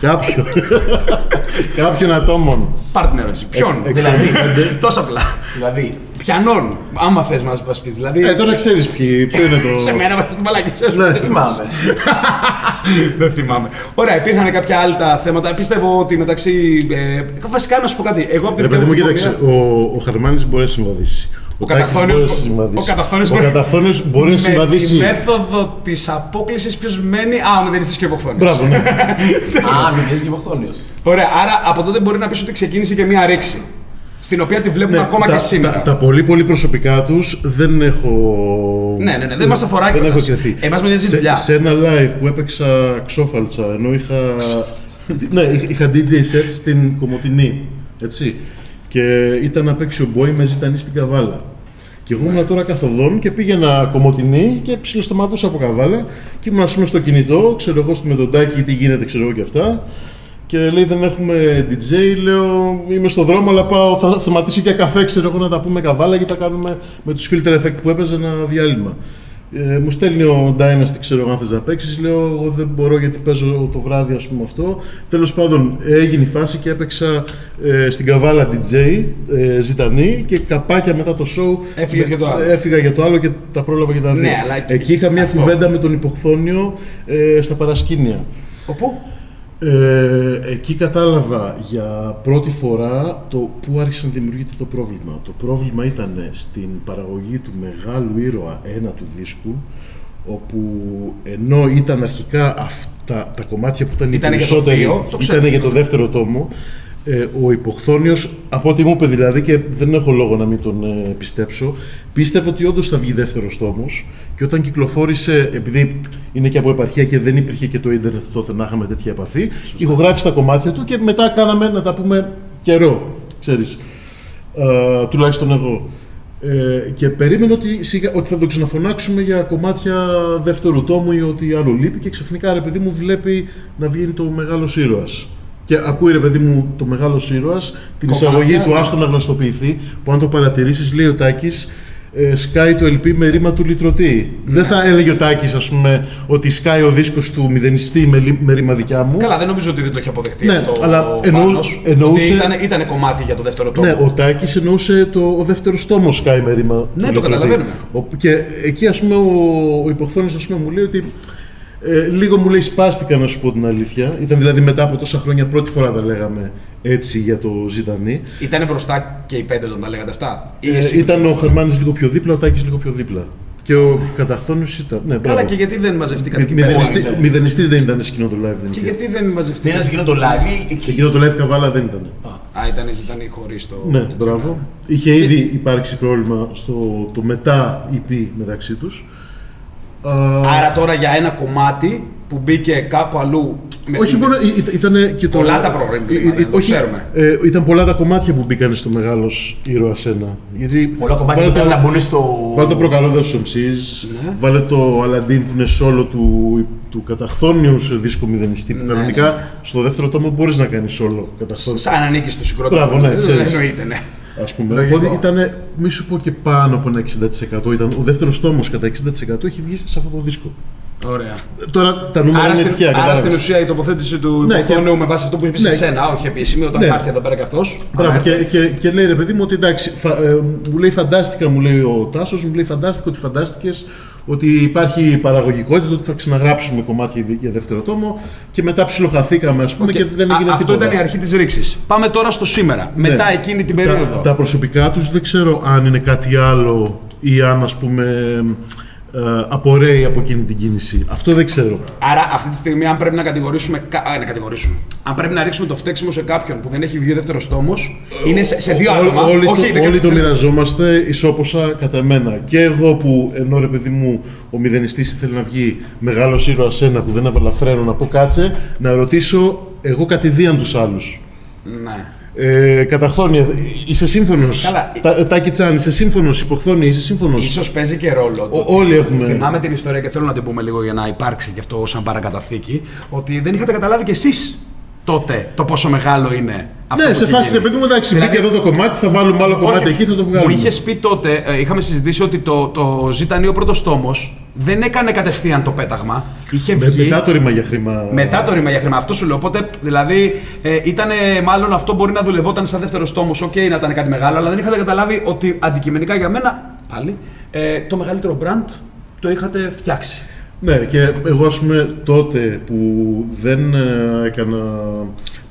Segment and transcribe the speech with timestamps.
[0.00, 0.46] κάποιων,
[1.76, 2.74] κάποιων ατόμων.
[2.92, 3.46] Πάρτε την ερώτηση.
[3.50, 4.26] Ποιον, Ε, δηλαδή.
[4.28, 5.20] εκ- Τόσο απλά.
[5.56, 7.94] Δηλαδή, Πιανών, άμα θες να μας πεις.
[7.94, 8.22] Δηλαδή.
[8.28, 9.78] Ε, τώρα ξέρεις ποιοι, ποιο είναι το...
[9.78, 10.72] σε μένα μέσα στην παλάκια.
[10.96, 11.04] Ναι.
[11.04, 11.62] δεν θυμάμαι.
[13.18, 13.68] Δεν θυμάμαι.
[13.94, 15.54] Ωραία, υπήρχαν κάποια άλλα τα θέματα.
[15.54, 16.86] Πιστεύω ότι μεταξύ.
[16.90, 18.26] Ε, βασικά να σου πω κάτι.
[18.30, 20.68] Εγώ από την Ρε παιδί μου, δική μου κοίταξε, πορεία- ο, ο Χαρμάνης μπορεί να
[20.68, 21.28] συμβαδίσει.
[21.60, 22.82] Ο, Τάκης Καταφθόνιος μπορεί να μπο- συμβαδίσει.
[22.82, 24.86] ο Καταφθόνιος Ο μπορεί- Καταφθόνιος μπορεί να Με συμβαδίσει.
[24.86, 28.38] τη μέθοδο της απόκλησης ποιος μένει; Α, ο μηδενιστής και υποχθόνιο.
[28.38, 28.76] Μπράβο, ναι.
[29.72, 30.74] Α, μην και υποχθόνιο.
[31.02, 33.62] Ωραία, άρα από τότε μπορεί να πεις ότι ξεκίνησε και μία ρήξη.
[34.20, 35.72] Στην οποία τη βλέπουμε Ναι, ακόμα τα, και σήμερα.
[35.82, 38.10] Τα, τα πολύ πολύ προσωπικά τους δεν έχω...
[38.98, 40.08] Ναι, ναι, ναι, δεν μας αφορά Δεν κιόλας.
[40.28, 40.56] έχω εκτεθεί.
[40.60, 41.36] Εμάς μας νοιάζει η σε, δουλειά.
[41.36, 42.66] σε ένα live που έπαιξα
[43.06, 44.14] ξόφαλτσα, ενώ είχα...
[45.30, 47.60] ναι, είχα DJ set στην Κομωτινή,
[48.02, 48.36] έτσι.
[48.88, 51.40] Και ήταν να παίξει ο Boy με ζητανή στην Καβάλα.
[52.08, 56.06] Και εγώ ήμουν τώρα καθοδόν και πήγαινα κομμωτινή και ψιλοσταματούσα από καβάλα
[56.40, 59.32] και ήμουν ας πούμε στο κινητό, ξέρω εγώ με τον Τάκη τι γίνεται, ξέρω εγώ
[59.32, 59.84] και αυτά.
[60.46, 65.04] Και λέει δεν έχουμε DJ, λέω είμαι στο δρόμο αλλά πάω, θα σταματήσω για καφέ,
[65.04, 68.14] ξέρω εγώ να τα πούμε καβάλα και θα κάνουμε με τους filter effect που έπαιζε
[68.14, 68.96] ένα διάλειμμα.
[69.52, 72.98] Ε, μου στέλνει ο Dynasty, ξέρω εγώ αν θες να παίξεις, λέω εγώ δεν μπορώ
[72.98, 74.80] γιατί παίζω το βράδυ ας πούμε αυτό.
[75.08, 77.24] Τέλος πάντων έγινε η φάση και έπαιξα
[77.64, 79.02] ε, στην καβάλα DJ,
[79.36, 82.42] ε, ζητανή και καπάκια μετά το show Έφυγες για το άλλο.
[82.42, 84.22] Έφυγα για το άλλο και τα πρόλαβα για τα δύο.
[84.22, 85.40] Ναι, αλλά Εκεί είχα μια αυτό.
[85.40, 86.74] κουβέντα με τον υποχθόνιο
[87.06, 88.24] ε, στα παρασκήνια.
[88.66, 89.00] Οπού;
[89.60, 95.20] Ε, εκεί κατάλαβα για πρώτη φορά το που άρχισε να δημιουργείται το πρόβλημα.
[95.22, 99.62] Το πρόβλημα ήταν στην παραγωγή του μεγάλου ήρωα ένα του δίσκου,
[100.26, 100.58] όπου
[101.22, 105.16] ενώ ήταν αρχικά αυτά τα κομμάτια που ήταν οι Ήτανε για το περισσότεροι, δύο, το
[105.16, 105.38] ξέρω.
[105.38, 106.48] ήταν για το δεύτερο τόμο,
[107.10, 110.84] ε, ο υποχθόνιος, από ό,τι μου είπε δηλαδή και δεν έχω λόγο να μην τον
[110.84, 111.76] ε, πιστέψω,
[112.12, 114.06] πίστευε ότι όντως θα βγει δεύτερος τόμος
[114.36, 116.00] και όταν κυκλοφόρησε, επειδή
[116.32, 119.48] είναι και από επαρχία και δεν υπήρχε και το ίντερνετ τότε να είχαμε τέτοια επαφή,
[119.76, 122.32] ηχογράφησε τα κομμάτια του και μετά κάναμε να τα πούμε
[122.62, 123.78] καιρό, ξέρεις.
[124.54, 125.88] Ε, τουλάχιστον εγώ.
[126.40, 130.06] Ε, και περίμενε ότι, σιγά, ότι θα τον ξαναφωνάξουμε για κομμάτια
[130.42, 133.48] δεύτερου τόμου ή ότι άλλο λείπει και ξαφνικά ρε παιδί μου βλέπει
[133.78, 135.28] να βγαίνει το μεγάλος ήρωας.
[135.68, 138.78] Και ακούει ρε παιδί μου το μεγάλος ήρωας την Κομμάτια, εισαγωγή του ναι.
[138.78, 141.68] Άστο να γνωστοποιηθεί που αν το παρατηρήσεις λέει ο Τάκης
[142.12, 144.38] ε, σκάει το LP με ρήμα του λυτρωτή.
[144.44, 148.38] Δεν θα έλεγε ο Τάκης ας πούμε ότι σκάει ο δίσκος του μηδενιστή με, λι-
[148.42, 149.18] με ρήμα δικιά μου.
[149.18, 150.72] Καλά, δεν νομίζω ότι δεν το έχει αποδεχτεί Ναι, αυτό.
[150.82, 153.86] αλλά ο εννοού- Πάνος, εννοούσε- Ότι ήταν, ήταν κομμάτι για το δεύτερο τόπο.
[153.86, 156.74] Ναι, ο Τάκης εννοούσε το, ο δεύτερος τόμος Sky με ρήμα.
[156.74, 157.30] Ναι, του το Λεωτροπή.
[157.30, 157.70] καταλαβαίνουμε.
[157.92, 158.30] Ο- και
[158.64, 159.22] εκεί ας πούμε ο,
[159.86, 161.12] ο υποχθόνης, ας πούμε μου λέει ότι
[161.80, 164.16] ε, λίγο μου λέει σπάστηκα να σου πω την αλήθεια.
[164.20, 166.52] Ήταν δηλαδή μετά από τόσα χρόνια πρώτη φορά τα λέγαμε
[166.82, 168.20] έτσι για το Ζητανή.
[168.40, 170.54] Ήταν μπροστά και οι πέντε όταν τα λέγατε αυτά.
[170.60, 173.26] Ή Ε, εσύ; ήταν ο Χαρμάνης λίγο πιο δίπλα, ο Τάκης λίγο πιο δίπλα.
[173.62, 175.00] Και ο καταχθόνιος ήταν.
[175.06, 175.48] Ναι, Καλά, μπράβο.
[175.48, 177.18] και γιατί δεν μαζευτήκατε εκεί Μη- πέρα; μηδενιστή- ναι.
[177.20, 178.56] Μηδενιστής δεν ήταν σε εκείνο το live.
[178.62, 178.88] Δεν Και είχε.
[178.88, 180.74] γιατί δεν Δεν μαζευτήκατε; ήταν σε εκείνο το live.
[180.76, 182.00] Σε εκείνο το live καβάλα δεν ήταν.
[182.52, 183.84] Α, ήταν, ήταν χωρίς το.
[183.90, 184.58] Ναι, μπράβο.
[184.86, 186.74] Είχε ήδη υπάρξει πρόβλημα στο
[187.14, 189.04] το μετά EP μεταξύ τους.
[190.02, 190.12] Α,
[190.58, 193.58] Άρα τώρα για ένα κομμάτι που μπήκε κάπου αλλού.
[193.86, 194.34] με όχι την- μόνο,
[194.72, 195.38] ήταν και το...
[195.38, 197.06] Πολλά τα προβλήματα, Ε, ε, το όχι, ξέρουμε.
[197.14, 200.36] ε, ήταν πολλά τα κομμάτια που μπήκαν στο μεγάλος ήρωα ένα.
[200.54, 202.36] Γιατί Πολλά κομμάτια που βάλε ήταν το- να μπουν στο.
[202.56, 204.32] Βάλε το προκαλώ δώσου MCs, Ναι.
[204.40, 208.74] βάλε το Aladdin που είναι solo του, του καταχθόνιους σε δίσκο μηδενιστή.
[208.74, 209.44] Που Ναι, κανονικά ναι.
[209.62, 211.80] στο δεύτερο τόμο μπορείς να κάνεις solo καταχθόνιο.
[211.80, 212.86] Σαν να ανήκει στο συγκρότημα.
[212.86, 213.52] Μπράβο, ναι, Ε, ξέρεις.
[213.52, 214.00] Εννοείται, ναι.
[214.42, 214.74] Ας πούμε.
[214.74, 214.96] Λογικό.
[214.96, 217.00] Οπότε ήταν, μη σου πω και πάνω από ένα
[217.68, 217.72] 60%.
[217.72, 220.52] Ήταν, ο δεύτερος τόμος κατά 60% έχει βγει σε αυτό το δίσκο.
[221.06, 221.34] Ωραία.
[221.70, 222.88] Τώρα τα νούμερα Άρα, είναι στην, τυχαία.
[222.88, 223.20] άρα κατάλαβες.
[223.20, 225.70] στην ουσία η τοποθέτηση του Ναι, υποθόνου και- με βάση αυτό που είπες Ναι.
[225.70, 226.86] σε σένα, όχι επίσημη, όταν Ναι.
[226.86, 227.78] θα έρθει εδώ πέρα κι αυτός.
[227.94, 230.34] Μπράβο, και, και, και λέει ρε παιδί μου ότι εντάξει, φα- ε,
[230.70, 233.86] μου λέει φαντάστηκα, μου λέει ο Τάσος, μου λέει φαντάστηκα ότι φαντάστηκες
[234.26, 238.20] ότι υπάρχει παραγωγικότητα, ότι θα ξαναγράψουμε κομμάτια για- για δεύτερο τόμο
[238.50, 240.84] και μετά ψιλοχαθήκαμε, ας πούμε, και δεν έγινε Αυτό τίποτα.
[240.84, 241.76] ήταν η αρχή της ρήξης.
[241.86, 242.92] Πάμε τώρα στο σήμερα.
[242.96, 243.08] Ναι.
[243.08, 244.18] Μετά εκείνη την Τα- περίοδο.
[244.18, 248.14] Τα, προσωπικά τους δεν ξέρω αν είναι κάτι άλλο ή αν ας πούμε
[249.14, 251.04] ε, απορρέει από εκείνη την κίνηση.
[251.08, 251.78] Αυτό δεν ξέρω.
[251.98, 253.82] Άρα αυτή τη στιγμή, αν πρέπει να κατηγορήσουμε.
[253.88, 254.74] κα- Α, να κατηγορήσουμε.
[255.02, 257.74] Αν πρέπει να ρίξουμε το φταίξιμο σε κάποιον που δεν έχει βγει ο δεύτερος τόμο,
[258.26, 259.22] είναι σε, σε δύο Ό- άτομα.
[259.22, 262.38] όλοι, όχι, το, δεν- όλοι το μοιραζόμαστε ισόποσα κατά μένα.
[262.44, 267.02] Και εγώ που ενώ ρε παιδί μου ο μηδενιστής ήθελε να βγει μεγάλος ήρωας ένα
[267.02, 271.20] που δεν έβαλα φρένο να πω κάτσε να ρωτήσω εγώ κατηδίαν τους άλλους.
[271.82, 272.06] Ναι.
[272.40, 273.46] Ε, καταχθόνια,
[273.86, 274.92] είσαι σύμφωνος; Καλά.
[275.02, 278.48] Τα, Τάκη Τσάν, είσαι σύμφωνος; Υποχθόνη, είσαι σύμφωνος; Ίσως παίζει και ρόλο.
[278.48, 281.06] το Ο- όλοι έχουμε- Θυμάμαι την ιστορία και θέλω να την πούμε λίγο για να
[281.06, 282.82] υπάρξει και αυτό σαν παρακαταθήκη.
[283.10, 284.57] Ότι δεν είχατε καταλάβει κι εσείς
[285.12, 287.04] τότε το πόσο μεγάλο είναι αυτό.
[287.04, 287.62] Ναι, που σε έχει φάση ρε γίνει.
[287.62, 290.14] παιδί μου, εντάξει, Δηλαδή- μπήκε εδώ το κομμάτι, θα βάλουμε άλλο κομμάτι Όχι, εκεί, θα
[290.14, 290.52] το Μου βγάλουμε.
[290.52, 294.82] είχες πει τότε, ε, είχαμε συζητήσει ότι το, το Ζήτα Νι ο πρώτος τόμος δεν
[294.82, 296.24] έκανε κατευθείαν το πέταγμα.
[296.50, 297.02] Είχε Με- βγει.
[297.02, 297.92] μετά το ρήμα για χρήμα.
[298.12, 298.96] Μετά το ρίμα για χρήμα.
[298.96, 299.36] Αυτό σου λέω.
[299.36, 301.08] Οπότε, δηλαδή, ε, ήταν
[301.44, 303.42] μάλλον αυτό μπορεί να δουλευόταν σαν δεύτερος τόμος.
[303.42, 307.16] Οκ, να ήταν κάτι μεγάλο, αλλά δεν είχατε καταλάβει ότι αντικειμενικά για μένα, πάλι,
[307.50, 308.72] ε, το μεγαλύτερο brand
[309.20, 310.18] το είχατε φτιάξει.
[310.60, 314.56] Ναι, και εγώ ας πούμε τότε που δεν ε, έκανα,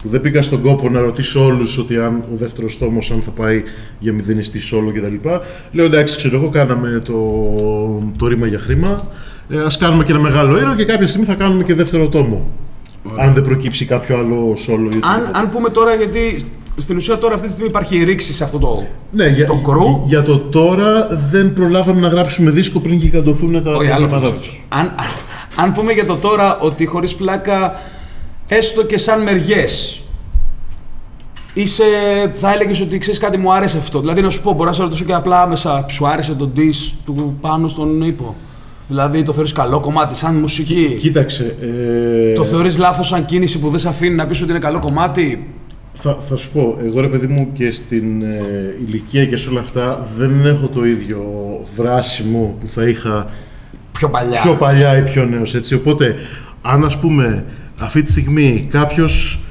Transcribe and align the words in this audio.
που 0.04 0.10
δεν 0.10 0.22
πήγα 0.22 0.42
στον 0.42 0.62
κόπο 0.62 0.90
να 0.90 1.00
ρωτήσω 1.00 1.46
όλους 1.46 1.78
ότι 1.78 1.98
αν 1.98 2.24
ο 2.34 2.36
δεύτερος 2.36 2.78
τόμος 2.78 3.12
αν 3.12 3.22
θα 3.22 3.32
πάει 3.32 3.64
για 4.00 4.14
μηδενιστή 4.14 4.60
solo 4.72 4.94
και 4.94 5.02
τα 5.02 5.08
λοιπά, 5.08 5.42
λέω 5.72 5.86
εντάξει 5.86 6.18
ξέρω 6.18 6.38
εγώ 6.38 6.50
κάναμε 6.50 7.02
το, 7.06 7.14
το 8.18 8.28
ρήμα 8.28 8.48
για 8.48 8.60
χρήμα, 8.60 8.96
ε, 9.50 9.62
ας 9.62 9.78
κάνουμε 9.78 10.04
και 10.04 10.12
ένα 10.12 10.22
μεγάλο 10.22 10.58
ήρωα 10.58 10.76
και 10.76 10.86
κάποια 10.86 11.08
στιγμή 11.08 11.28
θα 11.28 11.36
κάνουμε 11.36 11.64
και 11.64 11.74
δεύτερο 11.74 12.08
τόμο. 12.08 12.52
Αν 13.18 13.34
δεν 13.34 13.44
προκύψει 13.44 13.86
κάποιο 13.86 14.18
άλλο 14.18 14.54
solo 14.54 14.68
ή 14.68 14.72
οτιδήποτε. 14.72 15.08
Αν, 15.08 15.30
αν 15.32 15.50
πούμε 15.50 15.70
τώρα, 15.70 15.94
γιατί 15.94 16.36
στην 16.78 16.96
ουσία 16.98 17.18
τώρα 17.18 17.34
αυτή 17.34 17.46
τη 17.46 17.52
στιγμή 17.52 17.70
υπάρχει 17.70 18.04
ρήξη 18.04 18.34
σε 18.34 18.44
αυτό 18.44 18.58
το. 18.60 18.86
Ναι, 19.12 19.28
για, 19.28 19.48
το 19.48 19.60
crew. 19.66 20.08
για 20.08 20.24
το 20.24 20.38
τώρα 20.40 21.08
δεν 21.32 21.54
προλάβαμε 21.54 22.00
να 22.00 22.08
γράψουμε 22.08 22.50
δίσκο 22.52 22.80
πριν 22.80 22.96
γιγαντωθούν 22.98 23.64
τα 23.64 23.72
Όχι, 23.72 23.90
άλλο 23.90 24.08
προβλήματά 24.08 24.26
θέμα. 24.26 24.38
τους. 24.40 24.64
Αν, 24.70 24.96
αν 25.56 25.74
πούμε 25.74 25.94
για 25.94 26.06
το 26.06 26.16
τώρα 26.16 26.60
ότι 26.60 26.86
χωρίς 26.86 27.16
πλάκα, 27.16 27.82
έστω 28.48 28.84
και 28.86 28.98
σαν 28.98 29.22
μεριές, 29.22 30.02
είσαι, 31.54 31.84
θα 32.32 32.54
έλεγες 32.54 32.82
ότι 32.82 32.98
ξέρεις 32.98 33.20
κάτι 33.20 33.38
μου 33.38 33.54
άρεσε 33.54 33.78
αυτό. 33.78 34.00
Δηλαδή 34.00 34.22
να 34.22 34.30
σου 34.30 34.42
πω, 34.42 34.54
μπορώ 34.54 34.70
να 34.70 34.76
σε 34.76 34.82
ρωτήσω 34.82 35.04
και 35.04 35.14
απλά 35.14 35.42
άμεσα, 35.42 35.86
σου 35.90 36.08
άρεσε 36.08 36.34
το 36.34 36.52
diss 36.56 36.94
του 37.06 37.38
πάνω 37.42 37.68
στον 37.68 38.02
ύπο; 38.02 38.36
Δηλαδή 38.88 39.24
το 39.24 39.34
θεωρείς 39.34 39.52
καλό 39.54 39.80
κομμάτι, 39.80 40.16
σαν 40.16 40.36
μουσική; 40.36 40.98
Κοίταξε, 41.00 41.56
ε, 41.62 42.34
Το 42.34 42.44
θεωρείς 42.44 42.78
λάθος 42.78 43.08
σαν 43.08 43.26
κίνηση 43.26 43.60
που 43.60 43.70
δεν 43.70 43.80
σε 43.80 43.88
αφήνει 43.88 44.16
να 44.16 44.26
πεις 44.26 44.42
ότι 44.42 44.50
είναι 44.52 44.60
καλό 44.60 44.80
κομμάτι; 44.80 45.54
Θα, 46.00 46.18
θα 46.30 46.36
σου 46.36 46.52
πω, 46.52 46.78
εγώ 46.86 47.02
ρε 47.02 47.08
παιδί 47.08 47.28
μου 47.28 47.50
και 47.54 47.72
στην 47.72 48.22
ε, 48.22 48.76
ηλικία 48.88 49.26
και 49.26 49.38
σε 49.38 49.50
όλα 49.50 49.60
αυτά 49.60 50.08
δεν 50.18 50.46
έχω 50.46 50.68
το 50.68 50.86
ίδιο 50.86 51.22
βράσιμο 51.76 52.58
που 52.60 52.68
θα 52.68 52.88
είχα 52.88 53.30
Πιο 53.92 54.10
παλιά. 54.10 54.42
πιο 54.42 54.54
παλιά 54.56 54.98
ή 54.98 55.02
πιο 55.04 55.26
νέος 55.26 55.56
έτσι. 55.56 55.74
Οπότε, 55.76 56.16
αν 56.62 56.86
ας 56.86 57.00
πούμε 57.00 57.46
αυτή 57.80 58.02
τη 58.02 58.12
στιγμή 58.12 58.68
κάποιος 58.72 59.42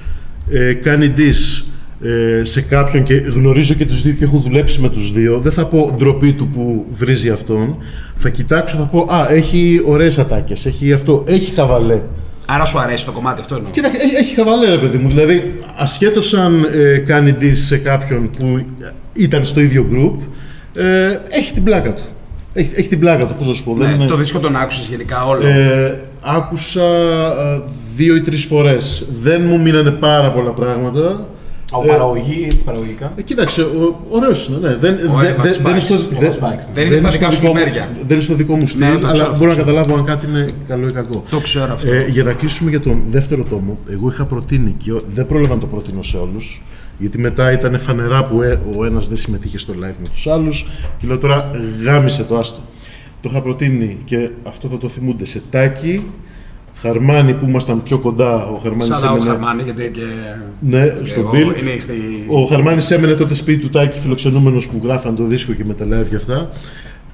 ε, 0.51 0.72
κάνει 0.74 1.14
diss 1.16 1.64
ε, 2.03 2.44
σε 2.44 2.61
κάποιον 2.61 3.03
και 3.03 3.14
γνωρίζω 3.14 3.74
και 3.74 3.86
τους 3.86 4.03
δύο 4.03 4.12
και 4.12 4.24
έχω 4.24 4.38
δουλέψει 4.38 4.80
με 4.80 4.88
τους 4.88 5.12
δύο, 5.12 5.38
δεν 5.38 5.53
θα 5.53 5.66
πω 5.66 5.94
ντροπή 5.97 6.32
του 6.32 6.49
που 6.49 6.86
βρίζει 6.92 7.30
αυτόν. 7.30 7.76
Θα 8.16 8.28
κοιτάξω, 8.28 8.76
θα 8.76 8.84
πω, 8.84 8.99
α, 8.99 9.26
έχει 9.30 9.82
ωραίες 9.86 10.18
ατάκες, 10.18 10.66
έχει 10.66 10.92
αυτό, 10.92 11.24
έχει 11.26 11.51
χαβαλέ. 11.55 12.01
Άρα 12.47 12.64
σου 12.64 12.78
αρέσει 12.78 13.05
το 13.05 13.12
κομμάτι 13.12 13.40
αυτό 13.40 13.55
εννοώ. 13.55 13.70
Κοίτα, 13.70 13.88
έχει- 13.88 14.14
έχει 14.16 14.34
χαβαλέ 14.34 14.70
ρε 14.70 14.78
παιδί 14.78 14.99
μου. 14.99 15.09
Δηλαδή, 15.09 15.61
ασχέτως 15.76 16.34
αν 16.34 16.66
ε, 16.74 16.99
κάνει 16.99 17.36
diss 17.40 17.53
σε 17.66 17.76
κάποιον 17.76 18.30
που 18.38 18.64
ήταν 19.12 19.44
στο 19.44 19.61
ίδιο 19.61 19.86
group, 19.92 20.24
ε, 20.82 21.18
έχει 21.28 21.53
την 21.53 21.62
πλάκα 21.64 21.92
του. 21.94 22.03
Έχει, 22.53 22.70
έχει 22.76 22.88
την 22.88 22.99
πλάκα 22.99 23.26
του, 23.26 23.34
πώ 23.34 23.44
να 23.44 23.55
σου 23.55 23.64
πω. 23.64 23.74
Ναι, 23.74 23.84
δεν 23.84 23.94
είναι- 23.94 24.07
Το 24.07 24.16
δίσκο 24.16 24.38
τον 24.38 24.57
άκουσες 24.57 24.86
γενικά 24.86 25.24
όλο. 25.26 25.47
ε, 25.47 26.01
άκουσα 26.20 26.84
ε, 26.84 27.62
δύο 27.97 28.14
ή 28.16 28.20
τρεις 28.20 28.44
φορές. 28.44 29.05
Δεν 29.22 29.42
μου 29.42 29.61
μείνανε 29.61 29.90
πάρα 29.90 30.30
πολλά 30.32 30.51
πράγματα. 30.51 31.28
Από 31.72 31.86
παραγωγή, 31.86 32.46
έτσι 32.50 32.64
παραγωγικά. 32.64 33.12
Ε, 33.16 33.22
κοίταξε, 33.22 33.62
ο, 33.62 34.00
ωραίος 34.08 34.48
είναι, 34.48 34.58
ναι. 34.68 34.76
Δεν, 34.76 34.94
Ο 34.94 35.18
δε- 35.18 35.32
Evax 35.32 35.36
δε- 35.42 35.50
δεν 35.62 35.70
είναι 35.70 35.80
στο, 35.80 35.94
Spikes. 35.94 36.18
δε- 36.18 36.26
Ο 36.28 36.32
Spikes. 36.40 36.68
Δεν 36.74 36.86
είναι 36.86 36.96
στα 36.96 37.08
δικά 37.10 37.30
στο 37.30 37.34
σου 37.34 37.40
δικό 37.40 37.52
μου- 37.52 37.58
χειμέρια. 37.58 37.88
Δεν 37.96 38.10
είναι 38.16 38.20
στο 38.20 38.34
δικό 38.34 38.54
μου 38.56 38.66
στυλ, 38.66 38.80
Ναι, 38.80 38.98
το 38.98 38.98
ξέρω, 38.98 39.08
αλλά 39.12 39.24
το 39.24 39.30
μπορώ 39.38 39.44
να 39.44 39.48
ξέρω. 39.50 39.64
καταλάβω 39.66 39.94
αν 39.94 40.04
κάτι 40.04 40.26
είναι 40.26 40.44
καλό 40.68 40.88
ή 40.88 40.92
κακό. 40.92 41.24
Το 41.30 41.40
ξέρω 41.40 41.72
αυτό. 41.72 41.92
Ε, 41.92 42.06
για 42.10 42.22
να 42.24 42.32
κλείσουμε 42.32 42.70
για 42.70 42.80
τον 42.80 43.02
δεύτερο 43.10 43.42
τόμο, 43.42 43.78
εγώ 43.90 44.08
είχα 44.08 44.26
προτείνει 44.26 44.74
και 44.78 44.92
ο- 44.92 45.00
δεν 45.14 45.26
πρόλαβα 45.26 45.54
να 45.54 45.60
το 45.60 45.66
προτείνω 45.66 46.02
σε 46.02 46.16
όλους. 46.16 46.62
Γιατί 46.98 47.18
μετά 47.18 47.52
ήταν 47.52 47.78
φανερά 47.78 48.24
που 48.24 48.42
ε- 48.42 48.60
ο 48.76 48.84
ένας 48.84 49.08
δεν 49.08 49.16
συμμετείχε 49.16 49.58
στο 49.58 49.72
live 49.72 49.96
με 50.00 50.08
τους 50.12 50.26
άλλους. 50.26 50.66
Και 51.00 51.06
λέω 51.06 51.18
τώρα 51.18 51.50
γάμισε 51.84 52.22
το 52.24 52.36
άστο. 52.38 52.60
Το 53.20 53.28
είχα 53.32 53.42
προτείνει 53.42 53.96
και 54.04 54.30
αυτό 54.42 54.68
θα 54.68 54.78
το 54.78 54.88
θυμούνται 54.88 55.24
σε 55.24 55.42
τάκι. 55.50 56.02
Χαρμάνι 56.81 57.35
που 57.35 57.47
ήμασταν 57.49 57.83
πιο 57.83 57.99
κοντά. 57.99 58.47
Ο 58.47 58.55
Χαρμάνι 58.62 58.85
Σαν 58.85 59.01
να 59.01 59.11
ο 59.11 59.14
έμενε, 59.14 59.31
Χαρμάνι, 59.31 59.62
γιατί 59.62 59.91
και. 59.91 60.03
ναι, 60.61 60.95
στον 61.03 61.22
εγώ 61.22 61.31
Bill. 61.31 61.61
Είναι 61.61 61.79
στη... 61.81 61.95
Ο 62.29 62.45
Χαρμάνη 62.45 62.83
έμενε 62.89 63.14
τότε 63.14 63.35
σπίτι 63.35 63.59
του 63.61 63.70
Τάκη 63.70 63.99
φιλοξενούμενος 63.99 64.68
που 64.68 64.81
γράφαν 64.85 65.16
το 65.16 65.24
δίσκο 65.24 65.53
και 65.53 65.64
με 65.64 65.74
τα 65.74 65.85
live 65.85 66.09
και 66.09 66.16
αυτά. 66.16 66.49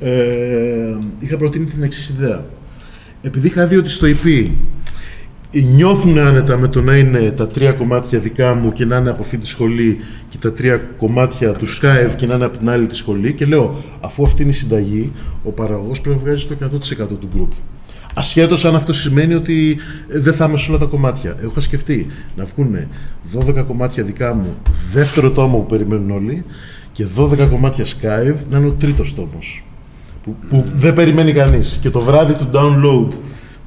Ε, 0.00 0.96
είχα 1.18 1.36
προτείνει 1.36 1.64
την 1.64 1.82
εξής 1.82 2.08
ιδέα. 2.08 2.44
Επειδή 3.22 3.46
είχα 3.46 3.66
δει 3.66 3.76
ότι 3.76 3.88
στο 3.88 4.06
EP 4.06 4.50
νιώθουν 5.60 6.18
άνετα 6.18 6.56
με 6.56 6.68
το 6.68 6.82
να 6.82 6.96
είναι 6.96 7.30
τα 7.30 7.46
τρία 7.46 7.72
κομμάτια 7.72 8.18
δικά 8.18 8.54
μου 8.54 8.72
και 8.72 8.84
να 8.84 8.96
είναι 8.96 9.10
από 9.10 9.22
αυτή 9.22 9.38
τη 9.38 9.46
σχολή 9.46 9.98
και 10.28 10.36
τα 10.38 10.52
τρία 10.52 10.76
κομμάτια 10.76 11.52
του 11.52 11.66
Skype 11.66 12.14
και 12.16 12.26
να 12.26 12.34
είναι 12.34 12.44
από 12.44 12.58
την 12.58 12.70
άλλη 12.70 12.86
τη 12.86 12.96
σχολή 12.96 13.32
και 13.32 13.44
λέω 13.44 13.82
αφού 14.00 14.22
αυτή 14.22 14.42
είναι 14.42 14.50
η 14.50 14.54
συνταγή 14.54 15.12
ο 15.44 15.50
παραγωγός 15.50 16.00
πρέπει 16.00 16.16
να 16.16 16.22
βγάζει 16.22 16.46
το 16.46 16.56
100% 17.04 17.08
του 17.08 17.28
group. 17.36 17.56
Ασχέτως 18.14 18.64
αν 18.64 18.74
αυτό 18.74 18.92
σημαίνει 18.92 19.34
ότι 19.34 19.78
ε, 20.08 20.18
δεν 20.20 20.34
θα 20.34 20.44
είμαι 20.44 20.56
σε 20.56 20.70
όλα 20.70 20.78
τα 20.78 20.86
κομμάτια. 20.86 21.36
Εγώ 21.40 21.50
είχα 21.50 21.60
σκεφτεί 21.60 22.06
να 22.36 22.44
βγουν 22.44 22.76
12 23.34 23.64
κομμάτια 23.66 24.04
δικά 24.04 24.34
μου, 24.34 24.56
δεύτερο 24.92 25.30
τόμο 25.30 25.58
που 25.58 25.66
περιμένουν 25.66 26.10
όλοι, 26.10 26.44
και 26.92 27.06
12 27.16 27.48
κομμάτια 27.50 27.84
Skype 27.84 28.36
να 28.50 28.58
είναι 28.58 28.66
ο 28.66 28.72
τρίτος 28.72 29.14
τόμος. 29.14 29.64
που, 30.22 30.36
που 30.48 30.64
δεν 30.74 30.92
περιμένει 30.92 31.32
κανείς. 31.32 31.78
Και 31.80 31.90
το 31.90 32.00
βράδυ 32.00 32.32
του 32.32 32.48
download 32.52 33.08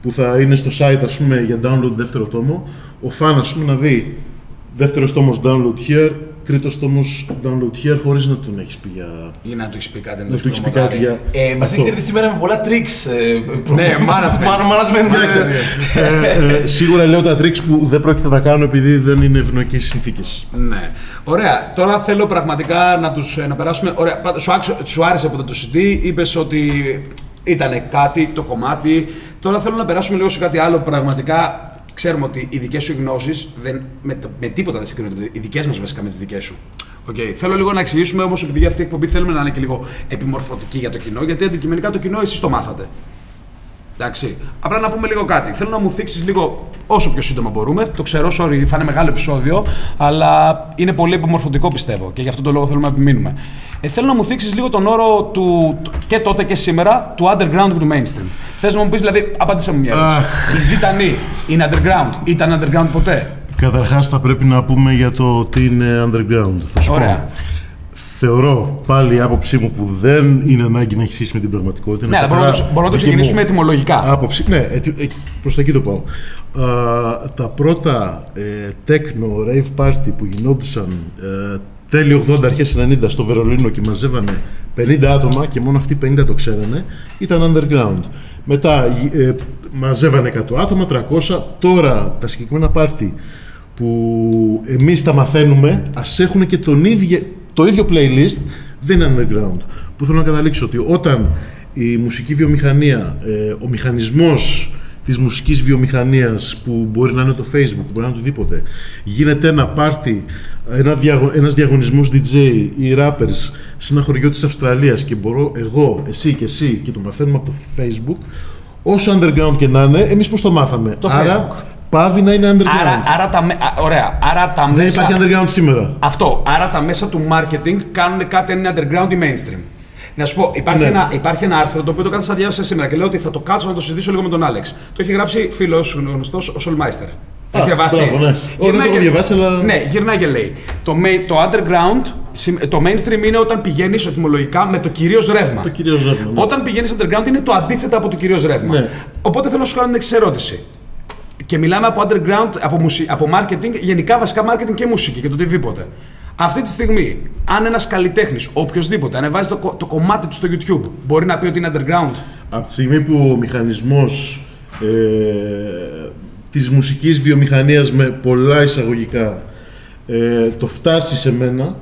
που 0.02 0.12
θα 0.12 0.40
είναι 0.40 0.56
στο 0.56 0.70
site 0.80 1.02
ας 1.04 1.18
πούμε 1.18 1.42
για 1.42 1.60
download 1.64 1.92
δεύτερο 1.96 2.26
τόμο, 2.26 2.64
ο 3.02 3.10
φαν 3.10 3.40
ας 3.40 3.54
πούμε 3.54 3.66
να 3.66 3.76
δει 3.76 4.18
δεύτερος 4.78 5.14
τόμος 5.14 5.42
download 5.44 5.90
here, 5.90 6.12
τρίτος 6.46 6.80
τόμος 6.80 7.26
download 7.44 7.86
here 7.88 8.00
χωρίς 8.04 8.26
να 8.28 8.36
τον 8.38 8.60
έχεις 8.60 8.76
πει 8.78 8.90
για... 8.94 9.06
Ή 9.44 9.56
να 9.56 9.64
του 9.70 9.78
έχεις 9.78 9.90
πει 9.90 10.00
κάτι 10.00 10.24
Να 10.24 10.38
του 10.38 10.48
έχεις 10.48 10.62
πει 10.62 10.70
κάτι 10.70 10.98
για... 10.98 11.20
Ε, 11.32 11.56
Μας 11.58 11.70
αυτό. 11.70 11.82
έχεις 11.82 11.92
έρθει 11.94 12.06
σήμερα 12.06 12.32
με 12.32 12.38
πολλά 12.40 12.62
tricks. 12.66 13.12
Ε, 13.12 13.74
Ναι, 13.74 13.96
management. 14.00 14.62
management. 14.72 15.12
Κοίταξε, 15.12 15.48
ε, 15.96 16.56
ε, 16.64 16.68
σίγουρα 16.68 17.06
λέω 17.06 17.22
τα 17.22 17.38
tricks 17.38 17.58
που 17.68 17.86
δεν 17.86 18.02
πρόκειται 18.02 18.28
να 18.28 18.40
κάνω 18.40 18.64
επειδή 18.64 18.98
δεν 18.98 19.22
είναι 19.22 19.40
ευνοϊκές 19.40 19.84
οι 19.84 19.88
συνθήκες. 19.88 20.48
Ναι. 20.52 20.90
Ωραία. 21.24 21.72
Τώρα 21.76 22.00
θέλω 22.00 22.28
πραγματικά 22.28 22.98
να 23.02 23.12
τους 23.12 23.38
ε, 23.38 23.48
να 23.48 23.56
περάσουμε. 23.56 23.94
Ωραία. 23.96 24.18
Πάντως, 24.22 24.44
Σου, 24.44 24.54
άξιο- 24.54 24.78
σου 24.84 25.06
άρεσε 25.06 25.28
από 25.28 25.44
το 25.44 25.54
CD, 25.54 25.76
είπες 26.02 26.36
ότι 26.36 26.72
ήταν 27.44 27.72
κάτι 27.90 28.30
το 28.34 28.44
κομμάτι. 28.44 29.08
Τώρα 29.40 29.60
θέλω 29.60 29.76
να 29.76 29.86
περάσουμε 29.86 30.18
λίγο 30.18 30.30
σε 30.30 30.40
κάτι 30.40 30.58
άλλο. 30.58 30.78
Πραγματικά 30.80 31.70
ξέρουμε 31.96 32.26
ότι 32.26 32.48
οι 32.52 32.58
δικές 32.58 32.84
σου 32.84 32.94
γνώσεις 33.00 33.48
με, 34.02 34.16
το- 34.16 34.30
με 34.40 34.48
τίποτα 34.48 34.78
δεν 34.78 34.88
συγκρίνονται. 34.88 35.30
Οι 35.32 35.40
δικές 35.40 35.68
μας 35.68 35.80
βασικά 35.80 36.02
με 36.02 36.10
τις 36.10 36.18
δικές 36.18 36.44
σου. 36.44 36.56
Okay. 37.12 37.34
Θέλω 37.36 37.56
λίγο 37.56 37.74
να 37.74 37.80
εξηγήσουμε 37.80 38.24
όμως, 38.24 38.44
επειδή 38.44 38.60
για 38.60 38.68
αυτή 38.68 38.82
η 38.82 38.84
εκπομπή 38.84 39.08
θέλουμε 39.08 39.34
να 39.34 39.42
είναι 39.42 39.50
και 39.50 39.60
λίγο 39.60 39.86
επιμορφωτική 40.10 40.78
για 40.78 40.90
το 40.90 40.98
κοινό, 40.98 41.24
γιατί 41.24 41.44
αντικειμενικά 41.44 41.90
το 41.92 42.00
κοινό 42.00 42.20
εσείς 42.22 42.40
το 42.40 42.50
μάθατε. 42.50 42.88
Εντάξει. 43.98 44.38
Απλά 44.60 44.80
να 44.80 44.90
πούμε 44.90 45.08
λίγο 45.08 45.26
κάτι. 45.26 45.52
Θέλω 45.58 45.70
να 45.70 45.80
μου 45.80 45.90
θίξεις 45.90 46.26
λίγο 46.26 46.70
όσο 46.88 47.10
πιο 47.10 47.22
σύντομα 47.22 47.50
μπορούμε. 47.50 47.86
Το 47.86 48.04
ξέρω, 48.04 48.28
sorry, 48.28 48.64
θα 48.68 48.76
είναι 48.76 48.84
μεγάλο 48.86 49.10
επεισόδιο, 49.10 49.66
αλλά 49.98 50.60
είναι 50.76 50.94
πολύ 50.94 51.14
επιμορφωτικό 51.14 51.68
πιστεύω 51.68 52.12
και 52.14 52.22
γι' 52.22 52.30
αυτό 52.30 52.42
το 52.42 52.52
λόγο 52.52 52.68
θέλουμε 52.68 52.88
να 52.88 52.94
επιμείνουμε. 52.94 53.36
Ε, 53.82 53.88
θέλω 53.88 54.08
να 54.08 54.16
μου 54.16 54.24
θίξεις 54.24 54.54
λίγο 54.54 54.70
τον 54.70 54.88
όρο 54.88 55.24
του 55.24 55.78
και 56.08 56.20
τότε 56.20 56.44
και 56.44 56.56
σήμερα 56.56 57.14
του 57.18 57.26
underground 57.26 57.72
και 57.72 57.80
του 57.80 57.88
mainstream. 57.92 58.28
Θες 58.60 58.76
να 58.76 58.84
μου 58.84 58.90
πεις, 58.90 59.00
δηλαδή, 59.00 59.32
απάντησε 59.38 59.72
μου 59.72 59.80
μια 59.80 59.92
ερώτηση. 59.92 60.22
Η 60.58 60.62
Ζητανή 60.62 61.16
είναι 61.48 61.70
underground, 61.72 62.14
ήταν 62.24 62.60
underground 62.62 62.88
ποτέ; 62.92 63.38
Καταρχάς 63.56 64.10
θα 64.10 64.20
πρέπει 64.20 64.46
να 64.46 64.64
πούμε 64.64 64.94
για 64.94 65.12
το 65.12 65.46
τι 65.46 65.66
είναι 65.66 65.86
underground. 66.06 66.62
Θα 66.74 66.82
σου 66.82 66.94
Ωραία. 66.94 67.16
πω. 67.16 67.30
Θεωρώ 68.20 68.82
πάλι 68.88 69.16
η 69.16 69.20
άποψή 69.20 69.58
μου 69.58 69.72
που 69.72 69.90
δεν 70.02 70.44
είναι 70.46 70.64
ανάγκη 70.64 70.96
να 70.96 71.02
έχεις 71.02 71.14
σχέση 71.16 71.32
με 71.34 71.40
την 71.40 71.50
πραγματικότητα. 71.50 72.08
Ναι, 72.08 72.18
αλλά 72.18 72.28
μπορούμε 72.28 72.46
να 72.46 72.52
το- 72.54 72.64
μπορούμε 72.64 72.84
να 72.86 72.90
το 72.92 72.96
ξεκινήσουμε 72.98 73.42
ετυμολογικά. 73.42 74.12
Άποψη, 74.12 74.44
ναι, 74.48 74.68
ετι, 74.72 74.94
ε, 74.98 75.06
προς 75.42 75.56
τα 75.56 75.62
εκεί 75.62 75.72
το 75.72 75.82
πάω. 75.82 76.02
Α, 76.66 77.30
τα 77.36 77.48
πρώτα 77.50 78.24
ε, 78.34 78.70
techno 78.88 79.52
rave 79.54 79.86
party 79.86 80.12
που 80.18 80.26
γινόντουσαν 80.26 80.88
ε, 81.54 81.58
τέλη 81.90 82.24
80, 82.30 82.44
αρχές 82.46 82.78
90 82.78 82.98
στο 83.08 83.26
Βερολίνο 83.26 83.70
και 83.70 83.82
μαζεύανε 83.88 84.42
50 84.78 85.04
άτομα 85.06 85.46
και 85.46 85.60
μόνο 85.60 85.78
αυτοί 85.78 85.98
50 86.04 86.26
το 86.26 86.34
ξέρανε, 86.34 86.86
ήταν 87.18 87.42
underground. 87.56 88.04
Μετά 88.44 88.84
ε, 89.12 89.36
μαζεύανε 89.72 90.32
100 90.50 90.56
άτομα, 90.58 90.88
300. 90.90 91.40
Τώρα 91.60 92.16
τα 92.20 92.28
συγκεκριμένα 92.28 92.70
πάρτι 92.70 93.14
που 93.76 94.62
εμείς 94.66 95.04
τα 95.04 95.14
μαθαίνουμε, 95.14 95.84
ας 95.96 96.20
έχουν 96.20 96.46
και 96.46 96.58
τον 96.58 96.86
ίδιο, 96.86 97.20
το 97.56 97.66
ίδιο 97.66 97.86
playlist, 97.90 98.38
δεν 98.82 99.00
είναι 99.00 99.16
underground. 99.16 99.60
Που 99.98 100.06
θέλω 100.06 100.18
να 100.18 100.24
καταλήξω 100.24 100.66
ότι 100.66 100.78
όταν 100.78 101.32
η 101.74 101.98
μουσική 101.98 102.34
βιομηχανία, 102.34 103.18
ε, 103.26 103.52
ο 103.64 103.68
μηχανισμός 103.68 104.74
της 105.06 105.18
μουσικής 105.18 105.62
βιομηχανίας 105.62 106.62
που 106.66 106.88
μπορεί 106.92 107.14
να 107.14 107.22
είναι 107.22 107.34
το 107.34 107.46
facebook, 107.54 107.84
που 107.86 107.92
μπορεί 107.94 108.06
να 108.06 108.08
είναι 108.08 108.18
οτιδήποτε, 108.18 108.64
γίνεται 109.04 109.48
ένα 109.48 109.68
πάρτι, 109.68 110.26
ένα 110.70 110.94
διαγω, 110.94 111.32
ένας 111.36 111.56
διαγωνισμός 111.56 112.10
DJ 112.14 112.34
ή 112.78 112.96
rappers 112.98 113.52
σε 113.78 113.94
ένα 113.94 114.02
χωριό 114.02 114.30
της 114.30 114.44
Αυστραλίας 114.44 115.04
και 115.04 115.16
μπορώ 115.16 115.52
εγώ, 115.56 116.04
εσύ 116.08 116.34
και 116.34 116.44
εσύ 116.44 116.82
και 116.84 116.92
το 116.92 117.00
μαθαίνουμε 117.00 117.36
από 117.36 117.46
το 117.46 117.54
facebook, 117.78 118.26
όσο 118.84 119.20
underground 119.20 119.56
και 119.58 119.68
να 119.68 119.84
είναι, 119.84 120.00
εμείς 120.00 120.28
πώς 120.28 120.42
το 120.42 120.52
μάθαμε. 120.52 120.96
Το 121.00 121.08
Άρα, 121.12 121.48
Facebook. 121.48 121.75
Πάβει 121.98 122.22
να 122.22 122.34
είναι 122.34 122.52
underground. 122.58 122.80
Άρα, 122.82 123.04
άρα 123.16 123.30
τα, 123.30 123.42
με- 123.44 123.54
α, 123.54 123.74
ωραία. 123.82 124.18
Άρα 124.32 124.54
τα 124.56 124.72
Δεν 124.76 124.84
μέσα... 124.84 125.02
υπάρχει 125.02 125.24
underground 125.24 125.50
σήμερα. 125.50 125.94
Αυτό. 126.00 126.44
Άρα 126.48 126.70
τα 126.70 126.82
μέσα 126.82 127.08
του 127.08 127.22
marketing 127.32 127.78
κάνουν 127.92 128.28
κάτι 128.28 128.52
αν 128.52 128.58
είναι 128.58 128.74
underground 128.76 129.12
ή 129.14 129.18
mainstream. 129.22 129.60
Να 130.16 130.26
σου 130.26 130.36
πω, 130.36 130.52
υπάρχει, 130.54 130.82
Ναι. 130.82 130.88
ένα, 130.88 131.10
υπάρχει 131.14 131.44
ένα 131.44 131.58
άρθρο 131.58 131.82
το 131.84 131.92
οποίο 131.92 132.04
το 132.04 132.10
κάθεσα 132.10 132.34
διάβασα 132.34 132.64
σήμερα 132.64 132.88
και 132.90 132.96
λέω 132.96 133.06
ότι 133.06 133.18
θα 133.18 133.30
το 133.32 133.40
κάτσω 133.40 133.68
να 133.68 133.74
το 133.74 133.82
συζητήσω 133.82 134.12
λίγο 134.12 134.24
με 134.24 134.30
τον 134.30 134.44
Άλεξ. 134.44 134.72
Το 134.72 135.02
έχει 135.02 135.12
γράψει 135.12 135.50
φίλος 135.52 135.94
γνωστός, 135.94 136.48
ο 136.50 136.60
Σολμάιστερ. 136.60 137.08
Το 137.52 137.58
έχει 137.58 137.66
διαβάσει. 137.66 137.96
μπράβο, 137.96 138.18
ναι. 138.26 138.36
Ω, 138.58 138.72
δεν 138.72 138.82
το 138.82 138.88
έχω 138.90 139.00
διαβάσει, 139.00 139.34
αλλά- 139.34 139.50
Ναι, 139.64 139.84
γυρνάει 139.90 140.18
και 140.18 140.28
λέει. 140.28 140.56
Το, 140.84 140.96
ma- 141.04 141.24
το 141.28 141.36
underground, 141.44 142.12
συμ- 142.32 142.66
το 142.68 142.82
mainstream 142.86 143.26
είναι 143.28 143.38
όταν 143.38 143.62
πηγαίνεις 143.62 144.06
ετοιμολογικά 144.06 144.66
με 144.68 144.80
το 144.80 144.90
κυρίως 144.90 145.28
ρεύμα. 145.32 145.62
Το 145.62 145.70
κυρίως 145.70 146.04
ρεύμα, 146.04 146.32
ναι. 146.34 146.42
Όταν 146.42 146.64
πηγαίνεις 146.64 146.96
underground 147.00 147.28
είναι 147.28 147.40
το 147.42 147.52
αντίθετο 147.52 147.98
από 147.98 148.08
το 148.08 148.16
κυρίως 148.16 148.46
ρεύμα. 148.46 148.74
Ναι. 148.74 148.90
Οπότε 149.22 149.48
θέλω 149.48 149.60
να 149.60 149.66
σου 149.66 149.76
κάνω 149.76 149.88
την 149.88 149.96
εξή 149.96 150.16
ερώτηση. 150.16 150.60
Και 151.46 151.58
μιλάμε 151.58 151.88
από 151.88 152.02
underground, 152.02 152.50
από, 152.62 152.76
μουσι... 152.82 153.06
από 153.10 153.30
marketing, 153.34 153.80
γενικά 153.82 154.20
βασικά 154.20 154.44
marketing 154.44 154.74
και 154.76 154.86
μουσική 154.86 155.20
και 155.20 155.28
το 155.28 155.34
οτιδήποτε. 155.34 155.86
Αυτή 156.36 156.62
τη 156.62 156.70
στιγμή, 156.70 157.18
αν 157.46 157.66
ένας 157.66 157.88
καλλιτέχνης, 157.88 158.50
οποιοδήποτε, 158.54 159.18
ανεβάζει 159.18 159.50
το, 159.50 159.58
κο- 159.58 159.76
το 159.80 159.86
κομμάτι 159.86 160.28
του 160.28 160.34
στο 160.36 160.48
YouTube, 160.52 160.90
μπορεί 161.08 161.26
να 161.26 161.38
πει 161.38 161.48
ότι 161.48 161.60
είναι 161.60 161.72
underground; 161.74 162.16
Από 162.50 162.66
τη 162.68 162.72
στιγμή 162.72 163.02
που 163.02 163.30
ο 163.34 163.38
μηχανισμός 163.38 164.46
ε, 164.82 166.10
της 166.50 166.70
μουσικής 166.70 167.22
βιομηχανίας 167.22 167.92
με 167.92 168.06
πολλά 168.06 168.64
εισαγωγικά 168.64 169.42
ε, 170.08 170.48
το 170.58 170.68
φτάσει 170.68 171.16
σε 171.16 171.32
μένα 171.34 171.76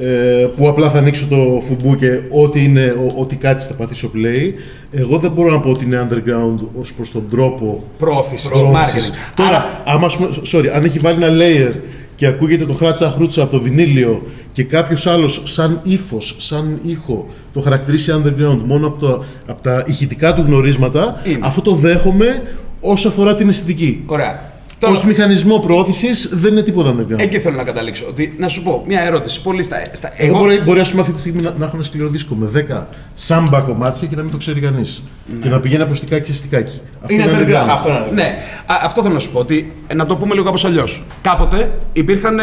ε, 0.00 0.46
που 0.56 0.68
απλά 0.68 0.90
θα 0.90 0.98
ανοίξω 0.98 1.26
το 1.26 1.60
φουμπού 1.62 1.96
και 1.96 2.20
ό,τι, 2.30 2.64
είναι, 2.64 2.94
ο- 2.98 3.20
ό,τι 3.20 3.36
κάτι 3.36 3.64
θα 3.64 3.74
πατήσω 3.74 4.10
play 4.14 4.52
εγώ 4.90 5.18
δεν 5.18 5.30
μπορώ 5.30 5.50
να 5.50 5.60
πω 5.60 5.70
ότι 5.70 5.84
είναι 5.84 6.08
underground 6.10 6.58
ως 6.80 6.92
προς 6.94 7.12
τον 7.12 7.22
τρόπο 7.30 7.82
Προώθηση, 7.98 8.48
προώθησης. 8.48 9.10
marketing. 9.10 9.32
Τώρα, 9.36 9.48
Άρα, 9.50 9.82
άμα, 9.84 10.06
ας 10.06 10.16
πούμε, 10.16 10.28
sorry, 10.52 10.66
αν 10.74 10.84
έχει 10.84 10.98
βάλει 10.98 11.24
ένα 11.24 11.36
layer 11.44 11.74
και 12.16 12.26
ακούγεται 12.26 12.64
το 12.66 12.72
χράτσα 12.72 13.10
χρούτσα 13.10 13.42
από 13.42 13.52
το 13.52 13.60
βινίλιο 13.62 14.22
και 14.52 14.62
κάποιος 14.64 15.06
άλλος 15.06 15.42
σαν 15.44 15.80
ύφος, 15.82 16.34
σαν 16.38 16.78
ήχο 16.82 17.26
το 17.52 17.60
χαρακτηρίσει 17.60 18.12
underground 18.16 18.58
μόνο 18.66 18.86
από, 18.86 18.98
το, 19.06 19.24
από 19.46 19.62
τα 19.62 19.84
ηχητικά 19.86 20.34
του 20.34 20.44
γνωρίσματα, 20.46 21.20
Είναι. 21.24 21.38
αυτό 21.42 21.60
το 21.62 21.74
δέχομαι 21.74 22.42
όσο 22.80 23.08
αφορά 23.08 23.34
την 23.34 23.48
αισθητική. 23.48 24.02
ωραία. 24.06 24.52
Ω 24.80 24.86
Τώρα, 24.90 25.06
μηχανισμό 25.06 25.58
προώθησης 25.58 26.28
δεν 26.32 26.52
είναι 26.52 26.62
τίποτα 26.62 26.94
underground. 26.94 27.18
εκεί 27.18 27.38
θέλω 27.40 27.56
να 27.56 27.64
καταλήξω. 27.64 28.06
Ότι, 28.08 28.34
να 28.38 28.48
σου 28.48 28.62
πω 28.62 28.84
μια 28.86 29.00
ερώτηση. 29.00 29.42
Πολύ 29.42 29.62
στα. 29.62 29.76
στα 29.92 30.12
Εγώ 30.16 30.38
μπορεί, 30.38 30.60
μπορεί 30.60 30.80
ας 30.80 30.88
πούμε, 30.90 31.00
αυτή 31.00 31.12
τη 31.12 31.20
στιγμή 31.20 31.40
να, 31.42 31.54
να 31.58 31.64
έχω 31.64 31.74
ένα 31.74 31.84
σκληρό 31.84 32.08
δίσκο 32.08 32.34
με 32.34 32.50
10 32.70 32.82
σάμπα 33.14 33.60
κομμάτια 33.60 34.08
και 34.08 34.16
να 34.16 34.22
μην 34.22 34.30
το 34.30 34.36
ξέρει 34.36 34.60
κανείς. 34.60 35.02
Και 35.42 35.48
να 35.48 35.60
πηγαίνει 35.60 35.82
από 35.82 35.94
στικάκι 35.94 36.30
σε 36.32 36.36
στικάκι. 36.36 36.80
Αυτό 37.02 37.14
Είναι 37.14 37.24
underground. 37.24 37.68
Αυτό 37.68 37.88
είναι 37.88 37.98
underground. 37.98 38.14
Ναι, 38.14 38.38
Α, 38.66 38.74
αυτό 38.82 39.02
θέλω 39.02 39.14
να 39.14 39.20
σου 39.20 39.32
πω. 39.32 39.38
Ότι, 39.38 39.72
ε, 39.86 39.94
να 39.94 40.06
το 40.06 40.16
πούμε 40.16 40.32
λίγο 40.32 40.44
κάπως 40.44 40.64
αλλιώς. 40.64 41.02
Κάποτε 41.22 41.72
υπήρχαν. 41.92 42.38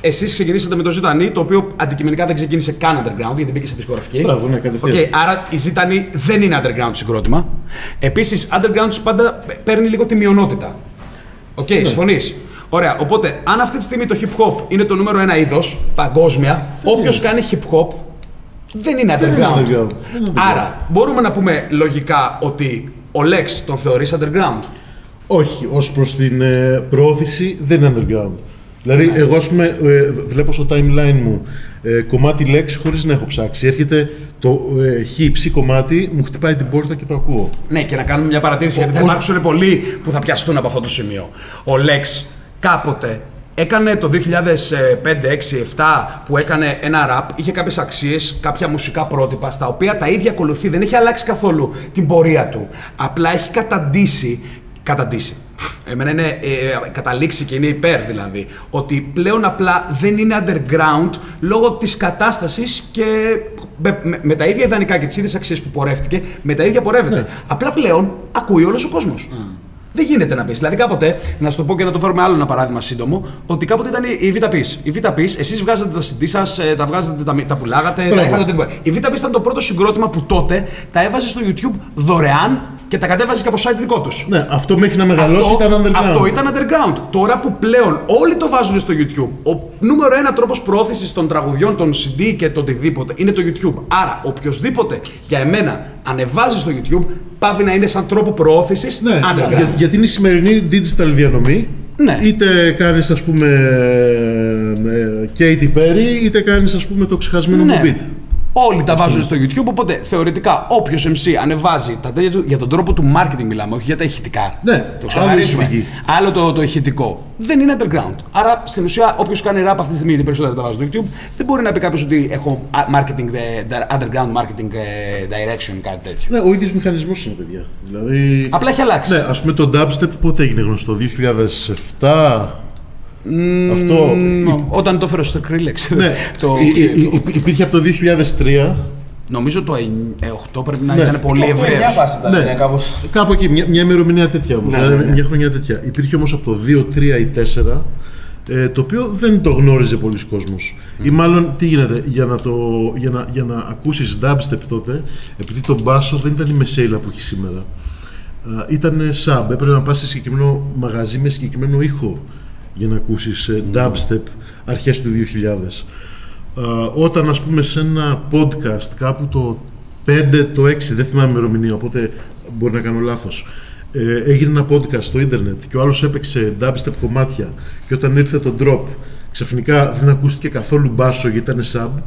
Εσείς 0.00 0.32
ξεκινήσατε 0.32 0.76
με 0.76 0.82
το 0.82 0.90
Ζήτα 0.90 1.13
Νι, 1.13 1.30
το 1.30 1.40
οποίο 1.40 1.68
αντικειμενικά 1.76 2.26
δεν 2.26 2.34
ξεκίνησε 2.34 2.72
καν 2.72 3.02
underground, 3.04 3.36
γιατί 3.36 3.52
μπήκε 3.52 3.66
σε 3.66 3.74
δισκογραφική. 3.76 4.20
Μπράβο, 4.20 4.48
ναι, 4.48 4.56
κατευθείαν. 4.56 4.96
Οκ, 4.96 5.16
άρα 5.22 5.46
οι 5.50 5.56
Ζήτα 5.56 5.91
Νι 5.91 6.08
δεν 6.12 6.42
είναι 6.42 6.60
underground 6.62 6.90
συγκρότημα. 6.92 7.48
Επίσης, 7.98 8.48
underground 8.52 8.96
πάντα 9.02 9.44
παίρνει 9.64 9.88
λίγο 9.88 10.06
τη 10.06 10.14
μειονότητα. 10.14 10.76
Οκ, 11.54 11.70
Ναι. 11.70 11.76
συμφωνείς. 11.84 12.34
Ωραία, 12.68 12.96
οπότε 13.00 13.40
αν 13.44 13.60
αυτή 13.60 13.78
τη 13.78 13.84
στιγμή 13.84 14.06
το 14.06 14.16
hip 14.20 14.42
hop 14.42 14.62
είναι 14.68 14.84
το 14.84 14.94
νούμερο 14.94 15.18
ένα 15.18 15.36
είδος 15.36 15.78
παγκόσμια, 15.94 16.68
όποιος 16.84 17.20
κάνει 17.20 17.40
hip 17.50 17.54
hop 17.76 17.86
δεν 18.72 18.98
είναι 18.98 19.16
Δεν 19.20 19.32
είναι 19.32 19.44
underground. 19.46 19.58
underground. 19.58 19.86
Δεν 20.12 20.20
είναι 20.20 20.30
underground. 20.30 20.50
Άρα, 20.50 20.86
μπορούμε 20.88 21.20
να 21.20 21.32
πούμε 21.32 21.66
λογικά 21.70 22.38
ότι 22.42 22.92
ο 23.12 23.20
Lex 23.20 23.62
τον 23.66 23.76
θεωρείς 23.78 24.14
underground; 24.14 24.62
Όχι, 25.26 25.68
ως 25.72 25.92
προς 25.92 26.14
την 26.16 26.40
ε, 26.40 26.84
προώθηση 26.90 27.58
δεν 27.60 27.78
είναι 27.82 27.92
underground. 27.96 28.32
Δηλαδή, 28.82 29.06
Ναι. 29.06 29.18
εγώ 29.18 29.36
ας 29.36 29.48
πούμε, 29.48 29.76
ε, 29.82 30.10
βλέπω 30.10 30.52
στο 30.52 30.66
timeline 30.70 31.20
μου 31.24 31.42
ε, 31.82 32.00
κομμάτι 32.00 32.44
λέξη 32.44 32.78
χωρίς 32.78 33.04
να 33.04 33.12
έχω 33.12 33.26
ψάξει. 33.26 33.66
Έρχεται 33.66 34.10
το 34.42 34.60
ε, 34.82 35.04
χ, 35.04 35.32
ψ 35.32 35.50
κομμάτι, 35.50 36.10
μου 36.14 36.24
χτυπάει 36.24 36.54
την 36.56 36.68
πόρτα 36.68 36.94
και 36.94 37.04
το 37.04 37.14
ακούω. 37.14 37.50
Ναι, 37.68 37.82
και 37.82 37.96
να 37.96 38.02
κάνουμε 38.02 38.28
μια 38.28 38.40
παρατήρηση, 38.40 38.78
γιατί 38.78 38.92
θα 38.92 38.98
ως- 39.00 39.04
υπάρξουν 39.06 39.40
πολλοί 39.42 39.76
που 40.04 40.10
θα 40.10 40.18
πιαστούν 40.18 40.56
από 40.56 40.66
αυτό 40.66 40.80
το 40.80 40.88
σημείο. 40.88 41.30
Ο 41.64 41.72
Lex 41.74 42.24
κάποτε 42.60 43.20
έκανε 43.54 43.96
το 43.96 44.08
2005, 44.08 45.28
6, 45.30 45.56
7 45.76 46.22
που 46.26 46.36
έκανε 46.36 46.78
ένα 46.80 47.06
rap, 47.10 47.32
είχε 47.38 47.52
κάποιες 47.52 47.78
αξίες, 47.78 48.38
κάποια 48.40 48.68
μουσικά 48.68 49.06
πρότυπα, 49.06 49.50
στα 49.50 49.66
οποία 49.66 49.96
τα 49.96 50.08
ίδια 50.08 50.30
ακολουθεί, 50.30 50.68
δεν 50.68 50.82
έχει 50.82 50.96
αλλάξει 50.96 51.24
καθόλου 51.24 51.74
την 51.92 52.06
πορεία 52.06 52.48
του. 52.48 52.68
Απλά 52.96 53.32
έχει 53.32 53.50
καταντήσει, 53.50 54.42
καταντήσει. 54.82 55.34
Φφ, 55.56 55.72
Εμένα 55.84 56.10
είναι 56.10 56.22
ε, 56.26 56.88
καταλήξει 56.92 57.44
και 57.44 57.54
είναι 57.54 57.66
υπέρ 57.66 58.00
δηλαδή. 58.06 58.46
Ότι 58.70 59.10
πλέον 59.14 59.44
απλά 59.44 59.96
δεν 60.00 60.18
είναι 60.18 60.44
underground 60.46 61.10
λόγω 61.40 61.70
της 61.70 61.96
κατάστασης 61.96 62.84
και 62.90 63.04
με, 63.82 63.98
με- 64.02 64.20
με 64.22 64.34
τα 64.34 64.46
ίδια 64.46 64.64
ιδανικά 64.64 64.98
και 64.98 65.06
τις 65.06 65.16
ίδιες 65.16 65.34
αξίες 65.34 65.60
που 65.60 65.68
πορεύτηκε, 65.68 66.22
με 66.42 66.54
τα 66.54 66.64
ίδια 66.64 66.82
πορεύεται. 66.82 67.26
Απλά 67.46 67.72
πλέον 67.72 68.12
ακούει 68.32 68.64
όλος 68.64 68.84
ο 68.84 68.88
κόσμος. 68.88 69.28
Δεν 69.94 70.04
γίνεται 70.04 70.34
να 70.34 70.44
πεις. 70.44 70.58
Δηλαδή, 70.58 70.76
κάποτε, 70.76 71.18
να 71.38 71.50
σου 71.50 71.56
το 71.56 71.64
πω 71.64 71.76
και 71.76 71.84
να 71.84 71.90
το 71.90 72.00
φέρουμε 72.00 72.22
άλλο 72.22 72.34
ένα 72.34 72.46
παράδειγμα 72.46 72.80
σύντομο, 72.80 73.26
ότι 73.46 73.66
κάποτε 73.66 73.88
ήταν 73.88 74.04
η 74.04 74.32
VTAPIS. 74.36 74.78
Η 74.82 74.92
VTAPIS, 75.02 75.38
εσείς 75.38 75.60
βγάζατε 75.62 75.98
τα 75.98 76.00
CD 76.00 76.22
σας, 76.26 76.60
τα 76.76 76.86
βγάζατε, 76.86 77.22
τα, 77.24 77.34
τα 77.46 77.56
πουλάγατε, 77.56 78.02
τα 78.08 78.22
είχατε 78.22 78.42
οτιδήποτε. 78.42 78.72
Η 78.82 78.92
VTAPIS 78.96 79.16
ήταν 79.16 79.30
το 79.32 79.40
πρώτο 79.40 79.60
συγκρότημα 79.60 80.08
που 80.08 80.22
τότε 80.22 80.68
τα 80.92 81.02
έβαζε 81.04 81.28
στο 81.28 81.40
YouTube 81.44 81.74
δωρεάν 81.94 82.62
και 82.92 82.98
τα 82.98 83.06
κατέβαζες 83.06 83.42
και 83.42 83.48
από 83.48 83.56
site 83.62 83.76
δικό 83.80 84.00
τους. 84.00 84.26
Ναι, 84.28 84.46
αυτό 84.50 84.78
μέχρι 84.78 84.96
να 84.96 85.04
μεγαλώσει 85.06 85.52
ήταν 85.52 85.72
underground. 85.82 85.92
Αυτό 85.94 86.26
ήταν 86.26 86.46
underground. 86.54 86.96
Τώρα 87.10 87.38
που 87.38 87.56
πλέον 87.60 88.00
όλοι 88.06 88.34
το 88.34 88.48
βάζουν 88.48 88.80
στο 88.80 88.92
YouTube, 89.00 89.50
ο 89.52 89.60
νούμερο 89.80 90.14
ένα 90.18 90.32
τρόπος 90.32 90.60
προώθηση 90.62 91.14
των 91.14 91.28
τραγουδιών, 91.28 91.76
των 91.76 91.92
CD 91.92 92.34
και 92.36 92.50
το 92.50 92.60
οτιδήποτε 92.60 93.12
είναι 93.16 93.32
το 93.32 93.42
YouTube. 93.46 93.82
Άρα, 93.88 94.20
οποιοδήποτε 94.24 95.00
για 95.28 95.38
εμένα 95.38 95.86
ανεβάζει 96.08 96.58
στο 96.58 96.70
YouTube, 96.70 97.04
πάβει 97.38 97.64
να 97.64 97.74
είναι 97.74 97.86
σαν 97.86 98.06
τρόπο 98.06 98.30
προώθηση 98.32 98.88
Ναι, 99.02 99.20
underground. 99.20 99.48
για, 99.48 99.72
γιατί 99.76 99.96
είναι 99.96 100.04
η 100.04 100.08
σημερινή 100.08 100.68
digital 100.72 101.06
διανομή. 101.14 101.68
Ναι. 101.96 102.18
Είτε 102.22 102.74
κάνεις 102.78 103.10
ας 103.10 103.22
πούμε 103.22 103.46
ε, 104.86 105.28
Katy 105.38 105.78
Perry, 105.78 106.24
είτε 106.24 106.40
κάνεις 106.40 106.74
ας 106.74 106.86
πούμε 106.86 107.04
το 107.04 107.16
ξεχασμένο 107.16 107.64
Ναι. 107.64 107.74
μου 107.74 107.80
beat. 107.84 108.00
Όλοι 108.54 108.82
τα 108.82 108.96
βάζουν 108.96 109.22
στο 109.22 109.36
YouTube, 109.36 109.64
οπότε 109.64 110.00
θεωρητικά 110.02 110.66
όποιος 110.68 111.08
MC 111.08 111.32
ανεβάζει 111.42 111.98
τα 112.02 112.12
τέτοια 112.12 112.30
του 112.30 112.44
για 112.46 112.58
τον 112.58 112.68
τρόπο 112.68 112.92
του 112.92 113.12
marketing 113.16 113.44
μιλάμε, 113.44 113.74
όχι 113.74 113.84
για 113.84 113.96
τα 113.96 114.04
ηχητικά. 114.04 114.54
Ναι, 114.62 114.72
το 114.78 114.84
άλλο 114.98 115.06
ξεκαθαρίζουμε. 115.06 115.62
ισχύει. 115.62 115.86
Άλλο 116.06 116.30
το, 116.30 116.52
το 116.52 116.62
ηχητικό. 116.62 117.22
Δεν 117.36 117.60
είναι 117.60 117.76
underground. 117.78 118.14
Άρα 118.32 118.62
στην 118.66 118.84
ουσία, 118.84 119.14
όποιος 119.18 119.42
κάνει 119.42 119.62
rap 119.66 119.74
αυτή 119.76 119.88
τη 119.88 119.94
στιγμή, 119.94 120.08
γιατί 120.08 120.22
περισσότερα 120.24 120.54
τα 120.54 120.62
βάζει 120.62 120.74
στο 120.74 120.84
YouTube, 120.84 121.06
δεν 121.36 121.46
μπορεί 121.46 121.62
να 121.62 121.72
πει 121.72 121.80
κάποιος 121.80 122.02
ότι 122.02 122.28
έχω 122.30 122.62
α, 122.70 122.80
marketing, 122.94 123.28
the, 123.70 123.96
underground 123.96 124.32
marketing 124.42 124.72
ε, 124.72 125.26
direction, 125.28 125.74
κάτι 125.82 125.98
τέτοιο. 126.02 126.24
Ναι, 126.28 126.38
ο 126.40 126.52
ίδιος 126.54 126.72
μηχανισμός 126.72 127.24
είναι 127.26 127.34
παιδιά. 127.34 127.64
Δηλαδή, 127.84 128.48
Απλά 128.50 128.70
έχει 128.70 128.80
αλλάξει. 128.80 129.12
ναι, 129.12 129.18
ας 129.18 129.40
πούμε 129.40 129.52
το 129.52 129.70
dubstep 129.74 130.08
πότε 130.20 130.42
έγινε 130.42 130.60
γνωστό, 130.60 130.96
2007. 132.00 132.46
Αυτό. 133.72 133.94
Μ, 134.04 134.48
Όταν 134.68 134.98
το 134.98 135.06
έφερε 135.06 135.22
στο 135.22 135.40
Skrillex. 135.48 135.96
Ναι, 135.96 136.12
το, 136.40 136.56
υ- 136.62 136.76
υ- 136.76 136.96
υ- 137.14 137.36
υπήρχε 137.36 137.62
από 137.62 137.78
το 137.78 137.84
2003. 138.38 138.74
νομίζω 139.30 139.62
το 139.62 139.74
8 140.60 140.64
πρέπει 140.64 140.84
να 140.84 140.94
Ναι. 140.94 141.02
ήταν 141.02 141.20
πολύ 141.20 141.40
Το 141.40 141.46
ευρέως. 141.46 141.92
9 141.92 141.96
πάση 141.96 142.18
ήταν, 142.18 142.32
Ναι. 142.32 142.38
ναι, 142.38 142.54
κάπως. 142.54 142.98
Κάπου 143.12 143.32
εκεί, 143.32 143.48
μια, 143.48 143.66
μια 143.68 143.82
ημερομηνία 143.82 144.28
τέτοια 144.28 144.56
όμως. 144.56 144.72
Ναι, 144.74 144.86
ναι, 144.86 144.94
ναι. 144.94 145.12
Μια 145.12 145.24
χρονιά 145.24 145.50
τέτοια. 145.50 145.82
Υπήρχε 145.84 146.16
όμως 146.16 146.32
από 146.32 146.44
το 146.50 146.58
2, 146.66 146.84
3 146.94 147.18
ή 147.20 147.26
4, 147.26 147.84
ε, 148.48 148.68
το 148.68 148.80
οποίο 148.80 149.08
δεν 149.18 149.42
το 149.42 149.50
γνώριζε 149.50 149.96
πολλοί 149.96 150.18
κόσμος. 150.30 150.76
Ή 151.02 151.10
μάλλον 151.10 151.54
τι 151.58 151.66
γίνεται, 151.66 152.02
για 152.06 152.24
να, 152.24 152.36
το, 152.36 152.52
για 152.96 153.10
να, 153.10 153.24
για 153.32 153.42
να 153.42 153.54
ακούσεις 153.54 154.18
dubstep 154.22 154.58
τότε, 154.68 155.02
επειδή 155.40 155.60
το 155.60 155.78
μπάσο 155.82 156.16
δεν 156.16 156.32
ήταν 156.32 156.50
η 156.50 156.52
μεσέιλα 156.52 156.96
που 156.98 157.08
έχει 157.10 157.20
σήμερα. 157.20 157.64
Ήταν 158.68 159.00
sub, 159.24 159.42
έπρεπε 159.50 159.72
να 159.72 159.80
πας 159.82 159.98
σε 159.98 160.06
συγκεκριμένο 160.06 160.70
μαγαζί 160.74 161.18
με 161.18 161.28
συγκεκριμένο 161.28 161.80
ήχο 161.80 162.18
για 162.74 162.88
να 162.88 162.96
ακούσεις 162.96 163.48
ε, 163.48 163.64
dubstep 163.74 164.20
αρχές 164.64 165.02
του 165.02 165.10
2000. 165.10 165.84
Α, 166.62 166.86
όταν 166.94 167.28
ας 167.28 167.40
πούμε 167.40 167.62
σε 167.62 167.80
ένα 167.80 168.22
podcast 168.30 168.90
κάπου 168.96 169.26
το 169.26 169.58
5, 170.06 170.46
το 170.54 170.66
6, 170.66 170.78
δεν 170.92 171.04
θυμάμαι 171.04 171.30
ημερομηνία, 171.30 171.74
οπότε 171.74 172.10
μπορεί 172.58 172.72
να 172.72 172.80
κάνω 172.80 173.00
λάθος, 173.00 173.46
ε, 173.92 174.22
έγινε 174.30 174.50
ένα 174.50 174.66
podcast 174.70 175.02
στο 175.02 175.20
ίντερνετ 175.20 175.62
και 175.68 175.76
ο 175.76 175.80
άλλος 175.80 176.02
έπαιξε 176.02 176.54
dubstep 176.60 176.92
κομμάτια 177.00 177.52
και 177.88 177.94
όταν 177.94 178.16
ήρθε 178.16 178.38
το 178.38 178.54
drop 178.60 178.82
ξαφνικά 179.32 179.92
δεν 179.92 180.08
ακούστηκε 180.08 180.48
καθόλου 180.48 180.90
μπάσο 180.94 181.28
γιατί 181.28 181.50
ήταν 181.50 181.64
sub 181.72 182.02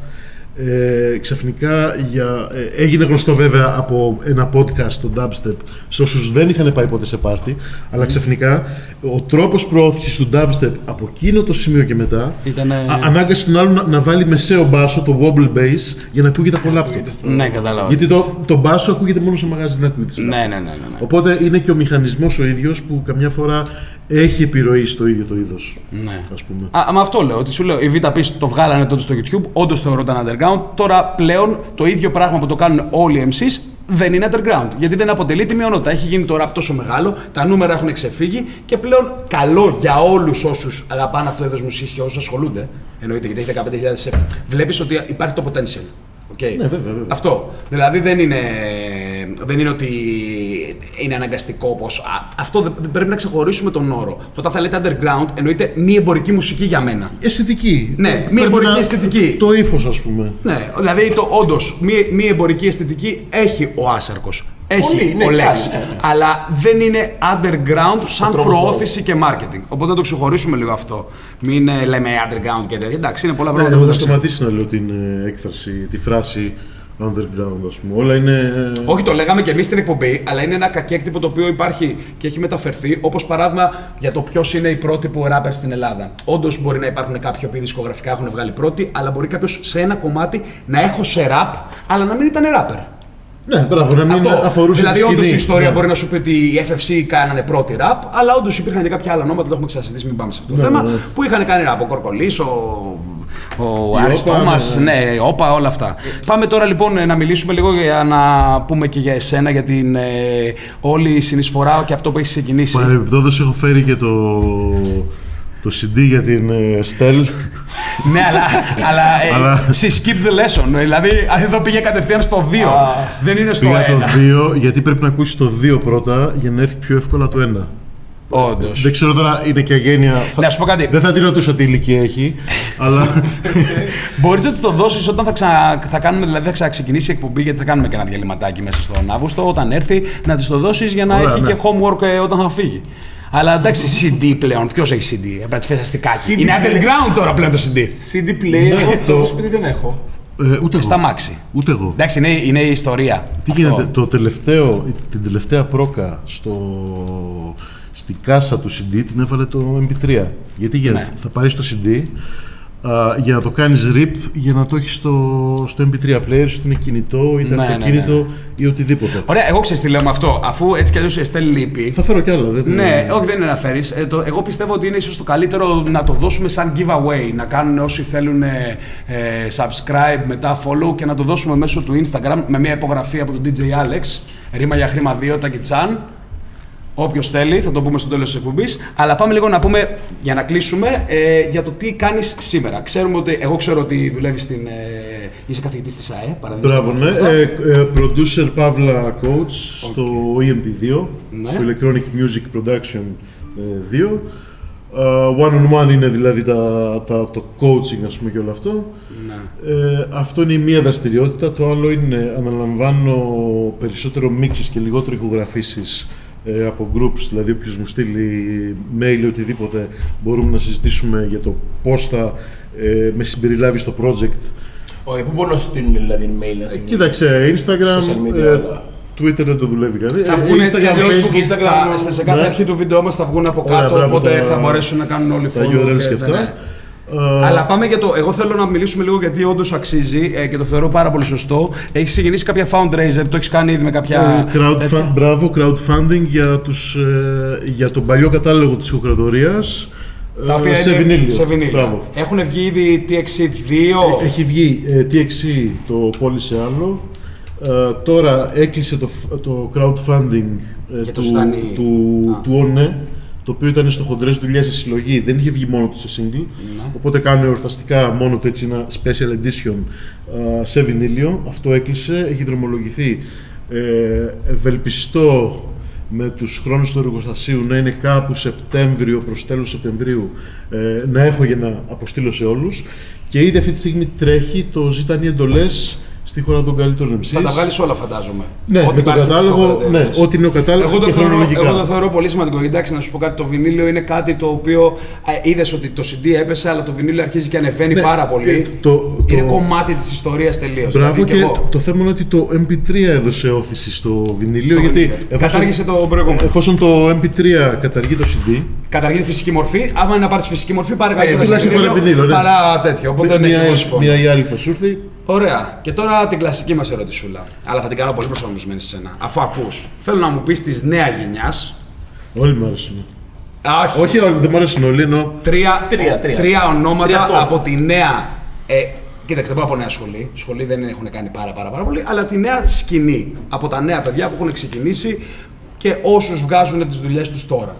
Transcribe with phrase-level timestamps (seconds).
[0.57, 2.47] ε, ξαφνικά για,
[2.77, 5.55] ε, έγινε γνωστό βέβαια από ένα podcast στο dubstep
[5.89, 7.55] σε όσους δεν είχαν πάει ποτέ σε πάρτι
[7.91, 8.63] αλλά ξαφνικά
[9.01, 13.57] ο τρόπος προώθησης του dubstep από εκείνο το σημείο και μετά Ήτανε- α, ανάγκασε τον
[13.57, 17.49] άλλο να, να βάλει μεσαίο μπάσο, το wobble bass για να ακούγεται από laptop Ναι,
[17.49, 17.87] κατάλαβα.
[17.87, 20.49] γιατί το, το μπάσο ακούγεται μόνο σε μαγαζί, δεν ακούγεται σε Ναι, laptop.
[20.49, 20.59] ναι, ναι.
[20.61, 20.97] ναι, ναι.
[20.99, 23.61] Οπότε είναι και ο μηχανισμός ο ίδιος που καμιά φορά
[24.07, 26.23] έχει επιρροή στο ίδιο το είδος Ναι.
[26.33, 26.67] ας πούμε.
[26.71, 27.37] Α, μα αυτό λέω.
[27.37, 30.61] Ότι σου λέω, οι VTAP το βγάλανε τότε στο YouTube, όντως θεωρούνταν underground.
[30.75, 34.67] Τώρα πλέον το ίδιο πράγμα που το κάνουν όλοι οι MCs δεν είναι underground.
[34.77, 35.91] Γιατί δεν αποτελεί τη μειονότητα.
[35.91, 40.43] Έχει γίνει το rap τόσο μεγάλο, τα νούμερα έχουν ξεφύγει και πλέον καλό για όλους
[40.43, 42.69] όσους αγαπάνε αυτό το είδος μουσικής και όσους ασχολούνται.
[42.99, 43.51] Εννοείται γιατί έχει
[44.13, 45.83] 15.000 Βλέπεις ότι υπάρχει το potential.
[46.33, 46.55] Okay.
[46.57, 47.05] Ναι, βέβαια, βέβαια.
[47.07, 47.53] Αυτό.
[47.69, 48.39] Δηλαδή δεν είναι,
[49.45, 49.87] δεν είναι ότι
[50.97, 51.87] είναι αναγκαστικό όπω.
[52.37, 54.17] Αυτό δεν δεν πρέπει να ξεχωρίσουμε τον όρο.
[54.35, 57.11] Όταν θα λέτε underground, εννοείται μη εμπορική μουσική για μένα.
[57.21, 57.93] Αισθητική.
[57.97, 59.35] Ναι, μη Πρέπει εμπορική να- αισθητική.
[59.39, 60.33] Το ύφος, ας πούμε.
[60.41, 64.45] Ναι, δηλαδή το όντως μη, μη εμπορική αισθητική έχει ο Άσαρκος.
[64.67, 65.47] Έχει Πολύ, ναι, ο κι Λέξ.
[65.61, 65.97] άλλοι, ναι, ναι.
[66.01, 69.61] Αλλά δεν είναι underground σαν τρόπος προώθηση και marketing.
[69.67, 71.09] Οπότε να το ξεχωρίσουμε λίγο αυτό.
[71.43, 72.95] Μην ε, λέμε underground και τέτοια.
[72.95, 73.81] Εντάξει, είναι πολλά Ναι, πράγματα.
[73.81, 76.53] εγώ που θα δεν σταματήσει να λέω την ε, έκφραση, τη φράση
[76.99, 77.93] underground, ας πούμε.
[78.03, 78.31] Όλα είναι.
[78.77, 81.97] ε, Όχι, το λέγαμε και εμείς στην εκπομπή, αλλά είναι ένα κακέκτυπο το οποίο υπάρχει
[82.17, 82.97] και έχει μεταφερθεί.
[83.01, 86.11] Όπως παράδειγμα για το ποιος είναι οι πρώτοι που rapper στην Ελλάδα.
[86.25, 89.95] Όντως μπορεί να υπάρχουν κάποιοι που δισκογραφικά έχουν βγάλει πρώτοι, αλλά μπορεί κάποιος σε ένα
[89.95, 91.53] κομμάτι να έχω σε rap,
[91.87, 92.79] αλλά να μην ήταν rapper.
[93.47, 94.29] Ναι, μπράβο, να μην Αυτό.
[94.45, 95.31] αφορούσε δηλαδή, τη όντως σκηνή.
[95.33, 95.73] η ιστορία Ναι.
[95.73, 99.11] μπορεί να σου πει ότι οι FFC κάνανε πρώτη rap, αλλά όντως υπήρχαν και κάποια
[99.11, 100.89] άλλα ονόματα, το έχουμε ξανασυζητήσει, μην πάμε σε αυτό το Ναι, θέμα, ναι.
[101.15, 101.81] που είχαν κάνει rap.
[101.81, 102.45] Ο Κορκολής, ο,
[103.57, 105.95] ο Η Άρης Όπα, Τόμας, ναι, ναι, όπα, όλα αυτά.
[106.25, 108.17] Πάμε τώρα λοιπόν να μιλήσουμε λίγο για να
[108.61, 110.01] πούμε και για εσένα, για την ε,
[110.81, 112.73] όλη συνεισφορά και αυτό που έχεις ξεκινήσει.
[112.73, 114.39] Παρεμπιπτόντω έχω φέρει και το,
[115.61, 117.15] το CD για την ε, Στέλ.
[118.13, 118.41] ναι, αλλά,
[118.89, 120.65] αλλά, ε, Αλλά- she skipped the lesson.
[120.79, 121.09] Δηλαδή,
[121.45, 122.55] εδώ πήγε κατευθείαν στο 2.
[123.23, 123.71] Δεν είναι στο 1.
[123.71, 127.27] Πήγα το 2 γιατί πρέπει να ακούσεις το 2 πρώτα για να έρθει πιο εύκολα
[127.27, 127.65] το 1.
[128.29, 128.81] Όντως.
[128.81, 130.13] Δεν ξέρω τώρα, είναι και αγένεια.
[130.35, 130.87] Να σου πω κάτι.
[130.91, 132.35] Δεν θα τη ρωτήσω τι ηλικία έχει,
[132.77, 133.23] αλλά.
[134.21, 135.79] Μπορείς να του το δώσεις όταν θα, ξα...
[135.89, 139.11] θα κάνουμε, δηλαδή θα ξαναξεκινήσει η εκπομπή, γιατί θα κάνουμε και ένα διαλυματάκι μέσα στον
[139.11, 139.47] Αύγουστο.
[139.47, 141.51] Όταν έρθει, να της το δώσεις για να Ωραία, έχει ναι.
[141.53, 142.81] και homework ε, όταν θα φύγει.
[143.31, 143.85] Αλλά εντάξει,
[144.21, 144.67] CD πλέον.
[144.73, 146.17] Ποιος έχει CD, πρέπει να της φέρεις αστικάκι.
[146.27, 146.75] CD Είναι πλέον.
[146.75, 147.77] underground τώρα πλέον το CD.
[147.77, 150.03] CD player, Ναι, εγώ το- το σπίτι δεν έχω.
[150.41, 150.85] Ε, ούτε εγώ.
[150.85, 151.37] Στα μάξι.
[151.51, 151.91] Ούτε εγώ.
[151.93, 153.27] Εντάξει, είναι, είναι η ιστορία.
[153.43, 153.61] Τι Αυτό.
[153.63, 156.51] γίνεται, το τελευταίο, την τελευταία πρόκα στο,
[157.97, 160.23] στην κάσα του CD την έβαλε το MP3.
[160.57, 161.07] Γιατί γίνεται, Ναι.
[161.15, 162.01] θα πάρεις το CD
[162.81, 166.61] α, για να το κάνεις rip, για να το έχεις στο, στο MP3 player, είτε
[166.65, 168.25] είναι κινητό, είτε Ναι, ναι, αυτοκίνητο ναι.
[168.55, 169.23] ή οτιδήποτε.
[169.25, 170.41] Ωραία, εγώ ξέρω τι λέω με αυτό.
[170.45, 171.91] Αφού έτσι κι αλλιώς η Εστέλ λείπει.
[171.91, 173.91] Θα φέρω κι άλλα, δεν Ναι, όχι δεν είναι να φέρεις.
[173.91, 177.33] Ε, το- εγώ πιστεύω ότι είναι ίσως το καλύτερο να το δώσουμε σαν giveaway.
[177.35, 178.77] Να κάνουν όσοι θέλουν ε,
[179.07, 179.17] ε,
[179.55, 183.41] subscribe, μετά follow και να το δώσουμε μέσω του Instagram με μια υπογραφή από τον
[183.45, 184.19] DJ Alex.
[184.53, 185.99] Ρήμα για χρήμα 2, Τακιτσάν.
[186.97, 188.77] Όποιος θέλει, θα το πούμε στο τέλος της εκπομπής.
[188.95, 192.81] Αλλά πάμε λίγο να πούμε για να κλείσουμε ε, για το τι κάνεις σήμερα.
[192.81, 194.67] Ξέρουμε ότι, εγώ ξέρω ότι δουλεύεις στην.
[194.67, 196.99] Ε, είσαι καθηγητής της ΑΕ, παραδείγματος.
[196.99, 197.29] Μπράβο, ναι.
[197.29, 200.05] Ε, ε, producer Pavla Coach στο
[200.39, 201.51] EMP2, Ναι.
[201.51, 203.01] στο Electronic Music Production
[203.91, 204.19] ε, 2.
[204.97, 205.01] Ε,
[205.39, 206.55] one on one είναι δηλαδή τα,
[207.07, 208.91] τα, το coaching ας πούμε και όλο αυτό.
[209.27, 209.71] Ναι.
[209.71, 211.51] Ε, αυτό είναι η μία δραστηριότητα.
[211.53, 213.15] Το άλλο είναι αναλαμβάνω
[213.79, 216.07] περισσότερο μίξεις και λιγότερο ηχογραφήσεις
[216.45, 219.87] ε, από groups, δηλαδή όποιος μου στείλει mail ή οτιδήποτε
[220.23, 222.33] μπορούμε να συζητήσουμε για το πώς θα
[222.79, 224.41] ε, με συμπεριλάβει στο project.
[225.03, 226.85] Όχι, πού μπορώ να σου στείλουν δηλαδή mail να Ε, συμβεί.
[226.89, 228.83] κοίταξε, Instagram, Social media, ε, όλα.
[229.21, 230.25] Twitter δεν το δουλεύει κανείς.
[230.27, 232.47] Θα Ε, βγουν έτσι κι Instagram, αλλιώς Facebook, Instagram, θα- σε κάθε ναι.
[232.47, 235.05] αρχή του βίντεο μας θα βγουν από Ωραία, κάτω, μπράβο, οπότε τα- θα μπορέσουν να
[235.05, 236.53] κάνουν όλοι τα follow URLs και ναι, αυτά.
[237.21, 237.41] Ναι.
[237.41, 238.13] Ε, Αλλά πάμε για το.
[238.17, 241.69] Εγώ θέλω να μιλήσουμε λίγο γιατί όντως αξίζει ε, και το θεωρώ πάρα πολύ σωστό.
[241.91, 244.47] Έχεις ξεκινήσει κάποια fundraiser, το έχεις κάνει ήδη με κάποια.
[244.53, 245.11] ε, crowdfund- τέτοια.
[245.13, 249.89] μπράβο, crowdfunding για, τους, ε, για τον παλιό κατάλογο της ηχοκρατορίας
[250.47, 251.29] Τα οποία ε, σε είναι βινίλιο.
[251.29, 251.71] σε βινίλιο.
[251.71, 252.07] Μπράβο.
[252.13, 254.23] Έχουν βγει ήδη TXC2.
[254.23, 257.01] Έχει βγει ε, TXC, το πώλησε άλλο.
[257.61, 260.43] Ε, τώρα έκλεισε το, φ- το crowdfunding
[260.95, 261.71] ε, Για το του, Στάνι.
[261.75, 262.41] του, Α.
[262.41, 262.97] του ΟΝΕ,
[263.45, 266.45] το οποίο ήταν στο χοντρές δουλειές σε συλλογή, δεν είχε βγει μόνο του σε single.
[266.77, 266.83] Ναι.
[266.95, 269.75] Οπότε κάνουν εορταστικά μόνο του έτσι ένα special edition
[270.61, 271.43] ε, σε βινίλιο.
[271.47, 273.19] Αυτό έκλεισε, έχει δρομολογηθεί.
[273.69, 275.63] Ε, ευελπιστώ
[276.09, 280.29] με τους χρόνους του εργοστασίου να είναι κάπου Σεπτέμβριο προς τέλος Σεπτεμβρίου
[280.69, 282.83] ε, να έχω για να αποστείλω σε όλους
[283.29, 285.99] και ήδη αυτή τη στιγμή τρέχει το ζητάνει εντολές
[286.35, 287.25] στη χώρα των καλύτερων MCs.
[287.33, 288.43] Θα τα βγάλεις όλα, φαντάζομαι.
[288.65, 290.17] Ναι, Ό,τι με τον υπάρχει στις κατάλογο, ηχοκρατορίες.
[290.17, 291.67] ναι, ό,τι είναι ο κατάλογος Εγώ το, και θεωρώ, χρονολογικά.
[291.67, 292.57] εγώ το θεωρώ πολύ σημαντικό.
[292.59, 294.97] Γιατί, Εντάξει, να σου πω κάτι, το βινίλιο είναι κάτι το οποίο
[295.43, 298.49] είδες ότι το CD έπεσε, αλλά το βινίλιο αρχίζει και ανεβαίνει Ναι, πάρα πολύ.
[298.49, 300.93] ε, το- είναι το- κομμάτι της ιστορίας τελείως.
[300.93, 301.67] Μπράβο και, εγώ.
[301.71, 305.37] το θέμα είναι ότι το MP3 έδωσε όθηση στο βινίλιο Στο γιατί βινίλιο.
[305.37, 306.41] Κατάργησε το προηγούμενο.
[306.45, 309.91] εφόσον το MP3 καταργεί το CD Καταργεί τη φυσική μορφή.
[309.93, 312.33] Άμα είναι να πάρεις φυσική μορφή, πάρε Ε, καλύτερα τουλάχιστον σε πάρε βινίλιο, ναι.
[312.33, 313.11] Παρά τέτοιο.
[313.11, 314.01] Οπότε ναι, μία, και εγώ συμφωνώ.
[314.01, 315.79] μία ή άλλη θα σου έρθει Ωραία.
[315.81, 317.45] Και τώρα την κλασική μας ερωτησούλα.
[317.65, 319.11] Αλλά θα την κάνω πολύ προσαρμοσμένη σε σένα.
[319.17, 321.75] Αφού ακούς, θέλω να μου πεις της νέα γενιάς.
[322.35, 323.05] όλοι μου αρέσουν
[323.87, 324.01] Όχι.
[324.01, 326.35] όχι όλοι, δεν μου αρέσουν όλοι ενώ Τρία, Τρία, τρία.
[326.35, 327.41] τρία ονόματα Τρία top.
[327.43, 328.29] από τη νέα.
[328.67, 328.75] Ε,
[329.25, 330.29] κοίταξε, δεν πάω από νέα σχολή.
[330.33, 332.03] Σχολή δεν έχουν κάνει πάρα, πάρα, πάρα πολύ.
[332.07, 333.33] Αλλά τη νέα σκηνή.
[333.49, 335.23] Από τα νέα παιδιά που έχουν ξεκινήσει
[335.77, 337.75] και όσους βγάζουν τις δουλειές τους τώρα.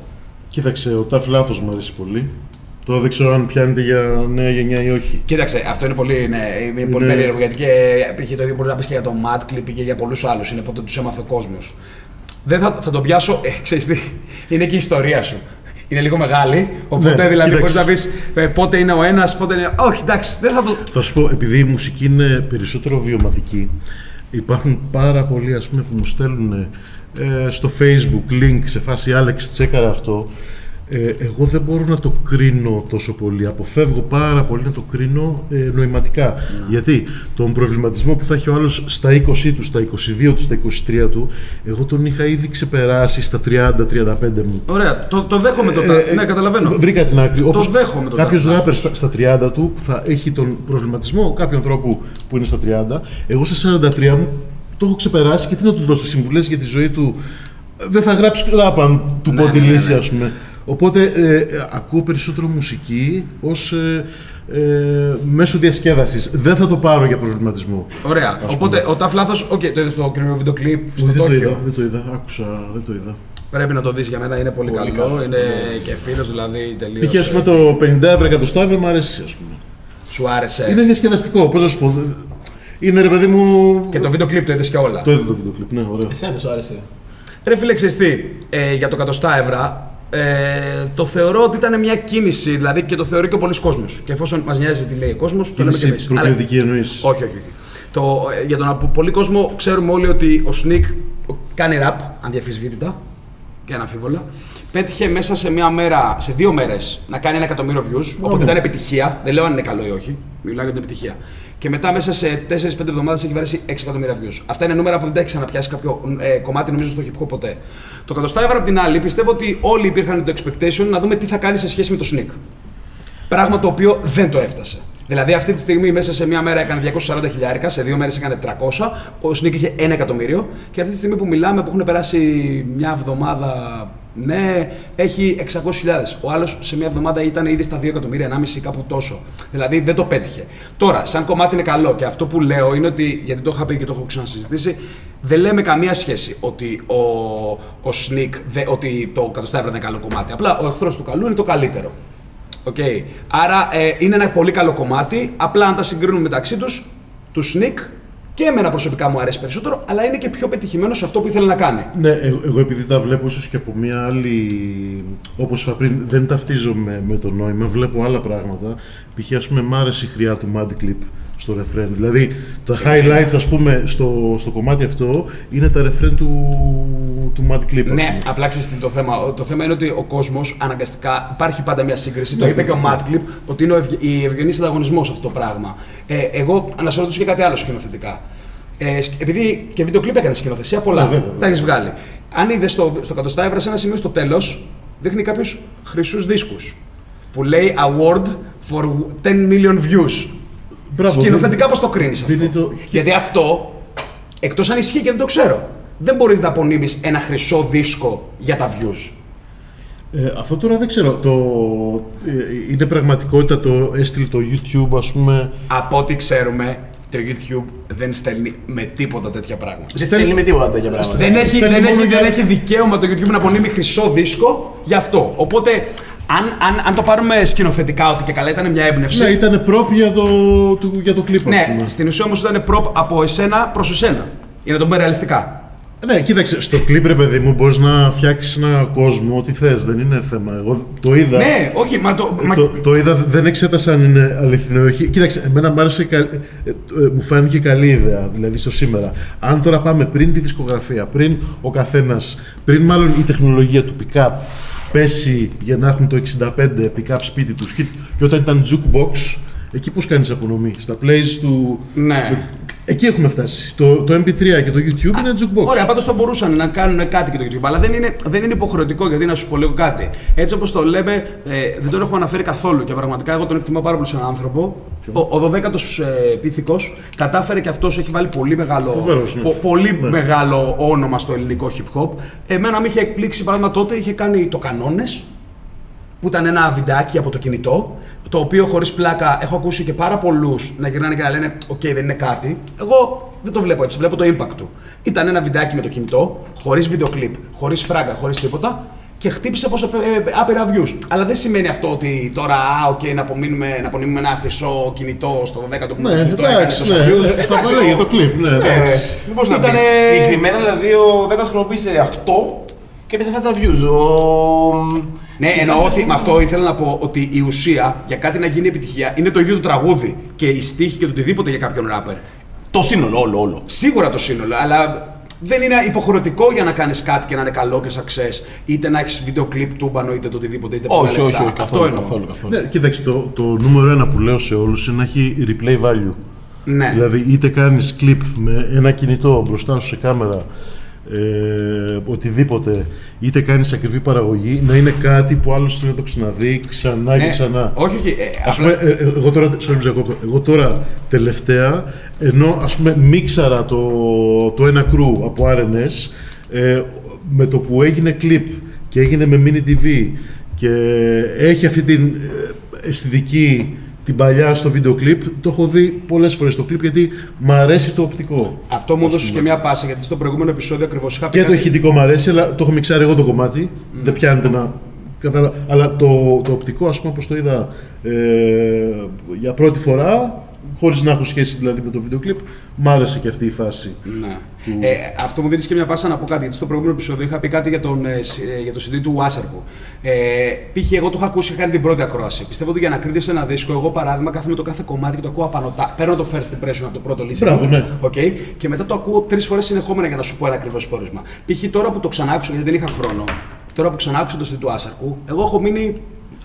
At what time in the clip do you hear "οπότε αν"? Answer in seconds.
225.37-226.45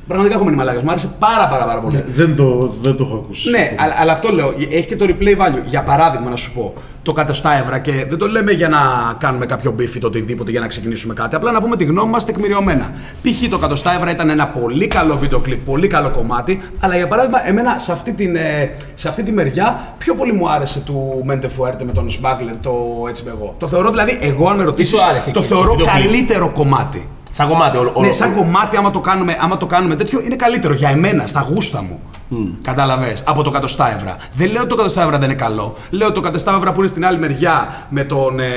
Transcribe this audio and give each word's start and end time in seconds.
Πραγματικά 0.07 0.37
έχω 0.37 0.45
μείνει 0.45 0.57
μαλάκας. 0.57 0.83
Μου 0.83 0.91
άρεσε 0.91 1.11
πάρα, 1.19 1.49
πάρα, 1.49 1.65
πάρα 1.65 1.81
πολύ. 1.81 1.97
Ναι, 1.97 2.05
δεν, 2.15 2.37
το, 2.37 2.75
δεν 2.81 2.97
το 2.97 3.05
έχω 3.05 3.17
ακούσει. 3.17 3.51
Ναι, 3.51 3.75
αλλά, 3.79 3.95
αλλά 3.99 4.13
αυτό 4.13 4.31
λέω. 4.31 4.55
Έχει 4.71 4.87
και 4.87 4.97
το 4.97 5.07
replay 5.09 5.37
value. 5.37 5.63
Για 5.67 5.83
παράδειγμα, 5.83 6.31
να 6.31 6.37
σου 6.37 6.53
πω 6.53 6.73
το 7.03 7.15
100 7.17 7.29
ευρώ 7.63 7.79
και 7.79 7.93
δεν 8.09 8.19
το 8.19 8.27
λέμε 8.27 8.53
για 8.53 8.69
να 8.69 8.79
κάνουμε 9.19 9.47
κάποιο 9.47 9.75
beef 9.79 9.95
ή 9.95 9.99
το 9.99 10.07
οτιδήποτε 10.07 10.51
για 10.51 10.61
να 10.61 10.67
ξεκινήσουμε 10.67 11.15
κάτι. 11.15 11.37
Απλά 11.37 11.53
να 11.53 11.61
πούμε 11.61 11.77
τη 11.77 11.85
γνώμη 11.85 12.11
μας 12.11 12.25
τεκμηριωμένα. 12.25 12.93
Π.χ. 13.23 13.49
το 13.49 13.61
100 13.63 13.71
ευρώ 13.97 14.11
ήταν 14.11 14.29
ένα 14.29 14.47
πολύ 14.47 14.87
καλό 14.87 15.17
βίντεο 15.17 15.39
κλιπ, 15.39 15.65
πολύ 15.65 15.87
καλό 15.87 16.11
κομμάτι. 16.11 16.61
Αλλά 16.81 16.97
για 16.97 17.09
παράδειγμα, 17.09 17.49
εμένα 17.49 17.79
σε 17.79 17.93
αυτή, 17.93 18.13
την, 18.13 18.37
ε, 18.37 18.77
σε 18.95 19.09
αυτή 19.09 19.23
τη 19.23 19.33
μεριά 19.33 19.95
πιο 19.99 20.15
πολύ 20.15 20.33
μου 20.33 20.51
άρεσε 20.51 20.81
του 20.81 21.25
Mente 21.29 21.45
Fuerte 21.45 21.83
με 21.85 21.93
τον 21.93 22.09
Smuggler 22.09 22.57
το 22.61 22.73
έτσι 23.09 23.23
είμαι 23.23 23.33
εγώ. 23.37 23.55
Το 23.59 23.67
θεωρώ 23.67 23.91
δηλαδή, 23.91 24.19
εγώ 24.21 24.49
αν 24.49 24.57
με 24.57 24.65
ρωτήσεις, 24.65 24.99
σου 24.99 25.05
άρεσε 25.05 25.31
το 25.31 25.39
εκεί, 25.39 25.49
θεωρώ 25.49 25.71
το 25.71 25.77
βίντεο 25.77 25.93
κλιπ; 25.93 26.05
καλύτερο 26.05 26.51
κομμάτι. 26.51 27.09
Σαν 27.31 27.49
κομμάτι, 27.49 27.77
όλο. 27.77 27.95
Ναι, 28.01 28.13
σαν 28.13 28.35
κομμάτι, 28.35 28.77
άμα 28.77 28.91
το, 28.91 29.01
κάνουμε, 29.01 29.37
άμα 29.41 29.57
το 29.57 29.67
κάνουμε 29.67 29.97
τέτοιο, 29.97 30.21
είναι 30.25 30.37
καλύτερο 30.37 30.75
για 30.75 30.89
εμένα, 30.89 31.27
στα 31.27 31.47
γούστα 31.51 31.83
μου. 31.83 32.01
Mm. 32.33 32.51
Κατάλαβες, 32.63 33.23
από 33.27 33.43
το 33.43 33.53
100 33.55 33.63
ευρώ. 33.97 34.17
Δεν 34.35 34.51
λέω 34.51 34.63
ότι 34.63 34.77
το 34.77 34.85
100 34.85 34.87
ευρώ 34.87 35.11
δεν 35.11 35.23
είναι 35.23 35.35
καλό. 35.35 35.77
Λέω 35.91 36.09
ότι 36.09 36.21
το 36.21 36.29
100 36.29 36.35
ευρώ 36.35 36.73
που 36.73 36.79
είναι 36.79 36.89
στην 36.89 37.07
άλλη 37.07 37.19
μεριά 37.19 37.87
με 37.89 38.05
τον, 38.05 38.41
ε, 38.41 38.49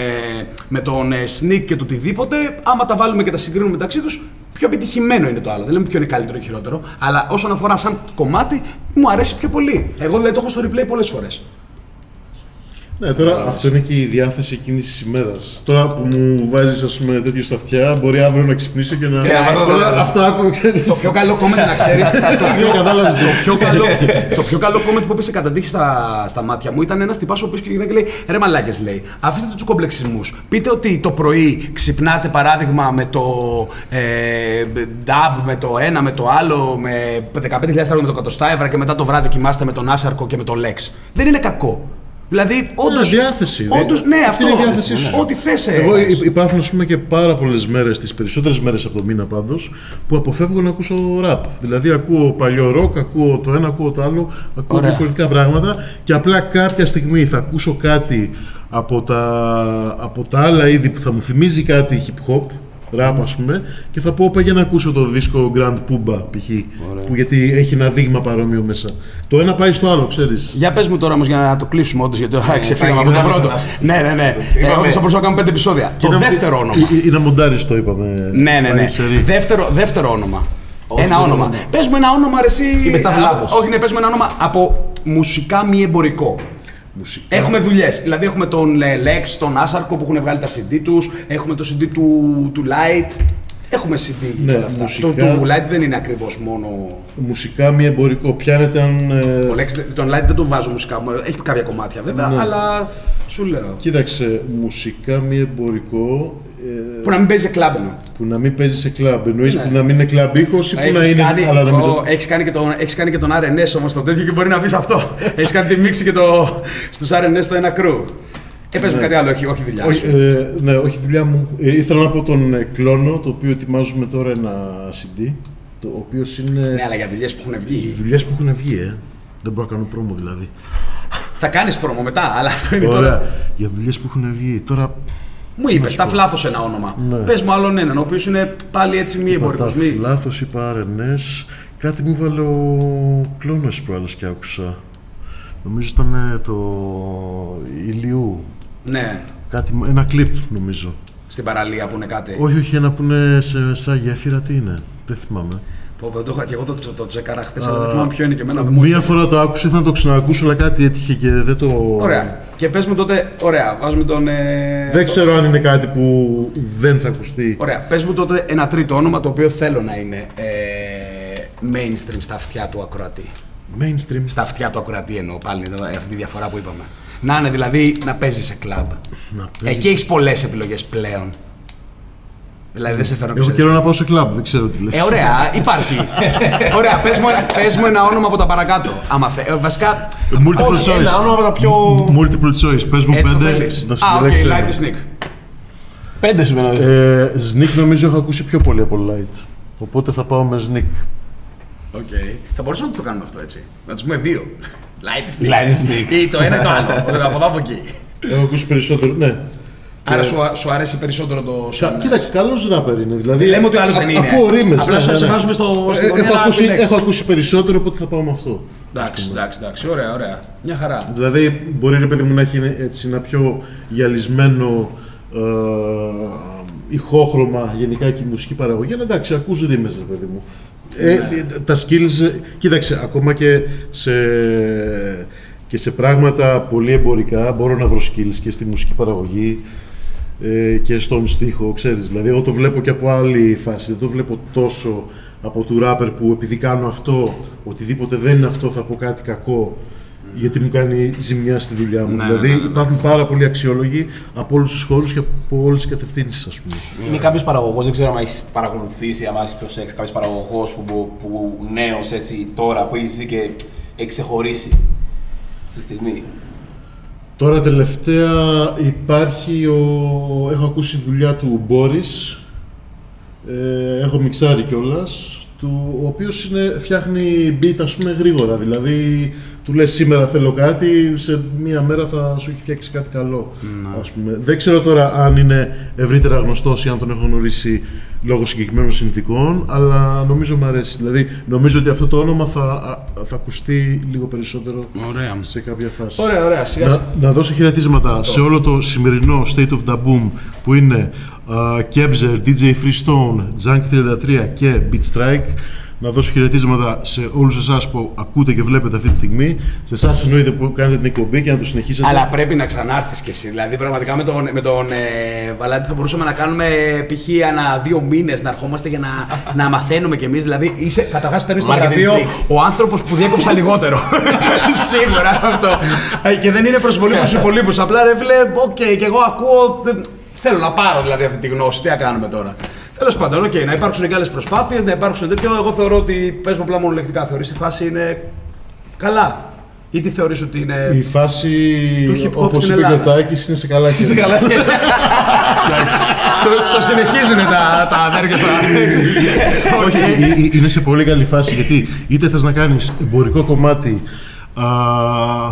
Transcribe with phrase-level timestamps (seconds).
[0.68, 4.22] με τον ε, sneak και το οτιδήποτε, άμα τα βάλουμε και τα συγκρίνουμε μεταξύ τους,
[4.54, 5.64] πιο επιτυχημένο είναι το άλλο.
[5.64, 6.82] Δεν λέμε ποιο είναι καλύτερο ή χειρότερο.
[7.00, 8.62] Αλλά όσον αφορά σαν κομμάτι,
[8.94, 9.94] μου αρέσει πιο πολύ.
[10.00, 11.44] Εγώ δηλαδή το έχω στο replay πολλές φορές.
[13.00, 15.62] Ναι, τώρα αυτό είναι και η διάθεση εκείνη της ημέρας.
[15.64, 19.22] Τώρα που μου βάζεις, ας πούμε, τέτοιο στα αυτιά, μπορεί αύριο να ξυπνήσω και να.
[19.24, 20.88] Και να βάζω- Τώρα, αυτά άκουγα, ξέρεις.
[20.88, 22.10] Το πιο καλό comment να ξέρεις.
[22.42, 23.16] το, πιο, Κατάλαβες.
[23.16, 23.84] το, πιο καλό,
[24.36, 27.42] το πιο καλό comment που έπεσε κατά τύχη στα, στα μάτια μου ήταν ένας τυπάς
[27.42, 30.44] ο οποίος και γυρνάει και λέει: Ρε μαλάκες, λέει, αφήστε τους κομπλεξισμούς.
[30.50, 33.22] Πείτε ότι το πρωί ξυπνάτε παράδειγμα με το
[33.90, 34.00] ε,
[35.06, 36.92] dub, με το ένα, με το άλλο, με
[37.62, 40.38] 15.000 ευρώ με το 100 ευρώ και μετά το βράδυ κοιμάστε με τον Άσαρκο και
[40.38, 40.92] με το Lex.
[41.14, 41.88] Δεν είναι κακό.
[42.34, 43.02] Δηλαδή, όντω.
[43.04, 43.68] διάθεση.
[43.70, 44.48] Όντως, ναι, Αυτή αυτό.
[44.48, 45.18] είναι η διάθεσή σου.
[45.22, 45.68] Ό,τι θες.
[45.68, 49.26] Εγώ υ- υπάρχουν ας πούμε, και πάρα πολλές μέρες, τις περισσότερες μέρες από το μήνα
[49.26, 49.72] πάντως,
[50.08, 51.46] που αποφεύγω να ακούσω ραπ.
[51.62, 54.90] Δηλαδή ακούω παλιό ροκ, ακούω το ένα, ακούω το άλλο, ακούω Ωραία.
[54.90, 58.32] διαφορετικά πράγματα και απλά κάποια στιγμή θα ακούσω κάτι
[58.70, 62.42] από τα, από τα άλλα είδη που θα μου θυμίζει κάτι hip hop.
[62.98, 66.50] Ραπ, ας πούμε, και θα πω: Όπα για να ακούσω το δίσκο Grand Pumba π.χ.
[67.06, 68.88] Που γιατί έχει ένα δείγμα παρόμοιο μέσα.
[69.28, 70.52] Το ένα πάει στο άλλο, ξέρεις.
[70.56, 73.10] Για πες μου τώρα όμως για να το κλείσουμε, όντως, γιατί τώρα ξεφύγαμε θα από
[73.10, 73.58] το γυρνάμε πρώτο.
[73.58, 74.36] σε Ναι, ναι, ναι.
[74.60, 75.96] Είπαμε- Όντως θα μπορούσαμε να κάνουμε πέντε επεισόδια.
[76.02, 76.74] Το δεύτερο όνομα.
[76.92, 78.30] Ή, ή να μοντάρει το είπαμε.
[78.34, 78.70] Ναι, ναι, ναι.
[78.70, 79.18] πάει σε ρί.
[79.18, 80.46] Δεύτερο, δεύτερο όνομα.
[80.88, 81.46] Όχι, ένα δεν όνομα.
[81.46, 81.58] είναι.
[81.72, 82.64] Πες μου ένα όνομα, ρε, εσύ.
[82.86, 83.52] Είπες τα Α, λάθος.
[83.54, 86.36] Όχι, ναι, πες μου ένα όνομα από μουσικά μη εμπορικό.
[86.94, 87.36] Μουσικά.
[87.36, 88.02] Έχουμε δουλειές.
[88.02, 91.10] Δηλαδή έχουμε τον ε, Lex, τον Άσαρκο που έχουν βγάλει τα CD τους.
[91.28, 93.22] Έχουμε το CD του, του Light.
[93.70, 94.14] Έχουμε CD.
[94.22, 94.82] και Ναι, όλα αυτά.
[94.82, 96.68] μουσικά- Το του Light δεν είναι ακριβώς μόνο.
[97.16, 98.34] Μουσικά μη εμπορικό.
[98.34, 99.12] Πιάνεται αν.
[99.12, 101.10] ε, Ο Lex, τον Light δεν τον βάζω μουσικά μου.
[101.26, 102.40] Έχει κάποια κομμάτια βέβαια, Ναι.
[102.40, 102.92] αλλά
[103.28, 103.76] σου λέω.
[103.78, 106.42] Κοίταξε, μουσικά μη εμπορικό.
[106.66, 107.92] Ε, Που να μην παίζει σε κλαμπ εννοώ.
[108.18, 109.28] που να μην παίζει σε κλαμπ.
[109.28, 109.62] Εννοείς Ναι.
[109.62, 111.22] που να μην είναι κλαμπ ήχος ή που να Έχεις είναι.
[111.22, 112.04] κάνει, αλλά να μην ο- το...
[112.08, 114.60] έχεις κάνει, και τον, έχεις κάνει και τον RNS όμως το τέτοιο και μπορεί να
[114.60, 115.16] πεις αυτό.
[115.36, 116.62] έχεις κάνει τη μίξη και το,
[116.92, 118.06] στους RNS το ένα κρού.
[118.76, 120.16] Ε, πες μου κάτι άλλο, όχι, όχι δουλειά Όχι, σου.
[120.18, 121.50] ε, ναι, όχι δουλειά μου.
[121.60, 124.52] Ε, ήθελα να πω τον ε, κλόνο, το οποίο ετοιμάζουμε τώρα ένα
[124.92, 125.32] CD.
[125.82, 126.60] Το οποίος είναι.
[126.68, 127.94] Ναι, αλλά για δουλειές που έχουν Οι βγει.
[127.98, 128.94] δουλειές που έχουν βγει, ε.
[129.42, 130.50] Δεν μπορώ να κάνω πρόμο δηλαδή.
[131.40, 133.00] Θα κάνεις πρόμο μετά, αλλά αυτό είναι Ωραία.
[133.00, 133.22] τώρα.
[133.56, 134.60] Για δουλειές που έχουν βγει.
[134.60, 134.96] Τώρα.
[135.56, 136.96] Μου είπες, τα φλάθος ένα όνομα.
[137.10, 137.16] Ναι.
[137.18, 139.76] Πες μου άλλον έναν, ο οποίος είναι πάλι έτσι μη εμπορικός.
[139.76, 139.90] Μη...
[140.00, 141.46] Λάθο είπα αρενές.
[141.78, 142.78] Κάτι μου βάλε ο
[143.38, 144.76] κλόνο προάλλε και άκουσα.
[145.64, 146.56] Νομίζω ήταν ε, το
[147.88, 148.44] ηλιού.
[148.86, 150.94] Ναι, Κάτι, μου- ένα κλιπ νομίζω.
[151.28, 152.36] στην παραλία που είναι κάτι.
[152.40, 154.76] Όχι, όχι, ένα που είναι σε, σαν γέφυρα, τι είναι;
[155.06, 155.62] Δεν θυμάμαι.
[156.04, 158.26] Πω, πω, το είχα και εγώ το, το, το τσέκαρα χθες, αλλά δεν θυμάμαι ποιο
[158.26, 158.62] είναι και εμένα.
[158.62, 161.58] δεν μου Μία φορά το άκουσα, ήθελα να το ξανακούσω, αλλά κάτι έτυχε και δεν
[161.58, 161.98] το.
[162.00, 162.40] Ωραία.
[162.56, 164.28] Και πες μου τότε, ωραία, βάζουμε τον...
[164.28, 164.90] Ε...
[164.94, 167.58] Δεν ξέρω αν είναι κάτι που δεν θα ακουστεί.
[167.60, 170.44] Ωραία, πες μου τότε ένα τρίτο όνομα το οποίο θέλω να είναι ε,
[171.74, 173.30] mainstream στα αυτιά του ακροατή.
[173.80, 174.24] Mainstream.
[174.26, 176.84] Στα αυτιά του ακροατή εννοώ πάλι εδώ, αυτή τη διαφορά που είπαμε.
[177.22, 178.90] Να είναι δηλαδή να παίζει σε κλαμπ.
[179.30, 179.78] Να παίζεις.
[179.78, 181.30] Εκεί έχεις πολλές επιλογές πλέον.
[182.74, 183.60] Δηλαδή δεν σε φέρνω Έχω ξέρεις.
[183.62, 184.96] καιρό να πάω σε κλαμπ, δεν ξέρω τι λες.
[184.98, 185.96] Ε, ωραία, υπάρχει.
[186.78, 188.90] ωραία, πες μου, πες μου ένα όνομα από τα παρακάτω.
[189.10, 190.08] Άμα θε, ε, βασικά.
[190.32, 191.00] Multiple όχι, choice.
[191.00, 191.72] Ένα όνομα από τα πιο.
[192.20, 192.86] Multiple choice.
[192.90, 193.52] Πες μου Έτσι το πέντε.
[193.52, 193.86] θέλεις.
[193.88, 194.66] να σου Α, οκ, διαλέξω ένα.
[194.68, 195.26] Light Snik.
[196.20, 196.68] Πέντε σου μένω.
[196.68, 199.44] Ε, Snik νομίζω έχω ακούσει πιο πολύ από Light.
[199.80, 200.84] Οπότε θα πάω με Sneak.
[201.92, 202.02] Οκ.
[202.56, 203.64] Θα μπορούσαμε να το κάνουμε αυτό έτσι.
[203.88, 204.42] Να τους πούμε δύο.
[205.02, 205.50] Light sneak.
[205.50, 206.12] Light sneak.
[206.12, 206.94] Ή το ένα ή το άλλο.
[207.26, 207.82] από εδώ από εκεί.
[208.32, 209.36] Έχω ακούσει περισσότερο, ναι.
[210.06, 212.00] Άρα σου, σου αρέσει περισσότερο το Κα- Σον.
[212.00, 213.16] Κοίταξε, καλός ράπερ είναι.
[213.16, 214.28] Δηλαδή, Λέμε ότι ο άλλος α- δεν είναι.
[214.32, 214.80] Ακούω ρήμες.
[214.82, 216.86] Απλά σε- σε βάζουμε στο- στην Ε, γωνία έχω, να ακούσει, επιλέξεις.
[216.92, 218.64] έχω ακούσει περισσότερο, οπότε θα πάω με αυτό.
[218.96, 219.88] Εντάξει, εντάξει, εντάξει.
[219.88, 220.40] Ωραία, ωραία.
[220.64, 221.12] Μια χαρά.
[221.14, 224.92] Δηλαδή, μπορεί ρε παιδί μου να έχει έτσι ένα πιο γυαλισμένο
[225.36, 225.40] ε,
[226.90, 228.94] ηχόχρωμα γενικά και η μουσική παραγωγή.
[228.94, 230.42] Αλλά εντάξει, ακούς ρήμες ρε παιδί μου.
[230.98, 231.14] Ε, Ναι.
[231.14, 233.60] ε, τα skills, ε, κοίταξε, ακόμα και
[233.92, 234.12] σε,
[235.68, 239.60] και σε πράγματα πολύ εμπορικά μπορώ να βρω skills και στη μουσική παραγωγή
[240.44, 242.08] ε, και στον στίχο, ξέρεις.
[242.08, 243.92] Δηλαδή, εγώ το βλέπω και από άλλη φάση.
[243.92, 245.04] Δεν το βλέπω τόσο
[245.42, 247.34] από του ράπερ που επειδή κάνω αυτό,
[247.64, 249.78] οτιδήποτε δεν είναι αυτό θα πω κάτι κακό
[250.36, 252.16] γιατί μου κάνει ζημιά στη δουλειά μου.
[252.16, 252.70] Ναι, δηλαδή, ναι, ναι, ναι.
[252.70, 256.76] υπάρχουν πάρα πολλοί αξιόλογοι από όλους τους χώρους και από όλες τις κατευθύνσεις, ας πούμε.
[257.08, 261.12] Είναι κάποιος παραγωγός, δεν ξέρω αν έχεις παρακολουθήσει, αν έχεις προσέξει, κάποιος παραγωγός που, που,
[261.22, 263.50] που νέος έτσι τώρα που έχει ζει και
[263.96, 264.70] έχει ξεχωρίσει
[265.68, 266.24] αυτή τη στιγμή.
[267.38, 268.32] Τώρα τελευταία
[268.86, 270.50] υπάρχει ο...
[270.52, 272.38] Έχω ακούσει δουλειά του Μπόρις,
[273.48, 279.34] ε, έχω μιξάρει κιόλας, του, ο οποίος είναι, φτιάχνει beat ας πούμε γρήγορα, δηλαδή
[279.64, 283.52] του λες σήμερα θέλω κάτι, σε μία μέρα θα σου έχει φτιάξει κάτι καλό.
[284.00, 284.40] Ας πούμε.
[284.44, 287.84] Δεν ξέρω τώρα αν είναι ευρύτερα γνωστός ή αν τον έχω γνωρίσει
[288.24, 290.98] λόγω συγκεκριμένων συνθήκων, αλλά νομίζω μου αρέσει.
[290.98, 295.38] Δηλαδή, νομίζω ότι αυτό το όνομα θα, α- θα ακουστεί λίγο περισσότερο Ωραία.
[295.42, 296.22] σε κάποια φάση.
[296.22, 296.66] Ωραία, ωραία.
[296.66, 300.30] Σιγά Να, να δώσω χαιρετίσματα σε όλο το σημερινό State of the Boom
[300.64, 301.12] που είναι
[301.50, 305.46] uh, Kebzer, DJ Freestone, Junk33 και Beat Strike.
[306.06, 309.58] Να δώσω χαιρετίσματα σε όλους εσάς που ακούτε και βλέπετε αυτή τη στιγμή.
[309.84, 312.08] Σε εσάς εννοείται που κάνετε την εκπομπή και να το συνεχίσετε.
[312.08, 313.50] Αλλά πρέπει να ξανάρθεις κι εσύ.
[313.50, 316.66] Δηλαδή, πραγματικά με τον, με τον ε, Βαλάντη θα μπορούσαμε να κάνουμε
[317.08, 317.48] π.χ.
[317.50, 319.10] ανά δύο μήνες να ερχόμαστε για να,
[319.64, 320.44] να μαθαίνουμε κι εμείς.
[320.44, 322.46] Δηλαδή, είσαι καταρχάς παίρνεις το Marketing γραφείο tricks.
[322.48, 324.00] ο άνθρωπος που διέκοψα λιγότερο.
[324.92, 325.68] Σίγουρα αυτό.
[326.24, 327.80] Ε, και δεν είναι προσβολή προς του υπόλοιπους.
[327.80, 328.34] Απλά ρε φίλε,
[328.66, 329.82] οκ, και εγώ ακούω.
[329.84, 330.02] δεν-
[330.46, 331.82] Θέλω να πάρω δηλαδή αυτή τη γνώση.
[331.82, 332.56] Τι να κάνουμε τώρα.
[332.98, 335.56] Τέλος πάντων, οκ, να υπάρξουν και άλλες προσπάθειες, να υπάρξουν τέτοιο.
[335.56, 337.26] Εγώ θεωρώ ότι πες μου απλά μονολεκτικά.
[337.26, 338.24] Θεωρείς τη φάση είναι
[338.98, 339.52] καλά.
[339.92, 340.92] Ή τι θεωρείς ότι είναι.
[340.94, 341.50] Η φάση,
[342.06, 343.16] Του hip hop όπως στην είπε και ο Ελλάδα.
[343.16, 344.22] Τάκης, είναι σε καλά Είσαι χέρια.
[344.24, 344.38] καλά.
[345.68, 345.98] Εντάξει.
[346.44, 348.48] το, το συνεχίζουν τα, τα αδέρφια στα.
[349.86, 354.04] Όχι, ε, ε, είναι σε πολύ καλή φάση γιατί είτε θες να κάνεις εμπορικό κομμάτι,
[354.54, 354.64] α,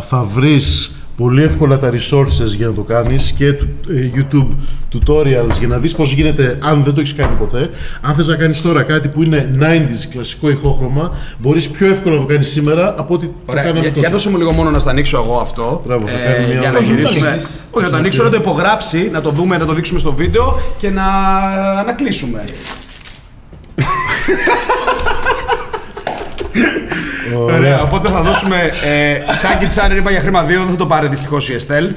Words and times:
θα 0.10 0.24
βρεις 0.34 0.92
πολύ 1.18 1.44
εύκολα 1.44 1.78
τα 1.80 1.90
resources 1.90 2.46
για 2.56 2.68
να 2.68 2.74
το 2.74 2.82
κάνεις 2.82 3.32
και 3.32 3.54
του- 3.54 3.68
ε, 3.90 4.10
YouTube 4.16 4.48
tutorials 4.94 5.58
για 5.60 5.68
να 5.68 5.78
δεις 5.78 5.96
πώς 5.96 6.12
γίνεται 6.14 6.58
αν 6.62 6.84
δεν 6.84 6.94
το 6.94 7.00
έχεις 7.00 7.14
κάνει 7.16 7.36
ποτέ. 7.40 7.70
Αν 8.02 8.14
θες 8.16 8.28
να 8.28 8.36
κάνεις 8.36 8.62
τώρα 8.62 8.82
κάτι 8.84 9.08
που 9.08 9.24
είναι 9.24 9.50
90s 9.60 10.08
κλασικό 10.10 10.50
ηχόχρωμα, 10.50 11.12
μπορείς 11.38 11.70
πιο 11.70 11.88
εύκολα 11.88 12.16
να 12.16 12.22
το 12.22 12.28
κάνεις 12.28 12.48
σήμερα 12.50 12.94
από 12.98 13.14
ότι 13.14 13.26
το 13.26 13.34
Ωραία, 13.46 13.64
κάναμε 13.64 13.80
για, 13.80 13.90
τότε. 13.90 14.00
για 14.00 14.10
δώσε 14.10 14.30
μου 14.30 14.38
λίγο 14.38 14.52
μόνο 14.52 14.70
να 14.70 14.80
στα 14.80 14.90
ανοίξω 14.90 15.18
εγώ 15.26 15.38
αυτό. 15.40 15.82
Μπράβο, 15.86 16.08
θα 16.08 16.18
κάνει 16.32 16.46
μια 16.46 16.60
για 16.60 16.72
να 16.72 16.78
ώρα. 16.78 16.86
γυρίσουμε. 16.88 17.20
Το 17.20 17.28
ανοίξεις. 17.28 17.50
Όχι, 17.72 17.84
να 17.86 17.92
το 17.92 17.98
ανοίξω, 17.98 18.24
να 18.24 18.30
το 18.30 18.36
υπογράψει, 18.36 19.10
να 19.12 19.22
το 19.22 19.30
δούμε, 19.32 19.58
να 19.58 19.66
το 19.66 19.74
δείξουμε 19.74 20.00
στο 20.00 20.14
βίντεο 20.14 20.60
και 20.78 20.90
να, 20.90 21.04
να 21.86 21.92
κλείσουμε. 21.94 22.44
Ωραία, 27.38 27.82
οπότε 27.82 28.10
θα 28.10 28.22
δώσουμε. 28.22 28.72
Ε, 28.84 29.20
Τάκι 29.42 29.68
Τσάνερ 29.68 29.98
είπα 29.98 30.12
για 30.12 30.20
χρήμα 30.20 30.44
2, 30.44 30.48
δεν 30.48 30.68
θα 30.70 30.76
το 30.76 30.86
πάρει 30.86 31.08
δυστυχώς 31.08 31.50
η 31.50 31.54
Εστέλ. 31.54 31.94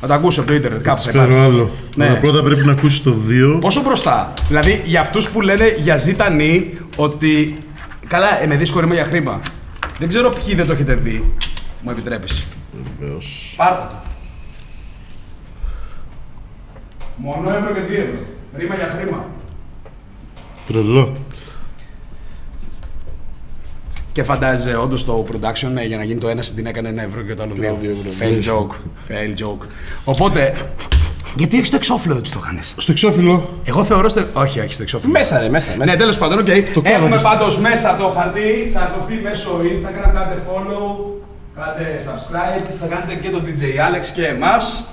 Θα 0.00 0.06
το 0.06 0.14
ακούσει 0.14 0.38
από 0.40 0.48
το 0.48 0.54
Ιντερνετ, 0.54 0.82
κάπου 0.82 0.98
Θα 1.00 1.04
θα 1.04 1.10
φέρω 1.10 1.24
υπάρχει. 1.32 1.44
άλλο. 1.44 1.70
Ναι. 1.96 2.06
Αλλά 2.06 2.18
πρώτα 2.18 2.42
πρέπει 2.42 2.66
να 2.66 2.72
ακούσεις 2.72 3.02
το 3.02 3.14
2. 3.28 3.58
Πόσο 3.60 3.82
μπροστά. 3.82 4.32
Δηλαδή 4.48 4.82
για 4.84 5.00
αυτούς 5.00 5.30
που 5.30 5.40
λένε 5.40 5.74
για 5.78 5.96
ζήτανη 5.96 6.78
ότι. 6.96 7.58
Καλά, 8.08 8.42
ε, 8.42 8.46
με 8.46 8.56
δύσκολο 8.56 8.84
είμαι 8.86 8.94
για 8.94 9.04
χρήμα. 9.04 9.40
Δεν 9.98 10.08
ξέρω 10.08 10.28
ποιοι 10.44 10.54
δεν 10.54 10.66
το 10.66 10.72
έχετε 10.72 10.94
δει. 10.94 11.34
Μου 11.82 11.90
επιτρέπεις. 11.90 12.48
Βεβαίως. 12.98 13.54
Πάρτε 13.56 13.86
το. 13.88 13.94
Μόνο 17.16 17.50
ευρώ 17.50 17.74
και 17.74 17.80
δύο 17.88 18.00
ευρώ. 18.00 18.26
Ρήμα 18.56 18.74
για 18.74 18.96
χρήμα. 18.98 19.26
Τρελό. 20.66 21.12
Και 24.12 24.22
φαντάζεσαι 24.22 24.76
όντως 24.76 25.04
το 25.04 25.26
production 25.32 25.76
ε, 25.76 25.84
για 25.84 25.96
να 25.96 26.04
γίνει 26.04 26.20
το 26.20 26.28
ένα 26.28 26.42
την 26.54 26.66
έκανε 26.66 26.88
ένα 26.88 27.02
ευρώ 27.02 27.22
και 27.22 27.34
το 27.34 27.42
άλλο 27.42 27.52
δύο. 27.54 27.76
δύο 27.80 27.96
ευρώ. 27.98 28.10
Fail 28.20 28.38
joke. 28.50 28.74
Fail 29.08 29.44
joke. 29.46 29.66
Οπότε. 30.04 30.54
Γιατί 31.36 31.56
έχεις 31.56 31.70
το 31.70 31.76
εξώφυλλο 31.76 32.14
δεν 32.14 32.22
τους 32.22 32.32
το 32.32 32.38
κάνεις; 32.38 32.74
Στο 32.76 32.92
εξώφυλλο, 32.92 33.58
Εγώ 33.64 33.84
θεωρώ. 33.84 34.08
Στο... 34.08 34.24
Όχι, 34.32 34.60
όχι 34.60 34.72
στο 34.72 34.82
εξώφυλλο. 34.82 35.12
Μέσα 35.12 35.38
ρε, 35.40 35.48
μέσα. 35.48 35.70
μέσα. 35.78 35.90
Ναι, 35.92 35.98
τέλος 35.98 36.18
πάντων, 36.18 36.38
οκ. 36.38 36.44
κάνω 36.44 36.62
Έχουμε 36.82 37.16
στο- 37.16 37.28
πάντως 37.28 37.58
μέσα 37.58 37.96
το 37.96 38.08
χαρτί. 38.16 38.70
Θα 38.74 38.92
δοθεί 38.98 39.20
μέσω 39.22 39.50
Instagram. 39.62 40.10
Κάντε 40.14 40.38
follow, 40.48 41.04
κάντε 41.56 41.84
subscribe. 42.06 42.66
Θα 42.80 42.86
κάνετε 42.86 43.14
και 43.22 43.28
τον 43.30 43.42
DJ 43.46 43.60
Alex 43.62 44.06
και 44.14 44.26
εμάς. 44.26 44.84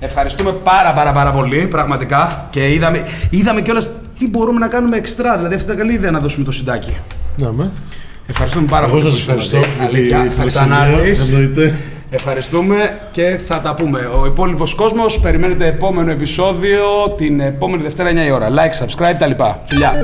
Ευχαριστούμε 0.00 0.52
πάρα 0.52 0.92
πάρα 0.92 1.12
πάρα 1.12 1.32
πολύ, 1.32 1.66
πραγματικά. 1.66 2.46
Και 2.50 2.72
είδαμε, 2.72 3.02
είδαμε 3.30 3.62
κιόλας 3.62 3.90
τι 4.18 4.28
μπορούμε 4.28 4.58
να 4.58 4.68
κάνουμε 4.68 4.96
εξτρά. 4.96 5.36
Δηλαδή, 5.36 5.54
αυτή 5.54 5.66
ήταν 5.66 5.76
καλή 5.78 5.92
ιδέα 5.92 6.10
να 6.10 6.18
δώσουμε 6.20 6.44
το 6.44 6.50
συντάκι. 6.52 6.96
να 7.36 7.52
με. 7.52 7.70
Ευχαριστούμε 8.26 8.66
πάρα 8.70 8.86
πολύ. 8.86 9.00
Εγώ 9.00 9.10
σας 9.10 9.18
ευχαριστώ. 9.18 9.60
Αλήθεια, 9.80 10.32
θα 10.36 10.44
ξανάρθεις. 10.44 11.34
Ευχαριστούμε 12.10 12.98
και 13.12 13.38
θα 13.46 13.60
τα 13.60 13.74
πούμε. 13.74 13.98
Ο 14.20 14.26
υπόλοιπος 14.26 14.74
κόσμος 14.74 15.20
περιμένετε 15.20 15.66
επόμενο 15.66 16.10
επεισόδιο 16.10 16.84
την 17.16 17.40
επόμενη 17.40 17.82
Δευτέρα 17.82 18.10
9 18.10 18.26
η 18.26 18.30
ώρα. 18.30 18.48
Like, 18.50 18.86
subscribe, 18.86 19.16
τα 19.18 19.26
λοιπά. 19.26 19.62
Φιλιά. 19.66 19.94